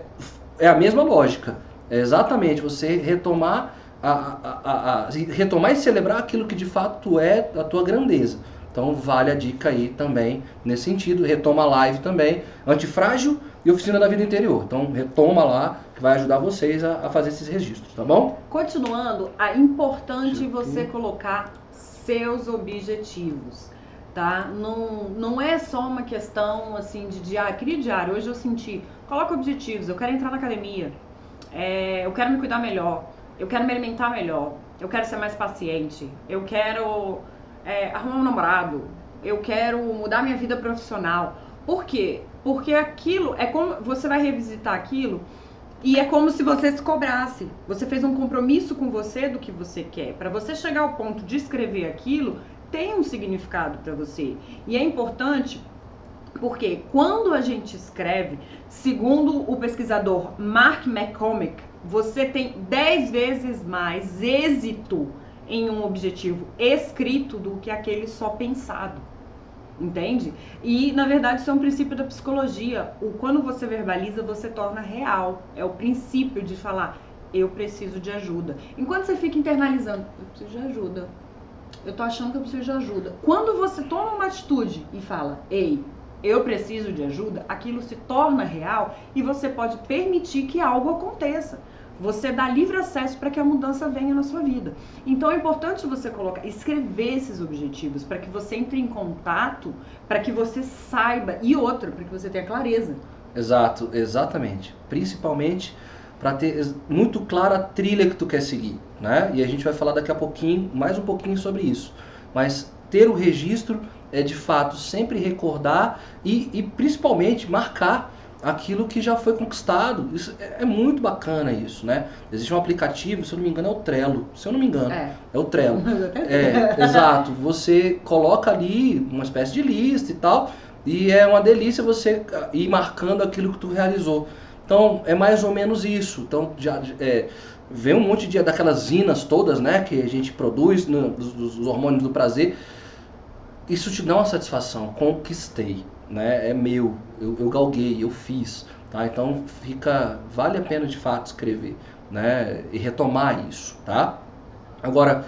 é 0.57 0.67
a 0.67 0.75
mesma 0.75 1.03
lógica. 1.03 1.57
É 1.89 1.97
exatamente 1.97 2.61
você 2.61 2.97
retomar, 2.97 3.75
a, 4.01 4.11
a, 4.11 4.59
a, 4.63 5.07
a, 5.07 5.09
retomar 5.09 5.71
e 5.71 5.75
celebrar 5.75 6.19
aquilo 6.19 6.47
que 6.47 6.55
de 6.55 6.65
fato 6.65 7.19
é 7.19 7.49
a 7.57 7.63
tua 7.63 7.83
grandeza. 7.83 8.37
Então 8.71 8.93
vale 8.93 9.31
a 9.31 9.35
dica 9.35 9.69
aí 9.69 9.89
também 9.89 10.43
nesse 10.63 10.83
sentido. 10.83 11.25
Retoma 11.25 11.63
a 11.63 11.65
live 11.65 11.99
também, 11.99 12.43
antifrágil 12.65 13.39
e 13.65 13.71
oficina 13.71 13.99
da 13.99 14.07
vida 14.07 14.23
interior. 14.23 14.63
Então 14.65 14.91
retoma 14.91 15.43
lá 15.43 15.79
que 15.95 16.01
vai 16.01 16.15
ajudar 16.15 16.39
vocês 16.39 16.83
a, 16.83 17.05
a 17.05 17.09
fazer 17.09 17.29
esses 17.29 17.47
registros, 17.47 17.93
tá 17.93 18.03
bom? 18.03 18.39
Continuando, 18.49 19.31
é 19.37 19.57
importante 19.57 20.47
você 20.47 20.85
colocar 20.85 21.53
seus 21.71 22.47
objetivos. 22.47 23.69
Tá? 24.13 24.47
Não, 24.47 25.09
não 25.09 25.39
é 25.39 25.59
só 25.59 25.81
uma 25.81 26.01
questão 26.01 26.75
assim 26.75 27.07
de 27.07 27.19
diário, 27.19 27.55
queria 27.57 27.77
diário, 27.77 28.15
hoje 28.15 28.27
eu 28.27 28.33
senti, 28.33 28.81
coloca 29.07 29.35
objetivos, 29.35 29.87
eu 29.87 29.95
quero 29.95 30.11
entrar 30.11 30.31
na 30.31 30.37
academia, 30.37 30.91
é, 31.53 32.05
eu 32.05 32.11
quero 32.11 32.31
me 32.31 32.39
cuidar 32.39 32.57
melhor, 32.57 33.05
eu 33.37 33.45
quero 33.45 33.65
me 33.65 33.71
alimentar 33.71 34.09
melhor, 34.09 34.53
eu 34.81 34.89
quero 34.89 35.05
ser 35.05 35.17
mais 35.17 35.35
paciente, 35.35 36.09
eu 36.27 36.43
quero 36.43 37.19
é, 37.65 37.91
arrumar 37.91 38.17
um 38.17 38.23
namorado, 38.23 38.87
eu 39.23 39.39
quero 39.39 39.79
mudar 39.79 40.23
minha 40.23 40.37
vida 40.37 40.55
profissional. 40.57 41.37
Por 41.65 41.83
quê? 41.83 42.21
Porque 42.43 42.73
aquilo 42.73 43.35
é 43.37 43.45
como 43.45 43.75
você 43.81 44.07
vai 44.07 44.21
revisitar 44.21 44.73
aquilo 44.73 45.21
e 45.83 45.99
é 45.99 46.05
como 46.05 46.29
se 46.29 46.43
você 46.43 46.71
se 46.71 46.81
cobrasse. 46.81 47.47
Você 47.67 47.85
fez 47.85 48.03
um 48.03 48.15
compromisso 48.15 48.75
com 48.75 48.89
você 48.89 49.29
do 49.29 49.39
que 49.39 49.51
você 49.51 49.83
quer. 49.83 50.13
Para 50.13 50.29
você 50.29 50.55
chegar 50.55 50.81
ao 50.81 50.93
ponto 50.93 51.23
de 51.23 51.37
escrever 51.37 51.87
aquilo, 51.87 52.39
tem 52.71 52.95
um 52.95 53.03
significado 53.03 53.77
para 53.79 53.93
você. 53.93 54.35
E 54.67 54.75
é 54.75 54.83
importante 54.83 55.61
porque 56.39 56.81
quando 56.91 57.33
a 57.33 57.41
gente 57.41 57.75
escreve, 57.75 58.37
segundo 58.67 59.49
o 59.49 59.57
pesquisador 59.57 60.39
Mark 60.39 60.85
McCormick, 60.85 61.61
você 61.83 62.25
tem 62.25 62.53
10 62.69 63.11
vezes 63.11 63.63
mais 63.63 64.21
êxito 64.21 65.07
em 65.49 65.69
um 65.69 65.83
objetivo 65.83 66.47
escrito 66.57 67.37
do 67.37 67.57
que 67.57 67.71
aquele 67.71 68.07
só 68.07 68.29
pensado. 68.29 69.01
Entende? 69.79 70.33
E 70.61 70.91
na 70.91 71.05
verdade 71.05 71.41
isso 71.41 71.49
é 71.49 71.53
um 71.53 71.59
princípio 71.59 71.95
da 71.95 72.03
psicologia. 72.03 72.93
O 73.01 73.11
quando 73.11 73.41
você 73.41 73.65
verbaliza, 73.65 74.21
você 74.21 74.49
torna 74.49 74.81
real. 74.81 75.41
É 75.55 75.63
o 75.63 75.69
princípio 75.69 76.43
de 76.43 76.55
falar 76.55 76.97
eu 77.33 77.49
preciso 77.49 77.99
de 77.99 78.11
ajuda. 78.11 78.57
Enquanto 78.77 79.05
você 79.05 79.15
fica 79.15 79.37
internalizando, 79.37 80.05
eu 80.19 80.25
preciso 80.25 80.49
de 80.49 80.57
ajuda. 80.57 81.09
Eu 81.85 81.93
tô 81.93 82.03
achando 82.03 82.31
que 82.31 82.37
eu 82.37 82.41
preciso 82.41 82.63
de 82.63 82.71
ajuda. 82.71 83.15
Quando 83.21 83.57
você 83.57 83.83
toma 83.83 84.15
uma 84.15 84.25
atitude 84.25 84.85
e 84.91 84.99
fala, 84.99 85.39
ei, 85.49 85.83
eu 86.23 86.43
preciso 86.43 86.91
de 86.91 87.03
ajuda, 87.03 87.45
aquilo 87.47 87.81
se 87.81 87.95
torna 87.95 88.43
real 88.43 88.95
e 89.15 89.21
você 89.21 89.47
pode 89.47 89.77
permitir 89.87 90.43
que 90.43 90.59
algo 90.59 90.89
aconteça. 90.89 91.61
Você 91.99 92.31
dá 92.31 92.47
livre 92.47 92.77
acesso 92.77 93.17
para 93.17 93.29
que 93.29 93.39
a 93.39 93.43
mudança 93.43 93.89
venha 93.89 94.13
na 94.13 94.23
sua 94.23 94.41
vida. 94.41 94.73
Então 95.05 95.29
é 95.29 95.35
importante 95.35 95.85
você 95.85 96.09
colocar, 96.09 96.45
escrever 96.45 97.17
esses 97.17 97.41
objetivos 97.41 98.03
para 98.03 98.17
que 98.17 98.29
você 98.29 98.55
entre 98.55 98.79
em 98.79 98.87
contato, 98.87 99.73
para 100.07 100.19
que 100.19 100.31
você 100.31 100.63
saiba 100.63 101.37
e 101.41 101.55
outra, 101.55 101.91
para 101.91 102.03
que 102.03 102.11
você 102.11 102.29
tenha 102.29 102.45
clareza. 102.45 102.95
Exato, 103.35 103.89
exatamente. 103.93 104.75
Principalmente 104.87 105.75
para 106.19 106.33
ter 106.33 106.73
muito 106.87 107.21
clara 107.21 107.55
a 107.55 107.63
trilha 107.63 108.09
que 108.09 108.15
tu 108.15 108.25
quer 108.25 108.41
seguir, 108.41 108.77
né? 108.99 109.31
E 109.33 109.43
a 109.43 109.47
gente 109.47 109.63
vai 109.63 109.73
falar 109.73 109.93
daqui 109.93 110.11
a 110.11 110.15
pouquinho, 110.15 110.69
mais 110.73 110.97
um 110.97 111.03
pouquinho 111.03 111.37
sobre 111.37 111.61
isso. 111.63 111.93
Mas 112.33 112.71
ter 112.89 113.09
o 113.09 113.13
registro 113.13 113.79
é 114.11 114.21
de 114.21 114.35
fato 114.35 114.75
sempre 114.75 115.19
recordar 115.19 116.01
e, 116.23 116.49
e 116.51 116.63
principalmente 116.63 117.49
marcar 117.49 118.13
aquilo 118.41 118.87
que 118.87 119.01
já 119.01 119.15
foi 119.15 119.33
conquistado. 119.33 120.09
Isso 120.13 120.35
é, 120.39 120.57
é, 120.61 120.65
muito 120.65 121.01
bacana 121.01 121.51
isso, 121.51 121.85
né? 121.85 122.07
Existe 122.31 122.53
um 122.53 122.57
aplicativo, 122.57 123.25
se 123.25 123.33
eu 123.33 123.37
não 123.37 123.43
me 123.43 123.49
engano, 123.49 123.67
é 123.67 123.71
o 123.71 123.75
Trello. 123.75 124.27
Se 124.35 124.47
eu 124.47 124.51
não 124.51 124.59
me 124.59 124.67
engano, 124.67 124.91
é, 124.91 125.11
é 125.33 125.37
o 125.37 125.43
Trello. 125.43 125.81
é, 126.15 126.75
exato. 126.83 127.31
Você 127.33 127.99
coloca 128.03 128.51
ali 128.51 129.05
uma 129.11 129.23
espécie 129.23 129.53
de 129.53 129.61
lista 129.61 130.11
e 130.11 130.15
tal, 130.15 130.51
e 130.85 131.11
é 131.11 131.27
uma 131.27 131.41
delícia 131.41 131.83
você 131.83 132.23
ir 132.53 132.69
marcando 132.69 133.21
aquilo 133.21 133.53
que 133.53 133.59
tu 133.59 133.67
realizou. 133.71 134.27
Então 134.65 135.01
é 135.05 135.15
mais 135.15 135.43
ou 135.43 135.51
menos 135.51 135.83
isso. 135.83 136.21
Então 136.21 136.53
já 136.57 136.81
é, 136.99 137.27
vem 137.69 137.93
um 137.93 137.99
monte 137.99 138.27
de 138.27 138.41
daquelas 138.41 138.91
inas 138.91 139.23
todas, 139.23 139.59
né, 139.59 139.81
que 139.81 140.01
a 140.01 140.07
gente 140.07 140.31
produz 140.31 140.87
no, 140.87 141.09
dos, 141.09 141.33
dos 141.33 141.67
hormônios 141.67 142.03
do 142.03 142.09
prazer. 142.09 142.55
Isso 143.69 143.91
te 143.91 144.01
dá 144.01 144.15
uma 144.15 144.25
satisfação. 144.25 144.87
Conquistei 144.93 145.85
né, 146.09 146.49
é 146.49 146.53
meu, 146.53 146.95
eu, 147.21 147.37
eu 147.39 147.49
galguei, 147.49 148.03
eu 148.03 148.09
fiz, 148.09 148.65
tá? 148.89 149.05
Então 149.05 149.43
fica, 149.61 150.19
vale 150.33 150.57
a 150.57 150.61
pena 150.61 150.87
de 150.87 150.97
fato 150.97 151.27
escrever, 151.27 151.75
né, 152.09 152.63
e 152.71 152.77
retomar 152.77 153.47
isso, 153.47 153.77
tá? 153.85 154.17
Agora, 154.81 155.25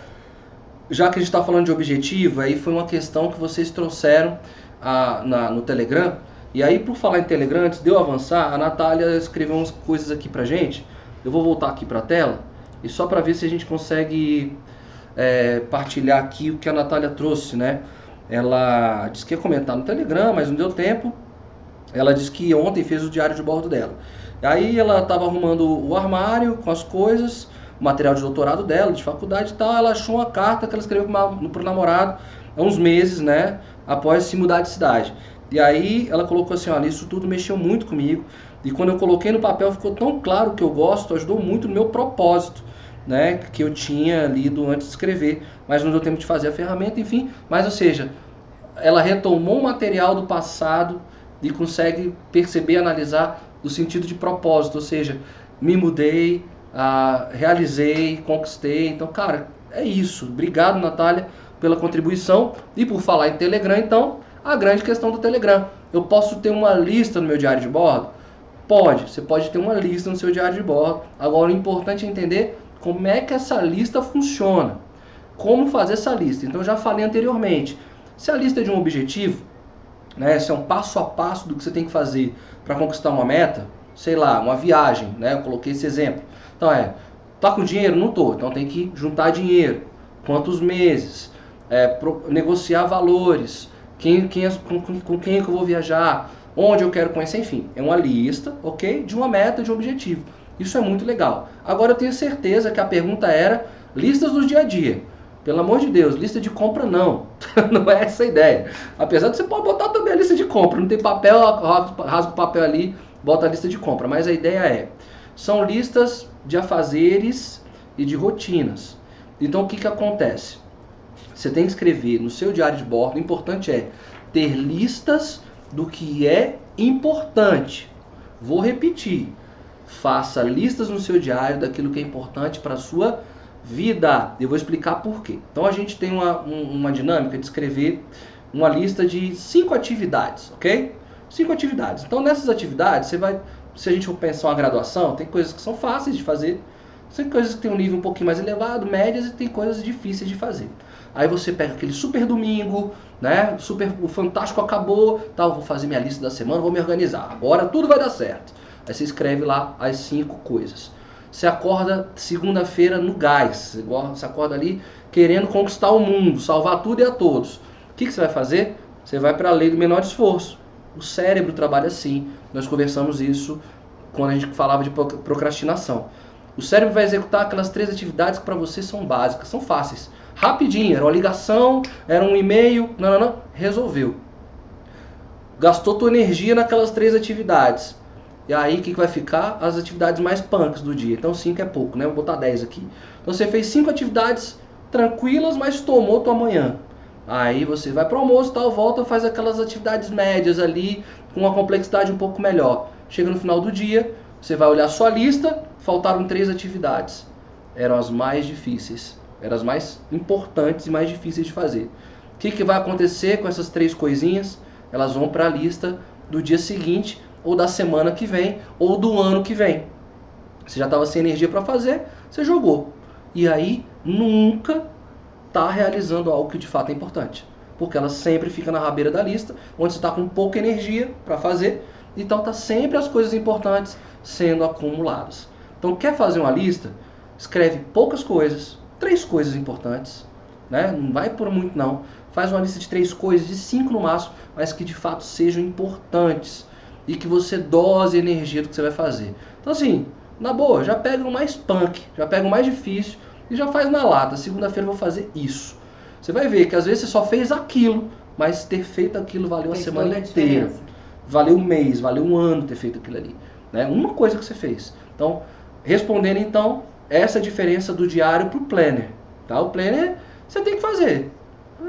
já 0.89 1.10
que 1.10 1.19
a 1.19 1.19
gente 1.19 1.27
está 1.27 1.43
falando 1.43 1.65
de 1.65 1.71
objetivo, 1.71 2.41
aí 2.41 2.58
foi 2.58 2.73
uma 2.73 2.86
questão 2.86 3.32
que 3.32 3.39
vocês 3.39 3.69
trouxeram 3.69 4.39
a, 4.82 5.21
na, 5.23 5.51
no 5.51 5.62
Telegram, 5.62 6.17
e 6.54 6.63
aí 6.63 6.80
por 6.80 6.95
falar 6.95 7.19
em 7.19 7.23
Telegram, 7.23 7.65
antes 7.65 7.82
de 7.82 7.89
eu 7.89 7.99
avançar, 7.99 8.51
a 8.51 8.58
Natália 8.58 9.15
escreveu 9.15 9.58
umas 9.58 9.71
coisas 9.71 10.10
aqui 10.10 10.27
pra 10.27 10.43
gente, 10.43 10.86
eu 11.23 11.32
vou 11.32 11.43
voltar 11.43 11.69
aqui 11.69 11.86
para 11.86 11.99
a 11.99 12.01
tela, 12.01 12.39
e 12.84 12.89
só 12.89 13.06
para 13.06 13.21
ver 13.21 13.36
se 13.36 13.45
a 13.45 13.49
gente 13.49 13.65
consegue 13.65 14.58
é, 15.15 15.60
partilhar 15.60 16.23
aqui 16.23 16.49
o 16.49 16.58
que 16.58 16.67
a 16.67 16.73
Natália 16.73 17.10
trouxe, 17.10 17.56
né? 17.56 17.82
Ela 18.32 19.10
disse 19.10 19.26
que 19.26 19.34
ia 19.34 19.39
comentar 19.41 19.76
no 19.76 19.84
Telegram, 19.84 20.34
mas 20.34 20.48
não 20.48 20.56
deu 20.56 20.72
tempo. 20.72 21.12
Ela 21.94 22.13
disse 22.13 22.32
que 22.32 22.56
ontem 22.56 22.82
fez 22.82 23.04
o 23.04 23.10
diário 23.10 23.36
de 23.36 23.44
bordo 23.44 23.67
dela. 23.67 23.94
Aí 24.41 24.80
ela 24.80 25.00
estava 25.00 25.26
arrumando 25.26 25.67
o 25.86 25.96
armário 25.98 26.58
com 26.63 26.72
as 26.72 26.82
coisas, 26.82 27.50
o 27.80 27.84
material 27.84 28.15
de 28.15 28.22
doutorado 28.22 28.63
dela, 28.63 28.94
de 28.94 29.04
faculdade 29.04 29.52
e 29.52 29.56
tal. 29.56 29.76
Ela 29.76 29.91
achou 29.91 30.15
uma 30.15 30.28
carta 30.28 30.65
que 30.65 30.74
ela 30.74 30.82
escreveu 30.82 31.10
para 31.50 31.62
o 31.62 31.65
namorado 31.65 32.22
há 32.56 32.62
uns 32.62 32.78
meses, 32.78 33.20
né? 33.20 33.60
Após 33.86 34.24
se 34.24 34.38
mudar 34.38 34.62
de 34.62 34.70
cidade. 34.70 35.13
E 35.52 35.60
aí 35.60 36.08
ela 36.10 36.24
colocou 36.24 36.54
assim: 36.54 36.70
olha, 36.70 36.88
isso 36.88 37.08
tudo 37.08 37.28
mexeu 37.28 37.58
muito 37.58 37.86
comigo. 37.86 38.24
E 38.63 38.72
quando 38.72 38.89
eu 38.89 38.98
coloquei 38.98 39.34
no 39.34 39.39
papel 39.39 39.74
ficou 39.74 39.94
tão 39.94 40.22
claro 40.22 40.52
que 40.52 40.63
eu 40.63 40.70
gosto, 40.70 41.13
ajudou 41.13 41.39
muito 41.41 41.67
no 41.67 41.74
meu 41.74 41.89
propósito, 41.89 42.63
né? 43.08 43.40
Que 43.52 43.64
eu 43.64 43.74
tinha 43.74 44.28
lido 44.28 44.70
antes 44.70 44.88
de 44.88 44.92
escrever. 44.92 45.44
Mas 45.68 45.84
não 45.84 45.92
deu 45.92 46.00
tempo 46.00 46.18
de 46.18 46.26
fazer 46.26 46.50
a 46.50 46.52
ferramenta, 46.52 47.00
enfim. 47.00 47.30
Mas, 47.50 47.66
ou 47.66 47.72
seja, 47.72 48.10
ela 48.78 49.02
retomou 49.02 49.60
o 49.60 49.64
material 49.64 50.16
do 50.16 50.24
passado 50.24 51.02
e 51.42 51.50
consegue 51.50 52.14
perceber, 52.32 52.78
analisar 52.78 53.42
o 53.64 53.70
sentido 53.70 54.08
de 54.08 54.16
propósito, 54.16 54.76
ou 54.76 54.82
seja, 54.82 55.18
me 55.60 55.78
mudei, 55.78 56.44
ah, 56.74 57.30
realizei, 57.32 58.18
conquistei. 58.18 58.88
Então, 58.88 59.08
cara, 59.08 59.48
é 59.72 59.84
isso. 59.84 60.26
Obrigado, 60.26 60.80
Natália, 60.80 61.28
pela 61.60 61.76
contribuição. 61.76 62.54
E 62.76 62.86
por 62.86 63.02
falar 63.02 63.30
em 63.30 63.38
Telegram, 63.38 63.78
então, 63.78 64.20
a 64.44 64.56
grande 64.56 64.84
questão 64.84 65.12
do 65.12 65.20
Telegram. 65.20 65.68
Eu 65.94 66.04
posso 66.04 66.38
ter 66.40 66.50
uma 66.50 66.74
lista 66.74 67.20
no 67.20 67.28
meu 67.28 67.38
diário 67.38 67.62
de 67.62 67.68
bordo? 67.68 68.10
Pode, 68.68 69.10
você 69.10 69.22
pode 69.22 69.50
ter 69.50 69.58
uma 69.58 69.74
lista 69.74 70.10
no 70.10 70.16
seu 70.16 70.32
diário 70.32 70.56
de 70.56 70.64
bordo. 70.64 71.02
Agora, 71.20 71.52
o 71.52 71.56
importante 71.56 72.06
é 72.06 72.10
entender 72.10 72.58
como 72.82 73.08
é 73.08 73.22
que 73.22 73.34
essa 73.34 73.62
lista 73.62 74.02
funciona. 74.02 74.80
Como 75.38 75.67
fazer 75.67 75.94
essa 75.94 76.13
lista. 76.13 76.46
Então, 76.46 76.63
já 76.63 76.76
falei 76.76 77.06
anteriormente. 77.06 77.78
Se 78.17 78.30
a 78.30 78.36
lista 78.36 78.60
é 78.60 78.63
de 78.63 78.70
um 78.70 78.78
objetivo, 78.78 79.44
né, 80.17 80.38
se 80.39 80.52
é 80.52 80.54
um 80.54 80.63
passo 80.63 81.00
a 81.00 81.04
passo 81.04 81.48
do 81.48 81.56
que 81.56 81.63
você 81.63 81.72
tem 81.72 81.86
que 81.86 81.91
fazer 81.91 82.36
para 82.65 82.76
conquistar 82.76 83.10
uma 83.10 83.26
meta, 83.26 83.65
sei 83.96 84.15
lá, 84.15 84.39
uma 84.39 84.56
viagem, 84.56 85.15
né, 85.17 85.34
eu 85.34 85.41
coloquei 85.41 85.72
esse 85.72 85.86
exemplo. 85.86 86.22
Então 86.58 86.72
é, 86.72 86.94
tá 87.39 87.52
com 87.52 87.63
dinheiro? 87.63 87.96
Não 87.96 88.10
tô, 88.10 88.34
então 88.34 88.52
tem 88.52 88.67
que 88.67 88.91
juntar 88.94 89.32
dinheiro. 89.32 89.84
Quantos 90.26 90.60
meses? 90.60 91.32
É, 91.70 91.88
pro, 91.88 92.26
negociar 92.28 92.86
valores. 92.86 93.70
Quem, 93.98 94.28
quem, 94.28 94.50
com, 94.52 95.00
com 95.00 95.20
quem 95.20 95.38
é 95.38 95.41
que 95.41 95.48
eu 95.48 95.56
vou 95.56 95.65
viajar? 95.65 96.30
Onde 96.56 96.84
eu 96.84 96.91
quero 96.91 97.12
conhecer? 97.12 97.39
Enfim, 97.39 97.70
é 97.76 97.82
uma 97.82 97.96
lista, 97.96 98.56
ok? 98.62 99.04
De 99.04 99.15
uma 99.15 99.28
meta, 99.28 99.63
de 99.63 99.72
um 99.72 99.76
objetivo. 99.76 100.24
Isso 100.62 100.78
é 100.78 100.82
muito 100.82 101.04
legal. 101.04 101.50
Agora 101.65 101.93
eu 101.93 101.95
tenho 101.95 102.13
certeza 102.13 102.69
que 102.69 102.80
a 102.80 102.86
pergunta 102.86 103.28
era 103.28 103.65
listas 103.95 104.32
do 104.32 104.45
dia 104.45 104.60
a 104.60 104.63
dia. 104.63 105.04
Pelo 105.43 105.60
amor 105.60 105.80
de 105.80 105.88
Deus, 105.88 106.13
lista 106.13 106.39
de 106.39 106.52
compra 106.52 106.86
não. 106.86 107.26
não 107.71 107.89
é 107.89 108.04
essa 108.04 108.21
a 108.21 108.28
ideia. 108.28 108.71
Apesar 108.97 109.30
de 109.30 109.38
você 109.38 109.43
pode 109.43 109.63
botar 109.63 109.89
também 109.89 110.13
a 110.13 110.15
lista 110.15 110.36
de 110.36 110.45
compra. 110.45 110.80
Não 110.80 110.88
tem 110.88 111.00
papel, 111.00 111.39
rasga 111.97 112.32
o 112.32 112.36
papel 112.36 112.63
ali, 112.63 112.95
bota 113.24 113.47
a 113.47 113.50
lista 113.50 113.67
de 113.67 113.80
compra. 113.80 114.08
Mas 114.08 114.28
a 114.28 114.32
ideia 114.32 114.60
é, 114.60 114.89
são 115.36 115.65
listas 115.65 116.30
de 116.45 116.58
afazeres 116.58 117.63
e 117.97 118.06
de 118.06 118.15
rotinas. 118.15 118.97
Então 119.39 119.63
o 119.63 119.67
que, 119.67 119.78
que 119.78 119.88
acontece? 119.88 120.58
Você 121.34 121.50
tem 121.50 121.63
que 121.63 121.71
escrever 121.71 122.21
no 122.21 122.30
seu 122.30 122.54
diário 122.54 122.78
de 122.78 122.84
bordo, 122.84 123.15
o 123.15 123.19
importante 123.19 123.71
é 123.71 123.89
ter 124.32 124.50
listas 124.50 125.41
do 125.74 125.88
que 125.88 126.28
é 126.28 126.60
importante. 126.78 127.89
Vou 128.39 128.60
repetir. 128.60 129.28
Faça 129.99 130.41
listas 130.41 130.89
no 130.89 130.99
seu 130.99 131.19
diário 131.19 131.60
daquilo 131.60 131.91
que 131.91 131.99
é 131.99 132.01
importante 132.01 132.60
para 132.60 132.75
a 132.75 132.77
sua 132.77 133.19
vida. 133.63 134.36
Eu 134.39 134.47
vou 134.47 134.58
explicar 134.58 134.95
por 134.95 135.21
quê. 135.21 135.38
Então 135.51 135.65
a 135.65 135.71
gente 135.71 135.97
tem 135.97 136.12
uma, 136.12 136.39
uma 136.39 136.91
dinâmica 136.91 137.38
de 137.38 137.45
escrever 137.45 138.04
uma 138.54 138.69
lista 138.69 139.06
de 139.06 139.36
cinco 139.36 139.73
atividades, 139.73 140.51
ok? 140.54 140.95
Cinco 141.30 141.51
atividades. 141.51 142.04
Então 142.04 142.21
nessas 142.21 142.49
atividades 142.49 143.10
você 143.10 143.17
vai, 143.17 143.39
se 143.75 143.89
a 143.89 143.91
gente 143.91 144.06
for 144.06 144.15
pensar 144.15 144.47
uma 144.47 144.56
graduação, 144.56 145.15
tem 145.15 145.27
coisas 145.27 145.54
que 145.54 145.62
são 145.62 145.75
fáceis 145.75 146.17
de 146.17 146.23
fazer, 146.23 146.62
tem 147.15 147.30
coisas 147.30 147.54
que 147.56 147.62
tem 147.62 147.71
um 147.71 147.77
nível 147.77 147.99
um 147.99 148.01
pouquinho 148.01 148.25
mais 148.25 148.39
elevado, 148.39 148.86
médias 148.86 149.27
e 149.27 149.32
tem 149.32 149.47
coisas 149.47 149.84
difíceis 149.84 150.30
de 150.30 150.36
fazer. 150.36 150.69
Aí 151.13 151.27
você 151.27 151.51
pega 151.51 151.73
aquele 151.73 151.93
super 151.93 152.25
domingo, 152.25 152.93
né? 153.19 153.58
Super, 153.60 153.91
o 154.01 154.08
fantástico 154.08 154.62
acabou, 154.62 155.19
tal, 155.36 155.54
vou 155.54 155.62
fazer 155.62 155.88
minha 155.88 155.99
lista 155.99 156.21
da 156.21 156.30
semana, 156.30 156.62
vou 156.62 156.71
me 156.71 156.80
organizar. 156.80 157.30
Agora 157.30 157.65
tudo 157.65 157.88
vai 157.88 157.99
dar 157.99 158.10
certo. 158.10 158.54
Aí 158.91 158.95
você 158.95 159.06
escreve 159.06 159.45
lá 159.45 159.73
as 159.80 159.95
cinco 159.95 160.36
coisas. 160.39 160.91
Você 161.32 161.47
acorda 161.47 162.10
segunda-feira 162.13 162.97
no 162.97 163.13
gás. 163.13 163.77
Você 163.88 164.25
acorda 164.25 164.54
ali 164.54 164.82
querendo 165.10 165.47
conquistar 165.47 165.91
o 165.91 165.99
mundo, 165.99 166.41
salvar 166.41 166.84
tudo 166.84 167.01
e 167.01 167.06
a 167.06 167.12
todos. 167.12 167.56
O 167.56 167.62
que, 167.95 168.06
que 168.06 168.12
você 168.12 168.19
vai 168.19 168.30
fazer? 168.30 168.75
Você 169.06 169.17
vai 169.17 169.34
para 169.36 169.47
a 169.49 169.54
lei 169.54 169.69
do 169.69 169.77
menor 169.77 170.01
esforço. 170.01 170.60
O 170.97 171.01
cérebro 171.01 171.54
trabalha 171.54 171.88
assim. 171.88 172.30
Nós 172.54 172.67
conversamos 172.67 173.21
isso 173.21 173.62
quando 174.12 174.32
a 174.32 174.34
gente 174.34 174.47
falava 174.47 174.84
de 174.84 174.89
procrastinação. 174.89 176.10
O 176.58 176.62
cérebro 176.62 176.93
vai 176.93 177.06
executar 177.06 177.43
aquelas 177.43 177.69
três 177.69 177.89
atividades 177.89 178.39
que 178.39 178.45
para 178.45 178.56
você 178.56 178.84
são 178.84 179.06
básicas, 179.06 179.47
são 179.47 179.62
fáceis. 179.62 180.12
Rapidinho, 180.36 180.97
era 180.97 181.06
uma 181.06 181.12
ligação, 181.12 181.82
era 182.10 182.25
um 182.25 182.36
e-mail, 182.36 182.89
não, 182.97 183.12
não, 183.12 183.19
não, 183.21 183.36
resolveu. 183.54 184.15
Gastou 185.58 185.95
tua 185.95 186.10
energia 186.10 186.54
naquelas 186.54 186.91
três 186.91 187.15
atividades. 187.15 188.01
E 188.52 188.54
aí 188.54 188.80
o 188.80 188.82
que, 188.82 188.92
que 188.92 188.98
vai 188.98 189.08
ficar? 189.08 189.60
As 189.62 189.78
atividades 189.78 190.20
mais 190.20 190.42
punks 190.42 190.82
do 190.82 190.94
dia. 190.94 191.16
Então 191.16 191.34
5 191.34 191.62
é 191.62 191.64
pouco, 191.64 191.98
né? 191.98 192.04
Vou 192.04 192.16
botar 192.16 192.36
10 192.36 192.64
aqui. 192.64 192.86
Então 193.22 193.34
você 193.34 193.48
fez 193.48 193.68
5 193.68 193.90
atividades 193.90 194.60
tranquilas, 194.92 195.56
mas 195.56 195.80
tomou 195.80 196.20
tua 196.20 196.34
manhã. 196.34 196.76
Aí 197.26 197.64
você 197.64 197.94
vai 197.94 198.06
para 198.06 198.18
o 198.18 198.20
almoço, 198.20 198.52
tal, 198.52 198.70
volta, 198.70 199.06
faz 199.06 199.24
aquelas 199.24 199.58
atividades 199.58 200.10
médias 200.10 200.60
ali, 200.60 201.02
com 201.34 201.40
uma 201.40 201.54
complexidade 201.54 202.12
um 202.12 202.18
pouco 202.18 202.42
melhor. 202.42 202.90
Chega 203.08 203.30
no 203.30 203.40
final 203.40 203.62
do 203.62 203.72
dia, 203.72 204.14
você 204.42 204.58
vai 204.58 204.68
olhar 204.68 204.90
sua 204.90 205.10
lista, 205.10 205.64
faltaram 205.80 206.28
três 206.28 206.50
atividades. 206.50 207.26
Eram 207.74 207.96
as 207.96 208.10
mais 208.10 208.46
difíceis, 208.46 209.18
eram 209.42 209.56
as 209.56 209.64
mais 209.64 210.02
importantes 210.12 210.88
e 210.88 210.92
mais 210.92 211.08
difíceis 211.08 211.48
de 211.48 211.54
fazer. 211.54 211.90
O 212.36 212.38
que, 212.38 212.52
que 212.52 212.66
vai 212.66 212.76
acontecer 212.76 213.38
com 213.38 213.48
essas 213.48 213.70
três 213.70 213.94
coisinhas? 213.94 214.60
Elas 214.92 215.14
vão 215.14 215.30
para 215.30 215.46
a 215.46 215.50
lista 215.50 216.00
do 216.30 216.44
dia 216.44 216.58
seguinte 216.58 217.22
ou 217.43 217.56
da 217.56 217.67
semana 217.67 218.12
que 218.12 218.25
vem, 218.25 218.60
ou 218.77 218.97
do 218.97 219.19
ano 219.19 219.43
que 219.43 219.54
vem. 219.54 219.86
Você 220.65 220.80
já 220.80 220.86
estava 220.86 221.06
sem 221.06 221.21
energia 221.21 221.47
para 221.47 221.62
fazer, 221.62 222.04
você 222.30 222.43
jogou. 222.43 222.93
E 223.34 223.47
aí 223.47 223.86
nunca 224.04 224.84
está 225.47 225.69
realizando 225.69 226.32
algo 226.32 226.49
que 226.49 226.58
de 226.58 226.67
fato 226.67 226.89
é 226.89 226.93
importante. 226.93 227.47
Porque 227.77 227.97
ela 227.97 228.10
sempre 228.10 228.49
fica 228.49 228.71
na 228.71 228.80
rabeira 228.80 229.10
da 229.10 229.23
lista, 229.23 229.56
onde 229.77 229.93
você 229.93 229.99
está 229.99 230.12
com 230.12 230.27
pouca 230.27 230.60
energia 230.60 231.12
para 231.25 231.38
fazer, 231.38 231.86
então 232.15 232.39
está 232.39 232.54
sempre 232.54 232.97
as 232.97 233.08
coisas 233.08 233.34
importantes 233.34 233.97
sendo 234.23 234.63
acumuladas. 234.63 235.47
Então 235.80 235.95
quer 235.95 236.15
fazer 236.15 236.39
uma 236.39 236.51
lista? 236.51 236.91
Escreve 237.38 237.80
poucas 237.91 238.23
coisas, 238.23 238.77
três 238.99 239.25
coisas 239.25 239.56
importantes, 239.56 240.27
né? 240.69 240.91
Não 240.91 241.12
vai 241.12 241.32
por 241.32 241.49
muito 241.49 241.75
não. 241.75 242.04
Faz 242.32 242.51
uma 242.51 242.62
lista 242.62 242.80
de 242.80 242.88
três 242.88 243.12
coisas, 243.12 243.47
de 243.47 243.56
cinco 243.56 243.91
no 243.91 244.01
máximo, 244.01 244.36
mas 244.56 244.71
que 244.71 244.86
de 244.86 244.93
fato 244.93 245.23
sejam 245.23 245.63
importantes 245.63 246.65
e 247.08 247.16
que 247.16 247.28
você 247.28 247.58
dose 247.58 248.18
a 248.18 248.20
energia 248.20 248.62
do 248.62 248.70
que 248.70 248.76
você 248.76 248.82
vai 248.82 248.92
fazer. 248.92 249.34
Então 249.60 249.74
assim, 249.74 250.06
na 250.40 250.54
boa, 250.54 250.84
já 250.84 250.96
pega 250.96 251.24
o 251.24 251.32
mais 251.32 251.56
punk, 251.56 252.02
já 252.18 252.26
pega 252.26 252.48
o 252.48 252.50
mais 252.50 252.66
difícil 252.66 253.18
e 253.50 253.56
já 253.56 253.68
faz 253.68 253.90
na 253.90 254.04
lata. 254.04 254.38
Segunda-feira 254.38 254.88
eu 254.88 254.92
vou 254.92 254.98
fazer 254.98 255.30
isso. 255.36 255.78
Você 256.22 256.32
vai 256.32 256.48
ver 256.48 256.68
que 256.68 256.76
às 256.76 256.86
vezes 256.86 257.02
você 257.02 257.08
só 257.08 257.26
fez 257.26 257.52
aquilo, 257.52 258.10
mas 258.38 258.64
ter 258.64 258.84
feito 258.84 259.18
aquilo 259.18 259.48
valeu 259.48 259.72
a 259.72 259.76
semana 259.76 260.20
inteira. 260.20 260.72
valeu 261.28 261.56
um 261.56 261.64
mês, 261.64 261.99
valeu 261.99 262.24
um 262.24 262.38
ano 262.38 262.64
ter 262.64 262.76
feito 262.76 262.99
aquilo 262.99 263.18
ali. 263.18 263.36
Né? 263.72 263.86
Uma 263.86 264.14
coisa 264.14 264.38
que 264.38 264.45
você 264.45 264.54
fez. 264.54 264.93
Então, 265.16 265.41
respondendo 265.84 266.38
então, 266.38 266.84
essa 267.10 267.38
é 267.38 267.41
a 267.41 267.43
diferença 267.43 267.93
do 267.93 268.08
diário 268.08 268.49
para 268.49 268.58
o 268.58 268.66
planner. 268.66 269.10
Tá? 269.47 269.60
O 269.60 269.70
planner 269.70 270.18
você 270.47 270.62
tem 270.62 270.76
que 270.76 270.82
fazer. 270.82 271.32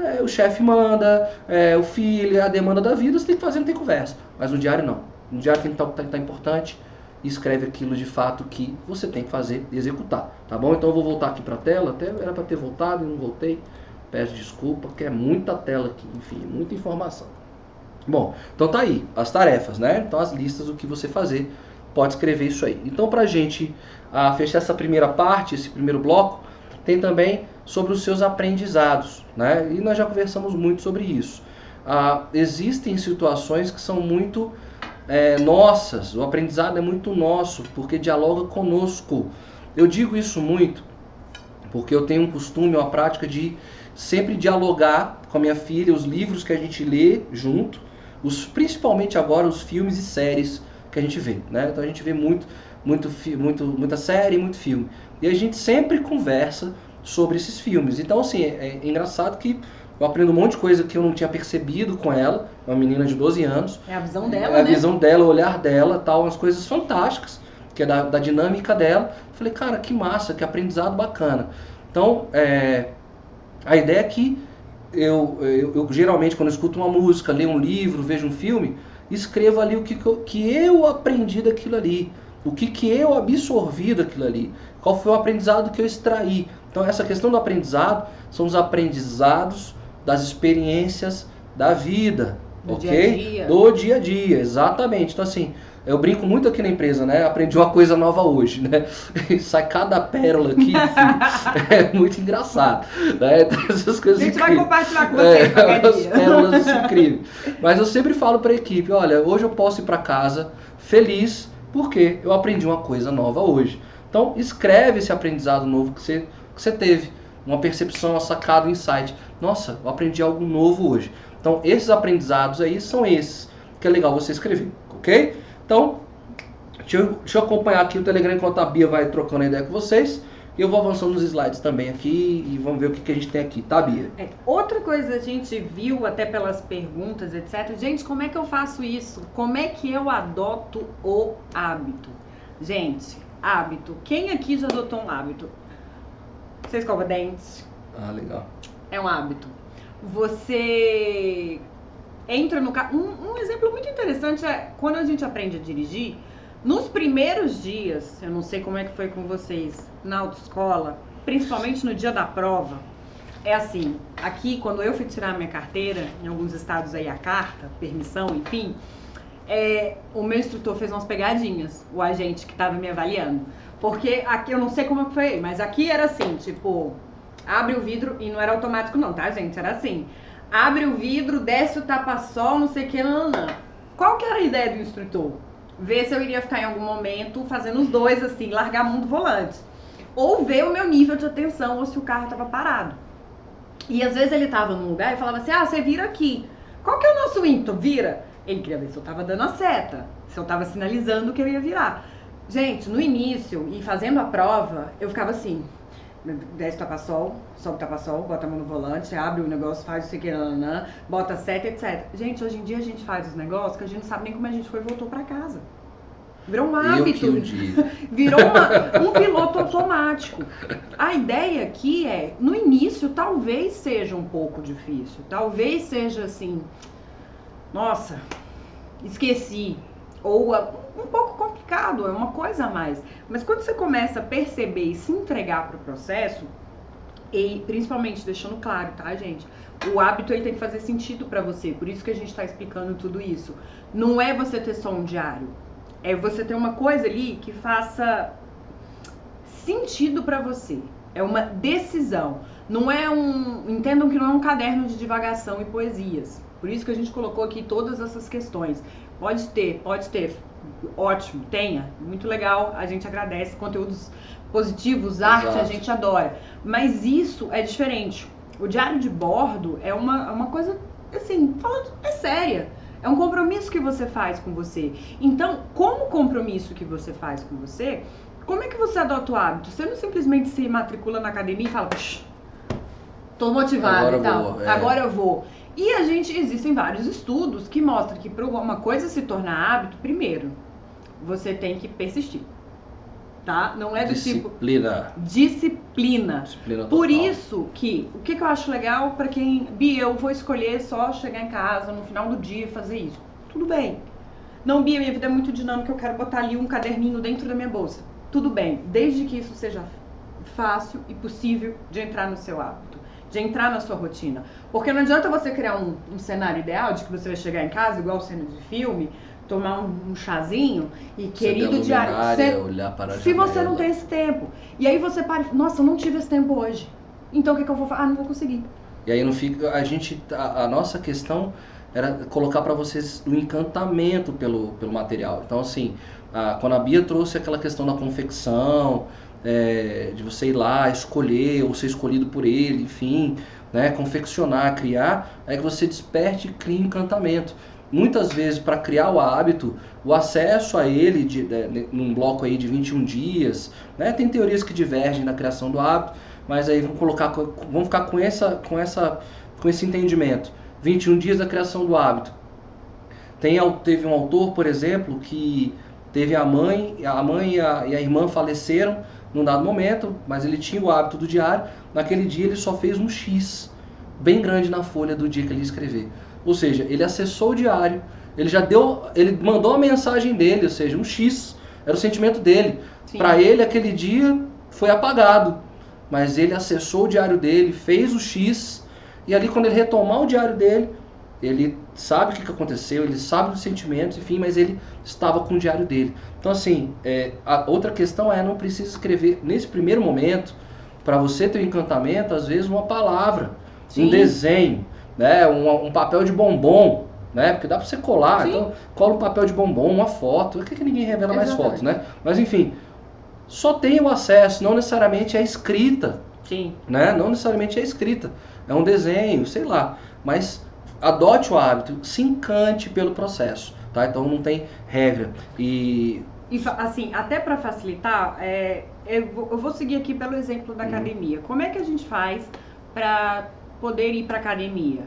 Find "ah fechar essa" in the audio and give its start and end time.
24.11-24.73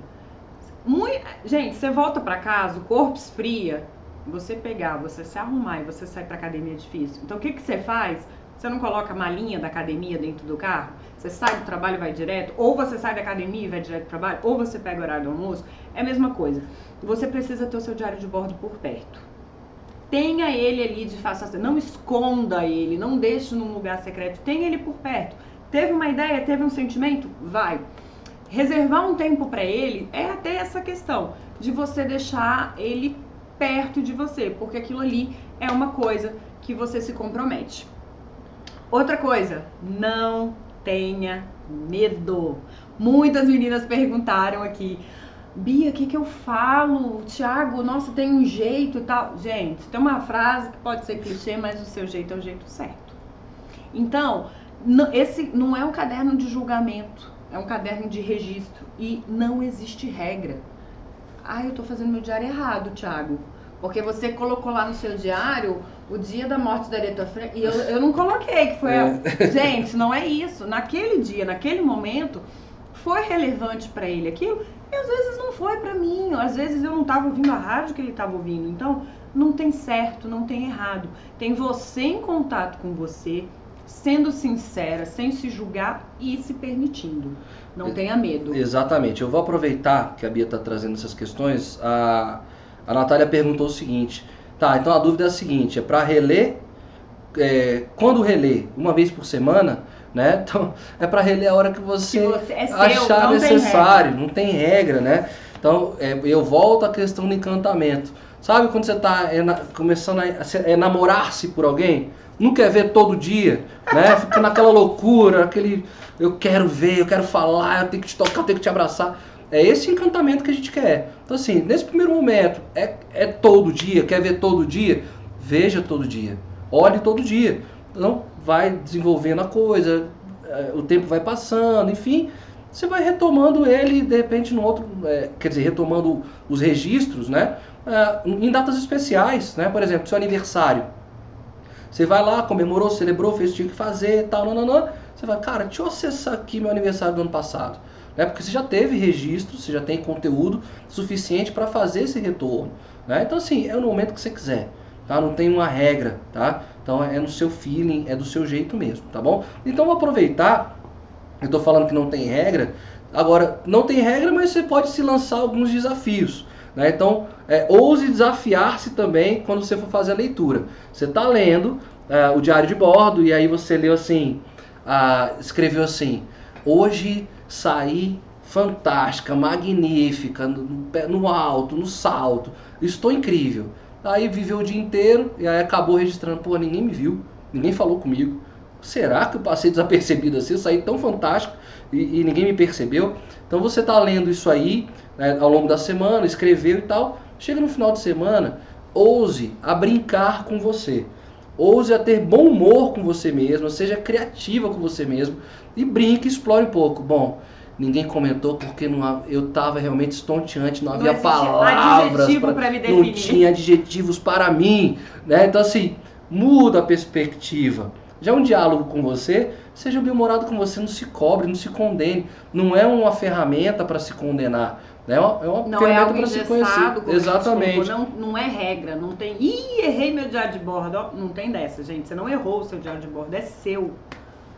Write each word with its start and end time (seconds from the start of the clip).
Muito, 0.84 1.24
gente, 1.46 1.76
você 1.76 1.88
volta 1.88 2.20
para 2.20 2.36
casa, 2.36 2.78
o 2.78 2.84
corpo 2.84 3.16
esfria, 3.16 3.88
você 4.26 4.54
pegar, 4.54 4.98
você 4.98 5.24
se 5.24 5.38
arrumar 5.38 5.80
e 5.80 5.84
você 5.84 6.06
sair 6.06 6.26
para 6.26 6.36
academia 6.36 6.74
é 6.74 6.76
difícil. 6.76 7.22
Então 7.24 7.38
o 7.38 7.40
que, 7.40 7.54
que 7.54 7.62
você 7.62 7.78
faz? 7.78 8.28
Você 8.56 8.68
não 8.68 8.78
coloca 8.78 9.12
a 9.12 9.16
malinha 9.16 9.58
da 9.58 9.66
academia 9.66 10.18
dentro 10.18 10.46
do 10.46 10.56
carro? 10.56 10.92
Você 11.18 11.28
sai 11.28 11.56
do 11.56 11.66
trabalho 11.66 11.96
e 11.96 11.98
vai 11.98 12.12
direto? 12.12 12.54
Ou 12.56 12.74
você 12.74 12.98
sai 12.98 13.14
da 13.14 13.20
academia 13.20 13.66
e 13.66 13.68
vai 13.68 13.80
direto 13.80 14.02
pro 14.02 14.18
trabalho? 14.18 14.38
Ou 14.42 14.56
você 14.56 14.78
pega 14.78 15.00
o 15.00 15.02
horário 15.02 15.24
do 15.24 15.30
almoço? 15.30 15.64
É 15.94 16.00
a 16.00 16.04
mesma 16.04 16.30
coisa. 16.30 16.62
Você 17.02 17.26
precisa 17.26 17.66
ter 17.66 17.76
o 17.76 17.80
seu 17.80 17.94
diário 17.94 18.18
de 18.18 18.26
bordo 18.26 18.54
por 18.54 18.70
perto. 18.78 19.20
Tenha 20.10 20.50
ele 20.50 20.82
ali 20.82 21.04
de 21.04 21.16
fácil 21.16 21.46
acesso. 21.46 21.62
Não 21.62 21.76
esconda 21.76 22.64
ele, 22.64 22.96
não 22.96 23.18
deixe 23.18 23.54
num 23.54 23.72
lugar 23.72 24.02
secreto. 24.02 24.40
Tenha 24.40 24.66
ele 24.66 24.78
por 24.78 24.94
perto. 24.94 25.36
Teve 25.70 25.92
uma 25.92 26.08
ideia, 26.08 26.40
teve 26.42 26.62
um 26.62 26.70
sentimento? 26.70 27.28
Vai 27.42 27.80
reservar 28.48 29.08
um 29.08 29.14
tempo 29.14 29.46
para 29.46 29.64
ele 29.64 30.08
é 30.12 30.30
até 30.30 30.56
essa 30.56 30.80
questão 30.80 31.34
de 31.58 31.70
você 31.70 32.04
deixar 32.04 32.74
ele 32.78 33.16
perto 33.58 34.02
de 34.02 34.12
você, 34.12 34.50
porque 34.50 34.76
aquilo 34.76 35.00
ali 35.00 35.36
é 35.58 35.70
uma 35.70 35.88
coisa 35.88 36.34
que 36.62 36.74
você 36.74 37.00
se 37.00 37.12
compromete. 37.12 37.86
Outra 38.90 39.16
coisa, 39.16 39.64
não 39.82 40.54
tenha 40.84 41.44
medo. 41.68 42.58
Muitas 42.98 43.48
meninas 43.48 43.84
perguntaram 43.84 44.62
aqui, 44.62 44.98
Bia, 45.54 45.90
o 45.90 45.92
que, 45.92 46.06
que 46.06 46.16
eu 46.16 46.24
falo? 46.24 47.22
Tiago, 47.26 47.82
nossa, 47.82 48.12
tem 48.12 48.32
um 48.32 48.44
jeito 48.44 48.98
e 48.98 49.02
tal. 49.02 49.36
Gente, 49.38 49.86
tem 49.88 50.00
uma 50.00 50.20
frase 50.20 50.70
que 50.70 50.78
pode 50.78 51.04
ser 51.04 51.18
clichê, 51.18 51.56
mas 51.56 51.80
o 51.80 51.84
seu 51.84 52.06
jeito 52.06 52.34
é 52.34 52.36
o 52.36 52.42
jeito 52.42 52.64
certo. 52.68 53.14
Então, 53.92 54.50
esse 55.12 55.44
não 55.54 55.76
é 55.76 55.84
um 55.84 55.92
caderno 55.92 56.36
de 56.36 56.48
julgamento 56.48 57.36
é 57.52 57.58
um 57.58 57.66
caderno 57.66 58.08
de 58.08 58.20
registro 58.20 58.86
e 58.98 59.22
não 59.28 59.62
existe 59.62 60.08
regra. 60.08 60.60
Ah, 61.44 61.62
eu 61.62 61.70
estou 61.70 61.84
fazendo 61.84 62.10
meu 62.10 62.20
diário 62.20 62.48
errado, 62.48 62.90
Thiago. 62.90 63.38
Porque 63.80 64.00
você 64.00 64.30
colocou 64.32 64.72
lá 64.72 64.88
no 64.88 64.94
seu 64.94 65.16
diário 65.16 65.82
o 66.10 66.16
dia 66.16 66.46
da 66.46 66.58
morte 66.58 66.90
da 66.90 66.96
Aretha 66.96 67.26
Franklin 67.26 67.60
e 67.60 67.64
eu, 67.64 67.72
eu 67.72 68.00
não 68.00 68.12
coloquei, 68.12 68.68
que 68.68 68.80
foi 68.80 68.96
a... 68.96 69.06
É. 69.06 69.50
Gente, 69.52 69.96
não 69.96 70.12
é 70.12 70.26
isso. 70.26 70.66
Naquele 70.66 71.20
dia, 71.20 71.44
naquele 71.44 71.82
momento, 71.82 72.40
foi 72.94 73.22
relevante 73.22 73.88
para 73.88 74.08
ele 74.08 74.28
aquilo 74.28 74.64
e 74.90 74.96
às 74.96 75.06
vezes 75.06 75.38
não 75.38 75.52
foi 75.52 75.76
para 75.78 75.94
mim. 75.94 76.32
Às 76.34 76.56
vezes 76.56 76.82
eu 76.82 76.90
não 76.90 77.02
estava 77.02 77.26
ouvindo 77.26 77.50
a 77.50 77.56
rádio 77.56 77.94
que 77.94 78.00
ele 78.00 78.10
estava 78.10 78.32
ouvindo. 78.34 78.68
Então, 78.68 79.06
não 79.34 79.52
tem 79.52 79.70
certo, 79.70 80.26
não 80.26 80.46
tem 80.46 80.66
errado. 80.66 81.08
Tem 81.38 81.52
você 81.52 82.02
em 82.02 82.20
contato 82.22 82.78
com 82.78 82.94
você, 82.94 83.44
sendo 83.84 84.32
sincera, 84.32 85.04
sem 85.04 85.30
se 85.32 85.50
julgar 85.50 86.08
e 86.18 86.38
se 86.38 86.54
permitindo. 86.54 87.36
Não 87.76 87.92
tenha 87.92 88.16
medo. 88.16 88.54
Exatamente. 88.54 89.20
Eu 89.20 89.28
vou 89.28 89.40
aproveitar 89.40 90.16
que 90.16 90.24
a 90.24 90.30
Bia 90.30 90.44
está 90.44 90.58
trazendo 90.58 90.94
essas 90.94 91.12
questões. 91.12 91.78
A, 91.82 92.40
a 92.86 92.94
Natália 92.94 93.26
perguntou 93.26 93.66
o 93.66 93.70
seguinte: 93.70 94.24
tá, 94.58 94.76
então 94.76 94.92
a 94.92 94.98
dúvida 94.98 95.24
é 95.24 95.26
a 95.26 95.30
seguinte: 95.30 95.78
é 95.78 95.82
para 95.82 96.02
reler, 96.02 96.56
é, 97.38 97.84
quando 97.96 98.22
reler, 98.22 98.66
uma 98.76 98.92
vez 98.92 99.10
por 99.10 99.24
semana, 99.24 99.84
né? 100.14 100.44
Então 100.48 100.74
é 100.98 101.06
para 101.06 101.20
reler 101.20 101.50
a 101.50 101.54
hora 101.54 101.70
que 101.70 101.80
você, 101.80 102.20
que 102.20 102.26
você 102.26 102.52
é 102.52 102.72
achar 102.72 103.24
não 103.24 103.32
necessário, 103.32 104.12
tem 104.12 104.20
não 104.20 104.28
tem 104.28 104.50
regra, 104.50 105.00
né? 105.00 105.28
Então 105.58 105.94
é, 105.98 106.18
eu 106.24 106.44
volto 106.44 106.84
à 106.84 106.90
questão 106.90 107.28
do 107.28 107.34
encantamento. 107.34 108.12
Sabe 108.40 108.68
quando 108.68 108.84
você 108.84 108.92
está 108.92 109.28
é, 109.32 109.42
começando 109.74 110.20
a 110.20 110.26
é, 110.64 110.76
namorar-se 110.76 111.48
por 111.48 111.64
alguém? 111.64 112.10
não 112.38 112.52
quer 112.52 112.70
ver 112.70 112.92
todo 112.92 113.16
dia, 113.16 113.64
né? 113.92 114.16
Fica 114.20 114.40
naquela 114.40 114.70
loucura, 114.70 115.44
aquele 115.44 115.84
eu 116.18 116.36
quero 116.36 116.66
ver, 116.66 117.00
eu 117.00 117.06
quero 117.06 117.22
falar, 117.22 117.82
eu 117.82 117.88
tenho 117.88 118.02
que 118.02 118.08
te 118.08 118.16
tocar, 118.16 118.40
eu 118.40 118.44
tenho 118.44 118.58
que 118.58 118.62
te 118.62 118.68
abraçar. 118.68 119.18
É 119.50 119.62
esse 119.62 119.90
encantamento 119.90 120.42
que 120.42 120.50
a 120.50 120.54
gente 120.54 120.72
quer. 120.72 121.12
Então, 121.24 121.36
assim, 121.36 121.60
nesse 121.62 121.84
primeiro 121.84 122.12
momento, 122.14 122.60
é, 122.74 122.94
é 123.14 123.26
todo 123.26 123.72
dia, 123.72 124.04
quer 124.04 124.20
ver 124.20 124.40
todo 124.40 124.66
dia? 124.66 125.04
Veja 125.40 125.80
todo 125.80 126.06
dia. 126.06 126.36
Olhe 126.70 126.98
todo 126.98 127.22
dia. 127.22 127.62
Então, 127.94 128.24
vai 128.44 128.70
desenvolvendo 128.70 129.40
a 129.40 129.44
coisa, 129.44 130.08
é, 130.44 130.72
o 130.74 130.82
tempo 130.82 131.06
vai 131.06 131.20
passando, 131.20 131.90
enfim. 131.90 132.30
Você 132.70 132.86
vai 132.86 133.02
retomando 133.02 133.66
ele, 133.66 134.02
de 134.02 134.16
repente, 134.16 134.52
no 134.52 134.62
outro. 134.62 134.84
É, 135.04 135.30
quer 135.38 135.48
dizer, 135.48 135.62
retomando 135.62 136.22
os 136.48 136.60
registros, 136.60 137.28
né? 137.28 137.56
É, 137.86 138.28
em 138.28 138.50
datas 138.50 138.76
especiais, 138.76 139.56
né? 139.56 139.68
Por 139.68 139.82
exemplo, 139.82 140.06
seu 140.06 140.16
aniversário. 140.16 140.84
Você 141.90 142.04
vai 142.04 142.22
lá, 142.22 142.42
comemorou, 142.42 142.90
celebrou, 142.90 143.32
fez 143.36 143.50
o 143.50 143.52
que 143.52 143.56
tinha 143.56 143.68
que 143.70 143.74
fazer, 143.74 144.28
tal, 144.28 144.52
não. 144.52 144.88
Você 145.14 145.24
vai, 145.24 145.40
cara, 145.40 145.64
deixa 145.64 145.80
eu 145.80 145.86
acessar 145.86 146.34
aqui 146.34 146.60
meu 146.60 146.70
aniversário 146.70 147.14
do 147.14 147.22
ano 147.22 147.30
passado. 147.30 147.78
Né? 148.16 148.26
Porque 148.26 148.42
você 148.42 148.50
já 148.50 148.62
teve 148.62 148.96
registro, 148.96 149.56
você 149.56 149.72
já 149.72 149.80
tem 149.80 149.98
conteúdo 149.98 150.62
suficiente 150.88 151.52
para 151.52 151.66
fazer 151.66 152.02
esse 152.02 152.18
retorno, 152.18 152.72
né? 153.06 153.22
Então 153.24 153.38
assim, 153.38 153.68
é 153.68 153.74
no 153.74 153.86
momento 153.86 154.14
que 154.14 154.20
você 154.20 154.30
quiser, 154.30 154.68
tá? 155.06 155.20
Não 155.20 155.34
tem 155.34 155.52
uma 155.52 155.66
regra, 155.66 156.18
tá? 156.32 156.62
Então 156.82 157.02
é 157.02 157.18
no 157.18 157.28
seu 157.28 157.50
feeling, 157.50 158.06
é 158.08 158.16
do 158.16 158.24
seu 158.24 158.46
jeito 158.46 158.76
mesmo, 158.76 159.06
tá 159.12 159.20
bom? 159.20 159.44
Então 159.64 159.90
aproveitar, 159.90 160.78
eu 161.40 161.46
estou 161.46 161.60
falando 161.60 161.86
que 161.86 161.94
não 161.94 162.08
tem 162.08 162.24
regra, 162.24 162.74
agora 163.12 163.60
não 163.66 163.82
tem 163.82 164.00
regra, 164.00 164.32
mas 164.32 164.50
você 164.50 164.62
pode 164.62 164.90
se 164.90 165.02
lançar 165.02 165.38
alguns 165.38 165.70
desafios. 165.70 166.46
Né? 166.76 166.90
Então, 166.90 167.26
é, 167.48 167.66
ouse 167.70 168.06
desafiar-se 168.06 168.90
também 168.90 169.40
quando 169.40 169.64
você 169.64 169.76
for 169.76 169.88
fazer 169.88 170.12
a 170.12 170.14
leitura. 170.14 170.64
Você 170.92 171.06
está 171.06 171.26
lendo 171.26 171.78
é, 172.08 172.28
o 172.30 172.40
diário 172.40 172.68
de 172.68 172.74
bordo 172.74 173.24
e 173.24 173.32
aí 173.32 173.48
você 173.48 173.78
leu 173.78 173.94
assim, 173.94 174.40
ah, 174.84 175.32
escreveu 175.40 175.82
assim, 175.82 176.22
hoje 176.64 177.26
saí 177.48 178.18
fantástica, 178.42 179.34
magnífica, 179.34 180.46
no, 180.46 180.88
no 181.08 181.28
alto, 181.28 181.76
no 181.76 181.86
salto, 181.86 182.50
estou 182.80 183.10
incrível. 183.10 183.66
Aí 184.04 184.28
viveu 184.28 184.58
o 184.58 184.64
dia 184.64 184.80
inteiro 184.80 185.32
e 185.36 185.48
aí 185.48 185.60
acabou 185.60 185.96
registrando, 185.96 186.40
pô, 186.40 186.56
ninguém 186.56 186.82
me 186.82 186.92
viu, 186.92 187.20
ninguém 187.52 187.72
falou 187.72 187.98
comigo. 187.98 188.40
Será 188.80 189.26
que 189.26 189.36
eu 189.36 189.40
passei 189.40 189.70
desapercebido 189.70 190.36
assim? 190.36 190.54
Eu 190.54 190.58
saí 190.58 190.82
tão 190.82 190.96
fantástico 190.96 191.56
e, 191.92 192.20
e 192.20 192.24
ninguém 192.24 192.44
me 192.44 192.52
percebeu. 192.52 193.16
Então 193.46 193.60
você 193.60 193.80
está 193.80 193.98
lendo 193.98 194.30
isso 194.30 194.48
aí 194.48 194.88
né, 195.18 195.36
ao 195.40 195.48
longo 195.48 195.66
da 195.66 195.76
semana, 195.76 196.24
escreveu 196.24 196.78
e 196.78 196.82
tal. 196.82 197.18
Chega 197.38 197.60
no 197.60 197.68
final 197.68 197.90
de 197.92 197.98
semana, 197.98 198.60
ouse 198.94 199.52
a 199.60 199.74
brincar 199.74 200.44
com 200.44 200.60
você. 200.60 201.04
Ouse 201.58 201.92
a 201.92 201.98
ter 201.98 202.20
bom 202.20 202.48
humor 202.48 202.92
com 202.92 203.02
você 203.02 203.32
mesmo, 203.32 203.70
seja 203.70 203.96
criativa 203.96 204.68
com 204.68 204.78
você 204.78 205.04
mesmo 205.04 205.36
e 205.76 205.84
brinque, 205.84 206.28
explore 206.28 206.66
um 206.66 206.70
pouco. 206.70 207.02
Bom, 207.02 207.40
ninguém 207.78 208.04
comentou 208.04 208.56
porque 208.56 208.88
não, 208.88 209.22
eu 209.28 209.48
estava 209.48 209.78
realmente 209.78 210.12
estonteante, 210.12 210.84
não 210.84 210.92
havia 210.92 211.14
não 211.14 211.20
palavras, 211.20 212.26
pra, 212.26 212.70
me 212.70 212.78
não 212.80 213.12
tinha 213.12 213.48
adjetivos 213.48 214.18
para 214.18 214.50
mim, 214.50 214.98
né? 215.26 215.46
Então 215.46 215.60
assim, 215.60 215.96
muda 216.30 216.80
a 216.80 216.82
perspectiva. 216.82 217.92
Já 218.20 218.32
um 218.32 218.42
diálogo 218.42 218.84
com 218.84 219.02
você, 219.02 219.50
seja 219.74 220.00
bem-humorado 220.00 220.46
com 220.46 220.56
você, 220.56 220.80
não 220.80 220.88
se 220.88 221.04
cobre, 221.04 221.46
não 221.46 221.54
se 221.54 221.68
condene. 221.68 222.26
Não 222.52 222.74
é 222.74 222.86
uma 222.86 223.12
ferramenta 223.12 223.84
para 223.84 223.98
se 223.98 224.14
condenar. 224.14 224.82
É 225.08 225.20
uma, 225.20 225.44
é 225.44 225.48
uma 225.48 225.68
não 225.68 225.86
é 225.86 226.22
é 226.22 226.26
se 226.26 226.40
conhecer. 226.40 227.02
Exatamente. 227.08 227.88
Não, 227.88 228.06
não 228.06 228.38
é 228.38 228.48
regra, 228.48 228.96
não 228.96 229.14
tem. 229.14 229.36
Ih, 229.38 229.84
errei 229.84 230.12
meu 230.12 230.28
diário 230.28 230.52
de 230.52 230.58
bordo. 230.58 231.10
Não 231.14 231.28
tem 231.28 231.50
dessa, 231.52 231.82
gente. 231.84 232.08
Você 232.08 232.14
não 232.14 232.28
errou 232.28 232.60
o 232.60 232.64
seu 232.64 232.80
diário 232.80 233.00
de 233.00 233.06
bordo, 233.06 233.34
é 233.34 233.42
seu. 233.42 233.92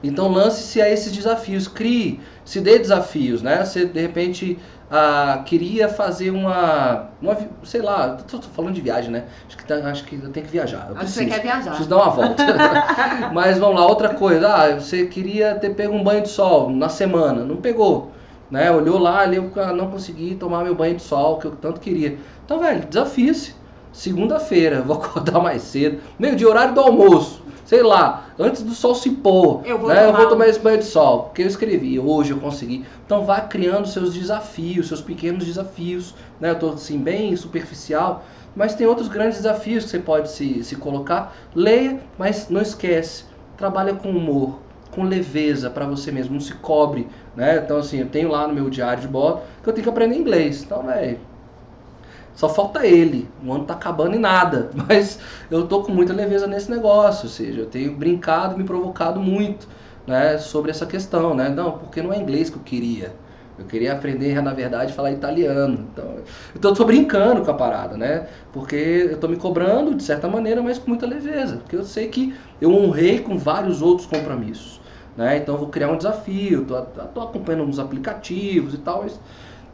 Então 0.02 0.28
lance-se 0.28 0.80
a 0.80 0.88
esses 0.88 1.12
desafios, 1.12 1.66
crie, 1.66 2.20
se 2.44 2.60
dê 2.60 2.78
desafios, 2.78 3.42
né? 3.42 3.64
Você 3.64 3.84
de 3.84 4.00
repente 4.00 4.58
ah, 4.90 5.42
queria 5.44 5.88
fazer 5.88 6.30
uma, 6.30 7.10
uma, 7.20 7.36
sei 7.64 7.82
lá, 7.82 8.14
tô, 8.14 8.38
tô 8.38 8.48
falando 8.48 8.74
de 8.74 8.80
viagem, 8.80 9.10
né? 9.10 9.24
Acho 9.46 9.56
que, 9.56 9.64
tá, 9.64 9.74
acho 9.74 10.04
que 10.04 10.14
eu 10.14 10.30
tenho 10.30 10.46
que 10.46 10.52
viajar. 10.52 10.86
Eu 10.88 10.96
acho 10.96 11.00
preciso, 11.00 11.24
que 11.24 11.30
você 11.30 11.36
quer 11.36 11.42
viajar. 11.42 11.70
Preciso 11.70 11.88
dar 11.90 11.96
uma 11.96 12.10
volta. 12.10 12.44
Mas 13.34 13.58
vamos 13.58 13.78
lá, 13.78 13.86
outra 13.86 14.14
coisa. 14.14 14.48
Ah, 14.48 14.74
você 14.76 15.06
queria 15.06 15.56
ter 15.56 15.74
pego 15.74 15.94
um 15.94 16.02
banho 16.02 16.22
de 16.22 16.28
sol 16.28 16.70
na 16.70 16.88
semana, 16.88 17.44
não 17.44 17.56
pegou. 17.56 18.12
Né? 18.50 18.70
Olhou 18.70 18.98
lá, 18.98 19.20
ali 19.20 19.36
eu 19.36 19.50
não 19.74 19.90
consegui 19.90 20.34
tomar 20.34 20.64
meu 20.64 20.74
banho 20.74 20.96
de 20.96 21.02
sol 21.02 21.38
que 21.38 21.46
eu 21.46 21.52
tanto 21.52 21.80
queria. 21.80 22.18
Então, 22.44 22.58
velho, 22.60 22.86
desafie-se. 22.86 23.54
Segunda-feira, 23.92 24.82
vou 24.82 24.96
acordar 25.02 25.40
mais 25.40 25.62
cedo, 25.62 25.98
meio 26.18 26.36
de 26.36 26.46
horário 26.46 26.74
do 26.74 26.80
almoço 26.80 27.42
sei 27.68 27.82
lá, 27.82 28.28
antes 28.38 28.62
do 28.62 28.72
sol 28.72 28.94
se 28.94 29.10
pôr, 29.10 29.60
eu 29.66 29.78
vou, 29.78 29.90
né, 29.90 29.96
tomar, 29.96 30.06
eu 30.06 30.16
vou 30.16 30.28
tomar 30.30 30.48
esse 30.48 30.58
banho 30.58 30.78
de 30.78 30.86
sol, 30.86 31.24
porque 31.24 31.42
eu 31.42 31.46
escrevi, 31.46 32.00
hoje 32.00 32.30
eu 32.30 32.38
consegui. 32.38 32.86
Então 33.04 33.26
vá 33.26 33.42
criando 33.42 33.86
seus 33.86 34.14
desafios, 34.14 34.88
seus 34.88 35.02
pequenos 35.02 35.44
desafios, 35.44 36.14
né? 36.40 36.48
Eu 36.48 36.54
estou 36.54 36.72
assim 36.72 36.96
bem 36.96 37.36
superficial, 37.36 38.24
mas 38.56 38.74
tem 38.74 38.86
outros 38.86 39.08
grandes 39.08 39.36
desafios 39.36 39.84
que 39.84 39.90
você 39.90 39.98
pode 39.98 40.30
se, 40.30 40.64
se 40.64 40.76
colocar. 40.76 41.36
Leia, 41.54 42.00
mas 42.16 42.48
não 42.48 42.62
esquece, 42.62 43.24
trabalha 43.54 43.92
com 43.92 44.08
humor, 44.08 44.60
com 44.90 45.02
leveza 45.02 45.68
para 45.68 45.84
você 45.84 46.10
mesmo, 46.10 46.32
não 46.32 46.40
se 46.40 46.54
cobre, 46.54 47.06
né? 47.38 47.62
Então 47.64 47.78
assim, 47.78 48.00
eu 48.00 48.08
tenho 48.08 48.28
lá 48.28 48.48
no 48.48 48.52
meu 48.52 48.68
diário 48.68 49.00
de 49.00 49.06
bordo 49.06 49.42
que 49.62 49.68
eu 49.68 49.72
tenho 49.72 49.84
que 49.84 49.88
aprender 49.88 50.16
inglês. 50.16 50.64
Então, 50.64 50.82
velho, 50.82 51.20
só 52.34 52.48
falta 52.48 52.84
ele. 52.84 53.28
O 53.44 53.52
ano 53.52 53.64
tá 53.64 53.74
acabando 53.74 54.16
e 54.16 54.18
nada. 54.18 54.70
Mas 54.88 55.20
eu 55.48 55.68
tô 55.68 55.82
com 55.84 55.92
muita 55.92 56.12
leveza 56.12 56.48
nesse 56.48 56.68
negócio. 56.68 57.26
Ou 57.26 57.30
seja, 57.30 57.60
eu 57.60 57.66
tenho 57.66 57.94
brincado 57.94 58.56
e 58.56 58.58
me 58.58 58.64
provocado 58.64 59.20
muito 59.20 59.68
né, 60.04 60.36
sobre 60.36 60.72
essa 60.72 60.84
questão. 60.84 61.32
Né? 61.32 61.48
Não, 61.48 61.78
porque 61.78 62.02
não 62.02 62.12
é 62.12 62.18
inglês 62.18 62.50
que 62.50 62.56
eu 62.56 62.62
queria. 62.62 63.12
Eu 63.56 63.64
queria 63.66 63.92
aprender, 63.92 64.40
na 64.42 64.52
verdade, 64.52 64.92
falar 64.92 65.12
italiano. 65.12 65.86
Então, 65.92 66.16
então 66.56 66.70
eu 66.72 66.76
tô 66.76 66.84
brincando 66.84 67.42
com 67.42 67.50
a 67.50 67.54
parada, 67.54 67.96
né? 67.96 68.26
Porque 68.52 69.08
eu 69.10 69.18
tô 69.18 69.26
me 69.26 69.36
cobrando, 69.36 69.94
de 69.94 70.02
certa 70.02 70.28
maneira, 70.28 70.62
mas 70.62 70.78
com 70.78 70.88
muita 70.88 71.06
leveza. 71.06 71.56
Porque 71.58 71.76
eu 71.76 71.84
sei 71.84 72.08
que 72.08 72.34
eu 72.60 72.72
honrei 72.72 73.20
com 73.20 73.36
vários 73.38 73.82
outros 73.82 74.06
compromissos. 74.06 74.80
Né? 75.18 75.38
Então 75.38 75.56
eu 75.56 75.60
vou 75.60 75.68
criar 75.70 75.90
um 75.90 75.98
desafio, 75.98 76.64
tô, 76.64 76.80
tô 76.82 77.20
acompanhando 77.22 77.64
uns 77.64 77.78
aplicativos 77.78 78.74
e 78.74 78.78
tal, 78.78 79.02
mas 79.02 79.20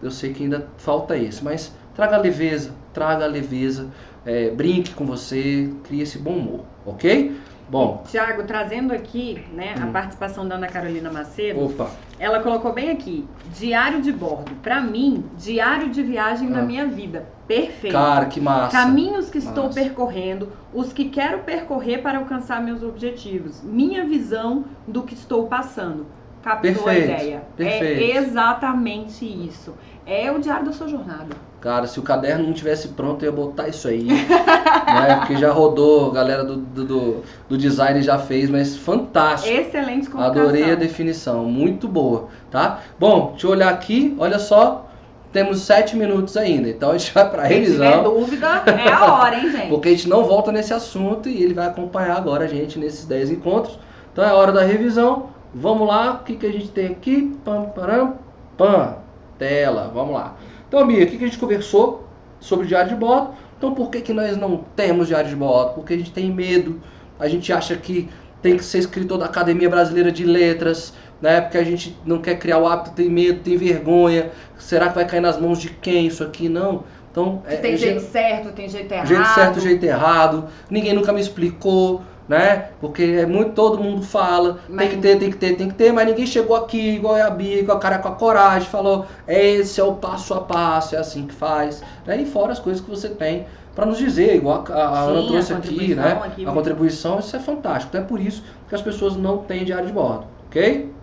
eu 0.02 0.10
sei 0.10 0.32
que 0.32 0.42
ainda 0.42 0.66
falta 0.78 1.16
esse. 1.16 1.44
Mas 1.44 1.72
Traga 1.94 2.16
leveza, 2.16 2.72
traga 2.92 3.24
leveza, 3.26 3.88
é, 4.24 4.50
brinque 4.50 4.92
com 4.94 5.06
você, 5.06 5.70
crie 5.84 6.02
esse 6.02 6.18
bom 6.18 6.38
humor, 6.38 6.64
ok? 6.84 7.40
Bom. 7.68 8.04
Tiago, 8.08 8.44
trazendo 8.44 8.92
aqui 8.92 9.42
né, 9.52 9.74
hum. 9.78 9.84
a 9.84 9.86
participação 9.86 10.46
da 10.46 10.56
Ana 10.56 10.66
Carolina 10.66 11.10
Macedo. 11.10 11.64
Opa. 11.64 11.90
Ela 12.18 12.40
colocou 12.40 12.72
bem 12.72 12.90
aqui: 12.90 13.26
diário 13.54 14.02
de 14.02 14.12
bordo. 14.12 14.52
Para 14.62 14.80
mim, 14.80 15.24
diário 15.36 15.90
de 15.90 16.02
viagem 16.02 16.48
ah. 16.48 16.50
na 16.52 16.62
minha 16.62 16.86
vida. 16.86 17.26
Perfeito. 17.46 17.92
Cara, 17.92 18.26
que 18.26 18.40
massa. 18.40 18.76
Caminhos 18.76 19.30
que 19.30 19.38
massa. 19.38 19.48
estou 19.48 19.70
percorrendo, 19.70 20.52
os 20.72 20.92
que 20.92 21.08
quero 21.08 21.40
percorrer 21.40 22.02
para 22.02 22.18
alcançar 22.18 22.62
meus 22.62 22.82
objetivos. 22.82 23.62
Minha 23.62 24.04
visão 24.04 24.64
do 24.86 25.02
que 25.02 25.14
estou 25.14 25.46
passando. 25.46 26.06
Captou 26.42 26.70
Perfeito. 26.70 26.88
a 26.88 27.14
ideia? 27.14 27.36
É 27.36 27.40
Perfeito. 27.56 28.02
É 28.02 28.16
exatamente 28.18 29.24
isso. 29.24 29.74
É 30.06 30.30
o 30.30 30.38
diário 30.38 30.66
da 30.66 30.72
sua 30.72 30.88
jornada. 30.88 31.34
Cara, 31.64 31.86
se 31.86 31.98
o 31.98 32.02
caderno 32.02 32.46
não 32.46 32.52
tivesse 32.52 32.88
pronto, 32.88 33.24
eu 33.24 33.30
ia 33.30 33.34
botar 33.34 33.68
isso 33.68 33.88
aí. 33.88 34.04
né? 34.04 35.16
Porque 35.16 35.34
já 35.38 35.50
rodou, 35.50 36.10
a 36.10 36.14
galera 36.14 36.44
do, 36.44 36.56
do, 36.56 37.22
do, 37.48 37.56
design 37.56 38.02
já 38.02 38.18
fez, 38.18 38.50
mas 38.50 38.76
fantástico. 38.76 39.50
Excelente 39.50 40.10
colocação. 40.10 40.42
Adorei 40.42 40.72
a 40.72 40.74
definição, 40.74 41.46
muito 41.46 41.88
boa, 41.88 42.28
tá? 42.50 42.80
Bom, 43.00 43.30
deixa 43.30 43.46
eu 43.46 43.50
olhar 43.52 43.70
aqui, 43.70 44.14
olha 44.18 44.38
só, 44.38 44.90
temos 45.32 45.62
sete 45.62 45.96
minutos 45.96 46.36
ainda, 46.36 46.68
então 46.68 46.90
a 46.90 46.98
gente 46.98 47.14
vai 47.14 47.30
para 47.30 47.44
revisão. 47.44 47.86
Se 47.86 47.92
tiver 47.92 48.02
dúvida, 48.04 48.62
é 48.66 48.92
a 48.92 49.14
hora, 49.14 49.38
hein, 49.38 49.50
gente? 49.50 49.68
Porque 49.70 49.88
a 49.88 49.90
gente 49.92 50.06
não 50.06 50.22
volta 50.22 50.52
nesse 50.52 50.74
assunto 50.74 51.30
e 51.30 51.42
ele 51.42 51.54
vai 51.54 51.66
acompanhar 51.66 52.18
agora 52.18 52.44
a 52.44 52.46
gente 52.46 52.78
nesses 52.78 53.06
dez 53.06 53.30
encontros. 53.30 53.78
Então 54.12 54.22
é 54.22 54.34
hora 54.34 54.52
da 54.52 54.62
revisão. 54.62 55.30
Vamos 55.54 55.88
lá, 55.88 56.18
o 56.20 56.24
que, 56.24 56.36
que 56.36 56.44
a 56.44 56.52
gente 56.52 56.68
tem 56.68 56.88
aqui? 56.88 57.34
Pam, 57.42 57.70
param, 57.74 58.18
pam, 58.58 58.96
tela, 59.38 59.90
vamos 59.94 60.12
lá. 60.12 60.34
Então, 60.74 60.88
Bia, 60.88 61.04
o 61.04 61.06
que 61.06 61.14
a 61.14 61.20
gente 61.20 61.38
conversou 61.38 62.02
sobre 62.40 62.66
diário 62.66 62.88
de 62.88 62.96
bordo? 62.96 63.32
Então, 63.56 63.72
por 63.72 63.90
que, 63.90 64.00
que 64.00 64.12
nós 64.12 64.36
não 64.36 64.64
temos 64.74 65.06
diário 65.06 65.30
de 65.30 65.36
bordo? 65.36 65.74
Porque 65.74 65.94
a 65.94 65.96
gente 65.96 66.10
tem 66.10 66.32
medo, 66.32 66.82
a 67.16 67.28
gente 67.28 67.52
acha 67.52 67.76
que 67.76 68.08
tem 68.42 68.56
que 68.56 68.64
ser 68.64 68.78
escritor 68.78 69.16
da 69.16 69.26
Academia 69.26 69.70
Brasileira 69.70 70.10
de 70.10 70.24
Letras, 70.24 70.92
né? 71.22 71.40
Porque 71.40 71.58
a 71.58 71.62
gente 71.62 71.96
não 72.04 72.20
quer 72.20 72.40
criar 72.40 72.58
o 72.58 72.66
hábito, 72.66 72.90
tem 72.90 73.08
medo, 73.08 73.38
tem 73.38 73.56
vergonha. 73.56 74.32
Será 74.58 74.88
que 74.88 74.96
vai 74.96 75.06
cair 75.06 75.20
nas 75.20 75.38
mãos 75.40 75.60
de 75.60 75.68
quem 75.68 76.08
isso 76.08 76.24
aqui? 76.24 76.48
Não. 76.48 76.82
Então, 77.08 77.40
é, 77.46 77.54
tem 77.54 77.74
é, 77.74 77.76
jeito 77.76 78.00
certo, 78.00 78.50
tem 78.50 78.68
jeito 78.68 78.90
errado. 78.90 79.06
Jeito 79.06 79.28
certo, 79.28 79.60
jeito 79.60 79.84
errado. 79.84 80.48
Ninguém 80.68 80.92
nunca 80.92 81.12
me 81.12 81.20
explicou 81.20 82.02
né? 82.28 82.68
Porque 82.80 83.02
é 83.02 83.26
muito, 83.26 83.52
todo 83.52 83.82
mundo 83.82 84.02
fala, 84.02 84.58
mas... 84.68 84.88
tem 84.88 84.96
que 84.96 85.02
ter, 85.02 85.18
tem 85.18 85.30
que 85.30 85.36
ter, 85.36 85.56
tem 85.56 85.68
que 85.68 85.74
ter, 85.74 85.92
mas 85.92 86.06
ninguém 86.06 86.26
chegou 86.26 86.56
aqui 86.56 86.96
igual 86.96 87.16
a 87.16 87.30
Bia, 87.30 87.64
com 87.64 87.72
a 87.72 87.78
cara 87.78 87.98
com 87.98 88.08
a 88.08 88.12
coragem, 88.12 88.68
falou, 88.68 89.06
esse 89.28 89.80
é 89.80 89.84
o 89.84 89.94
passo 89.94 90.34
a 90.34 90.40
passo, 90.40 90.96
é 90.96 90.98
assim 90.98 91.26
que 91.26 91.34
faz, 91.34 91.82
né? 92.06 92.20
E 92.20 92.26
fora 92.26 92.52
as 92.52 92.58
coisas 92.58 92.82
que 92.82 92.90
você 92.90 93.08
tem 93.08 93.46
para 93.74 93.86
nos 93.86 93.98
dizer, 93.98 94.36
igual 94.36 94.64
a, 94.70 94.88
a 94.88 95.06
Sim, 95.06 95.10
Ana 95.10 95.26
trouxe 95.26 95.52
aqui, 95.52 95.94
né? 95.94 96.20
Aqui, 96.24 96.46
a 96.46 96.52
contribuição, 96.52 97.18
isso 97.18 97.34
é 97.34 97.40
fantástico. 97.40 97.90
Então 97.90 98.02
é 98.02 98.04
por 98.04 98.20
isso 98.20 98.42
que 98.68 98.74
as 98.74 98.82
pessoas 98.82 99.16
não 99.16 99.38
têm 99.38 99.64
diário 99.64 99.86
de 99.86 99.92
bordo, 99.92 100.26
ok? 100.46 100.93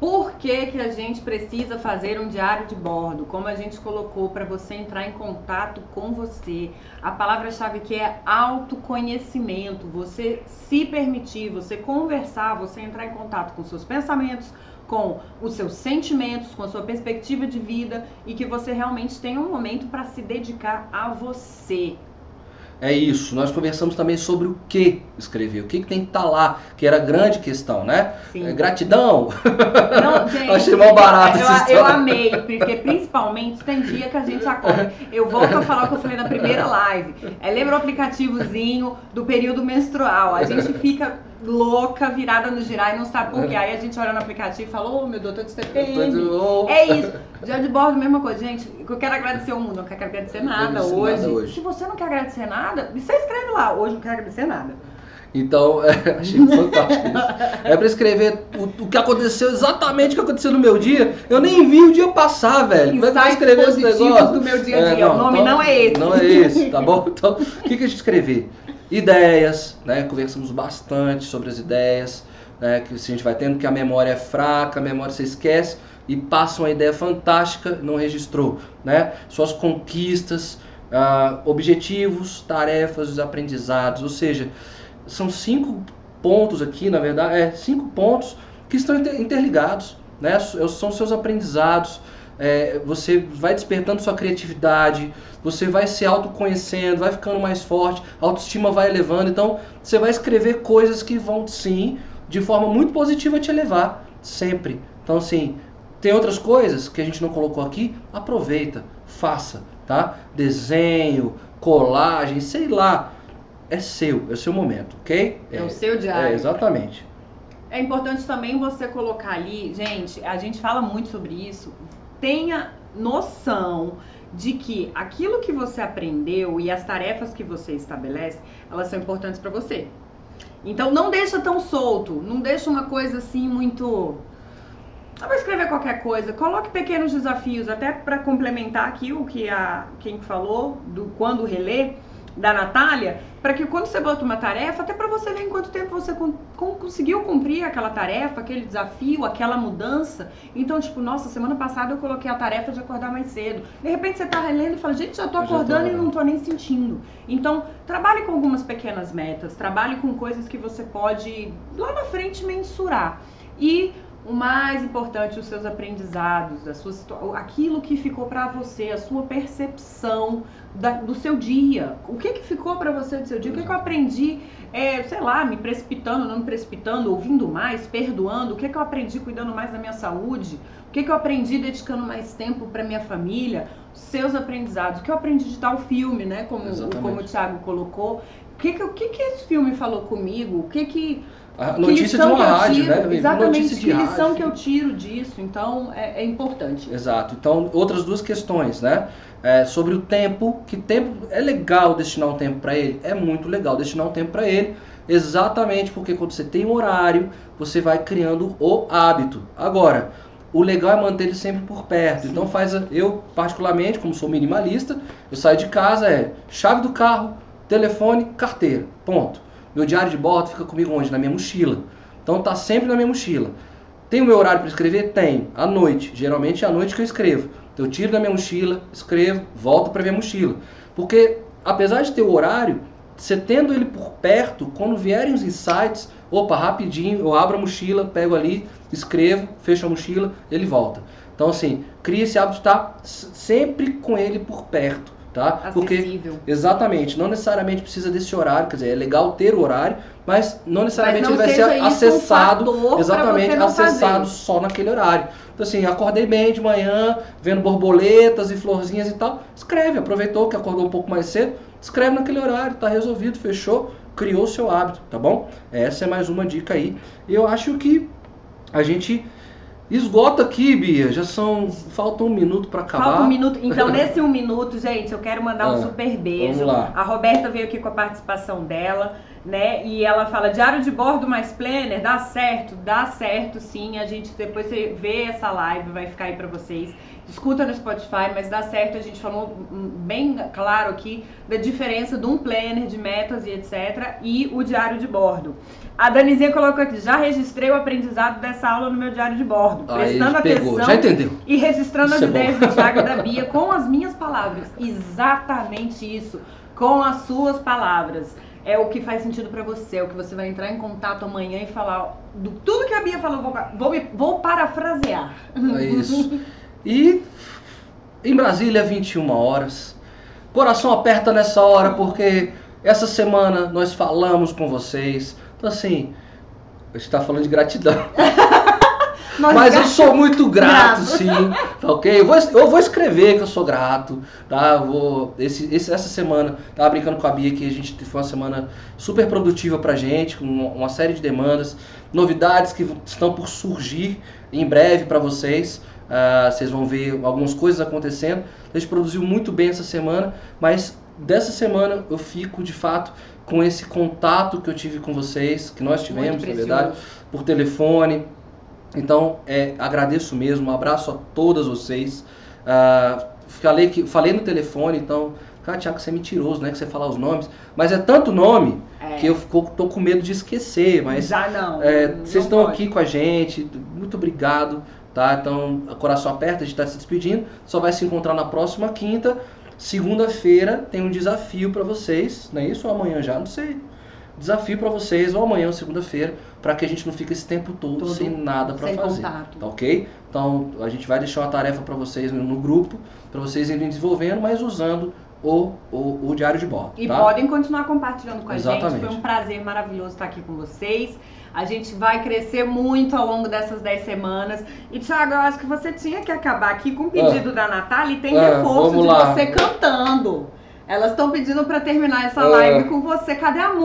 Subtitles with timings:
[0.00, 3.26] Por que, que a gente precisa fazer um diário de bordo?
[3.26, 6.72] Como a gente colocou, para você entrar em contato com você.
[7.02, 9.88] A palavra-chave que é autoconhecimento.
[9.88, 14.54] Você se permitir, você conversar, você entrar em contato com seus pensamentos,
[14.86, 19.40] com os seus sentimentos, com a sua perspectiva de vida e que você realmente tenha
[19.40, 22.07] um momento para se dedicar a você.
[22.80, 23.34] É isso.
[23.34, 26.60] Nós conversamos também sobre o que escrever, o que, que tem que estar tá lá,
[26.76, 28.14] que era a grande questão, né?
[28.34, 29.30] É, gratidão.
[30.02, 31.38] Não, gente, Achei mal barato
[31.70, 34.92] eu, eu amei, porque principalmente tem dia que a gente acorda.
[35.12, 37.14] Eu volto a falar o que eu falei na primeira live.
[37.40, 40.34] É, lembra o aplicativozinho do período menstrual?
[40.34, 43.54] A gente fica louca, virada no girar e não sabe por quê.
[43.54, 45.94] Aí a gente olha no aplicativo e fala, ô oh, meu doutor de TPM.
[46.68, 47.12] É isso.
[47.44, 48.38] Já de bordo, mesma coisa.
[48.40, 51.22] Gente, eu quero agradecer o mundo, não quero agradecer nada hoje.
[51.22, 51.54] nada hoje.
[51.54, 54.74] Se você não quer agradecer nada, você escreve lá, hoje não quero agradecer nada.
[55.38, 57.48] Então, é, achei fantástico isso.
[57.64, 61.14] É pra escrever o, o, que aconteceu, exatamente o que aconteceu no meu dia.
[61.28, 62.90] Eu nem vi o dia passar, velho.
[62.92, 64.32] Como é que vai escrever esse negócio?
[64.32, 65.04] do meu dia a dia.
[65.04, 66.00] É, não, o nome então, não é esse.
[66.00, 67.06] Não é esse, tá bom?
[67.08, 68.48] Então, o que, que a gente escrever?
[68.90, 70.02] Ideias, né?
[70.04, 72.24] Conversamos bastante sobre as ideias,
[72.60, 72.80] né?
[72.80, 75.76] Que a gente vai tendo que a memória é fraca, a memória você esquece
[76.08, 79.12] e passa uma ideia fantástica, não registrou, né?
[79.28, 80.58] Suas conquistas,
[80.90, 84.48] uh, objetivos, tarefas, os aprendizados, ou seja,
[85.08, 85.82] são cinco
[86.22, 88.36] pontos aqui, na verdade, é cinco pontos
[88.68, 90.38] que estão interligados, né?
[90.38, 92.00] São seus aprendizados.
[92.40, 98.26] É, você vai despertando sua criatividade, você vai se autoconhecendo, vai ficando mais forte, a
[98.26, 99.28] autoestima vai elevando.
[99.28, 101.98] Então, você vai escrever coisas que vão, sim,
[102.28, 104.80] de forma muito positiva te elevar, sempre.
[105.02, 105.56] Então, assim,
[106.00, 110.18] tem outras coisas que a gente não colocou aqui, aproveita, faça, tá?
[110.36, 113.14] Desenho, colagem, sei lá
[113.70, 115.40] é seu, é o seu momento, ok?
[115.50, 116.28] É, é o seu diário.
[116.28, 117.04] É, exatamente.
[117.70, 121.72] É importante também você colocar ali, gente, a gente fala muito sobre isso,
[122.20, 123.98] tenha noção
[124.32, 128.38] de que aquilo que você aprendeu e as tarefas que você estabelece,
[128.70, 129.86] elas são importantes para você.
[130.64, 134.16] Então não deixa tão solto, não deixa uma coisa assim muito
[135.20, 139.88] não vou escrever qualquer coisa, coloque pequenos desafios, até para complementar aqui o que a
[139.98, 141.96] quem falou do quando reler
[142.38, 145.70] da Natália, para que quando você bota uma tarefa, até para você ver em quanto
[145.70, 146.14] tempo você
[146.56, 150.30] conseguiu cumprir aquela tarefa, aquele desafio, aquela mudança.
[150.54, 153.62] Então, tipo, nossa, semana passada eu coloquei a tarefa de acordar mais cedo.
[153.82, 155.96] De repente você tá relendo e fala, gente, já tô acordando já tô...
[155.96, 157.00] e não tô nem sentindo.
[157.28, 162.44] Então, trabalhe com algumas pequenas metas, trabalhe com coisas que você pode lá na frente
[162.44, 163.20] mensurar.
[163.58, 163.92] E
[164.28, 166.92] o mais importante, os seus aprendizados, a sua,
[167.38, 170.42] aquilo que ficou para você, a sua percepção
[170.74, 171.96] da, do seu dia.
[172.06, 173.50] O que, que ficou para você do seu dia?
[173.50, 177.86] O que, que eu aprendi, é, sei lá, me precipitando, não me precipitando, ouvindo mais,
[177.86, 178.52] perdoando?
[178.52, 180.60] O que, que eu aprendi cuidando mais da minha saúde?
[180.88, 183.68] O que, que eu aprendi dedicando mais tempo para minha família?
[183.94, 185.00] Seus aprendizados.
[185.00, 186.44] O que eu aprendi de tal filme, né?
[186.44, 188.22] Como, como o Thiago colocou.
[188.52, 190.58] O que, que, o que, que esse filme falou comigo?
[190.58, 191.24] O que que
[191.58, 193.16] a notícia de uma rádio, tiro, né?
[193.16, 194.34] Exatamente, que lição rádio.
[194.36, 196.88] que eu tiro disso, então é, é, importante.
[196.88, 197.34] Exato.
[197.38, 199.08] Então, outras duas questões, né?
[199.42, 203.00] É, sobre o tempo, que tempo é legal destinar um tempo para ele?
[203.02, 204.76] É muito legal destinar um tempo para ele,
[205.08, 207.28] exatamente porque quando você tem um horário,
[207.58, 209.42] você vai criando o hábito.
[209.56, 210.12] Agora,
[210.52, 212.22] o legal é manter ele sempre por perto.
[212.22, 212.28] Sim.
[212.30, 214.96] Então faz eu particularmente, como sou minimalista,
[215.28, 217.34] eu saio de casa é chave do carro,
[217.68, 219.47] telefone, carteira, ponto.
[219.78, 221.12] Meu diário de bordo fica comigo onde?
[221.12, 221.84] Na minha mochila.
[222.20, 223.52] Então tá sempre na minha mochila.
[224.10, 225.12] Tem o meu horário para escrever?
[225.12, 225.46] Tem.
[225.54, 226.10] À noite.
[226.16, 227.48] Geralmente é à noite que eu escrevo.
[227.72, 230.56] Então eu tiro da minha mochila, escrevo, volto para minha mochila.
[230.96, 232.80] Porque apesar de ter o horário,
[233.16, 238.04] você tendo ele por perto, quando vierem os insights, opa, rapidinho, eu abro a mochila,
[238.04, 241.04] pego ali, escrevo, fecho a mochila, ele volta.
[241.36, 245.70] Então assim, cria esse hábito de estar sempre com ele por perto tá?
[245.72, 250.60] Porque exatamente, não necessariamente precisa desse horário, quer dizer, é legal ter o horário, mas
[250.66, 254.30] não necessariamente mas não ele vai ser acessado, um exatamente, acessado fazer.
[254.30, 255.28] só naquele horário.
[255.54, 260.56] Então assim, acordei bem de manhã, vendo borboletas e florzinhas e tal, escreve, aproveitou que
[260.56, 265.00] acordou um pouco mais cedo, escreve naquele horário, tá resolvido, fechou, criou o seu hábito,
[265.10, 265.48] tá bom?
[265.72, 266.96] Essa é mais uma dica aí.
[267.28, 268.08] Eu acho que
[268.72, 269.24] a gente
[269.90, 271.10] Esgota aqui, Bia.
[271.10, 271.70] Já são.
[271.70, 273.04] Falta um minuto para acabar.
[273.04, 273.58] Falta um minuto.
[273.62, 276.60] Então, nesse um minuto, gente, eu quero mandar um ah, super beijo.
[276.60, 276.92] Vamos lá.
[276.94, 279.86] A Roberta veio aqui com a participação dela, né?
[279.86, 282.74] E ela fala: diário de bordo mais planner, dá certo?
[282.76, 283.98] Dá certo, sim.
[283.98, 286.94] A gente depois você vê essa live, vai ficar aí para vocês
[287.28, 288.96] escuta no Spotify, mas dá certo.
[288.96, 294.18] A gente falou bem claro aqui da diferença de um planner de metas e etc.
[294.22, 295.54] e o diário de bordo.
[295.98, 299.82] A Danizinha colocou aqui, já registrei o aprendizado dessa aula no meu diário de bordo,
[299.92, 301.32] prestando atenção já entendeu.
[301.44, 304.68] e registrando isso as é ideias do Thiago da Bia com as minhas palavras.
[304.78, 306.40] Exatamente isso,
[306.76, 308.36] com as suas palavras.
[308.64, 311.24] É o que faz sentido para você, é o que você vai entrar em contato
[311.24, 315.34] amanhã e falar do tudo que a Bia falou, vou, vou, vou parafrasear.
[315.76, 316.40] É isso.
[316.86, 317.22] E
[318.24, 319.96] em Brasília, 21 horas.
[320.52, 322.52] Coração aperta nessa hora porque
[322.84, 325.36] Essa semana nós falamos com vocês.
[325.58, 326.14] Então, assim,
[326.94, 327.94] a gente está falando de gratidão.
[329.38, 331.18] Mas eu sou muito grato, grato.
[331.18, 331.28] sim.
[331.80, 332.20] Tá ok?
[332.20, 334.20] Eu vou, eu vou escrever que eu sou grato.
[334.48, 334.74] Tá?
[334.74, 338.20] Eu vou, esse, esse, essa semana, tava brincando com a Bia que a gente foi
[338.20, 341.76] uma semana super produtiva pra gente, com uma série de demandas,
[342.12, 344.20] novidades que estão por surgir
[344.52, 345.80] em breve para vocês.
[346.08, 348.42] Uh, vocês vão ver algumas coisas acontecendo.
[348.74, 353.12] A gente produziu muito bem essa semana, mas dessa semana eu fico de fato
[353.48, 356.96] com esse contato que eu tive com vocês, que nós tivemos, na verdade,
[357.32, 358.26] por telefone.
[358.94, 362.24] Então, é, agradeço mesmo, um abraço a todas vocês.
[362.62, 366.70] Uh, falei, que, falei no telefone, então, cara, Tiago, você é mentiroso, né?
[366.70, 367.48] Que você falar os nomes.
[367.74, 369.16] Mas é tanto nome é.
[369.16, 371.02] que eu fico, tô com medo de esquecer.
[371.02, 371.82] Mas Já não.
[371.82, 374.82] É, não vocês estão aqui com a gente, muito obrigado.
[375.14, 375.34] Tá?
[375.34, 377.44] Então, coração aperta, a gente está se despedindo.
[377.66, 379.36] Só vai se encontrar na próxima quinta.
[379.78, 382.88] Segunda-feira tem um desafio para vocês, não é isso?
[382.88, 383.38] Ou amanhã já?
[383.38, 383.80] Não sei.
[384.36, 387.72] Desafio para vocês, ou amanhã ou segunda-feira, para que a gente não fique esse tempo
[387.72, 389.22] todo, todo sem nada para fazer.
[389.22, 389.58] Contato.
[389.58, 390.08] Tá ok?
[390.28, 392.98] Então a gente vai deixar uma tarefa para vocês no, grupo,
[393.30, 395.12] para vocês irem desenvolvendo, mas usando
[395.42, 396.92] o, o, o, diário de bordo.
[396.96, 397.18] E tá?
[397.18, 399.00] podem continuar compartilhando com a Exatamente.
[399.00, 399.06] gente.
[399.06, 401.18] Foi um prazer maravilhoso estar aqui com vocês.
[401.58, 404.64] A gente vai crescer muito ao longo dessas 10 semanas.
[404.92, 407.52] E, Thiago, eu acho que você tinha que acabar aqui com o pedido ah.
[407.52, 409.34] da Natália e tem ah, reforço de lá.
[409.34, 410.50] você cantando.
[410.86, 412.48] Elas estão pedindo para terminar essa ah.
[412.48, 413.34] live com você.
[413.34, 413.76] Cadê a música?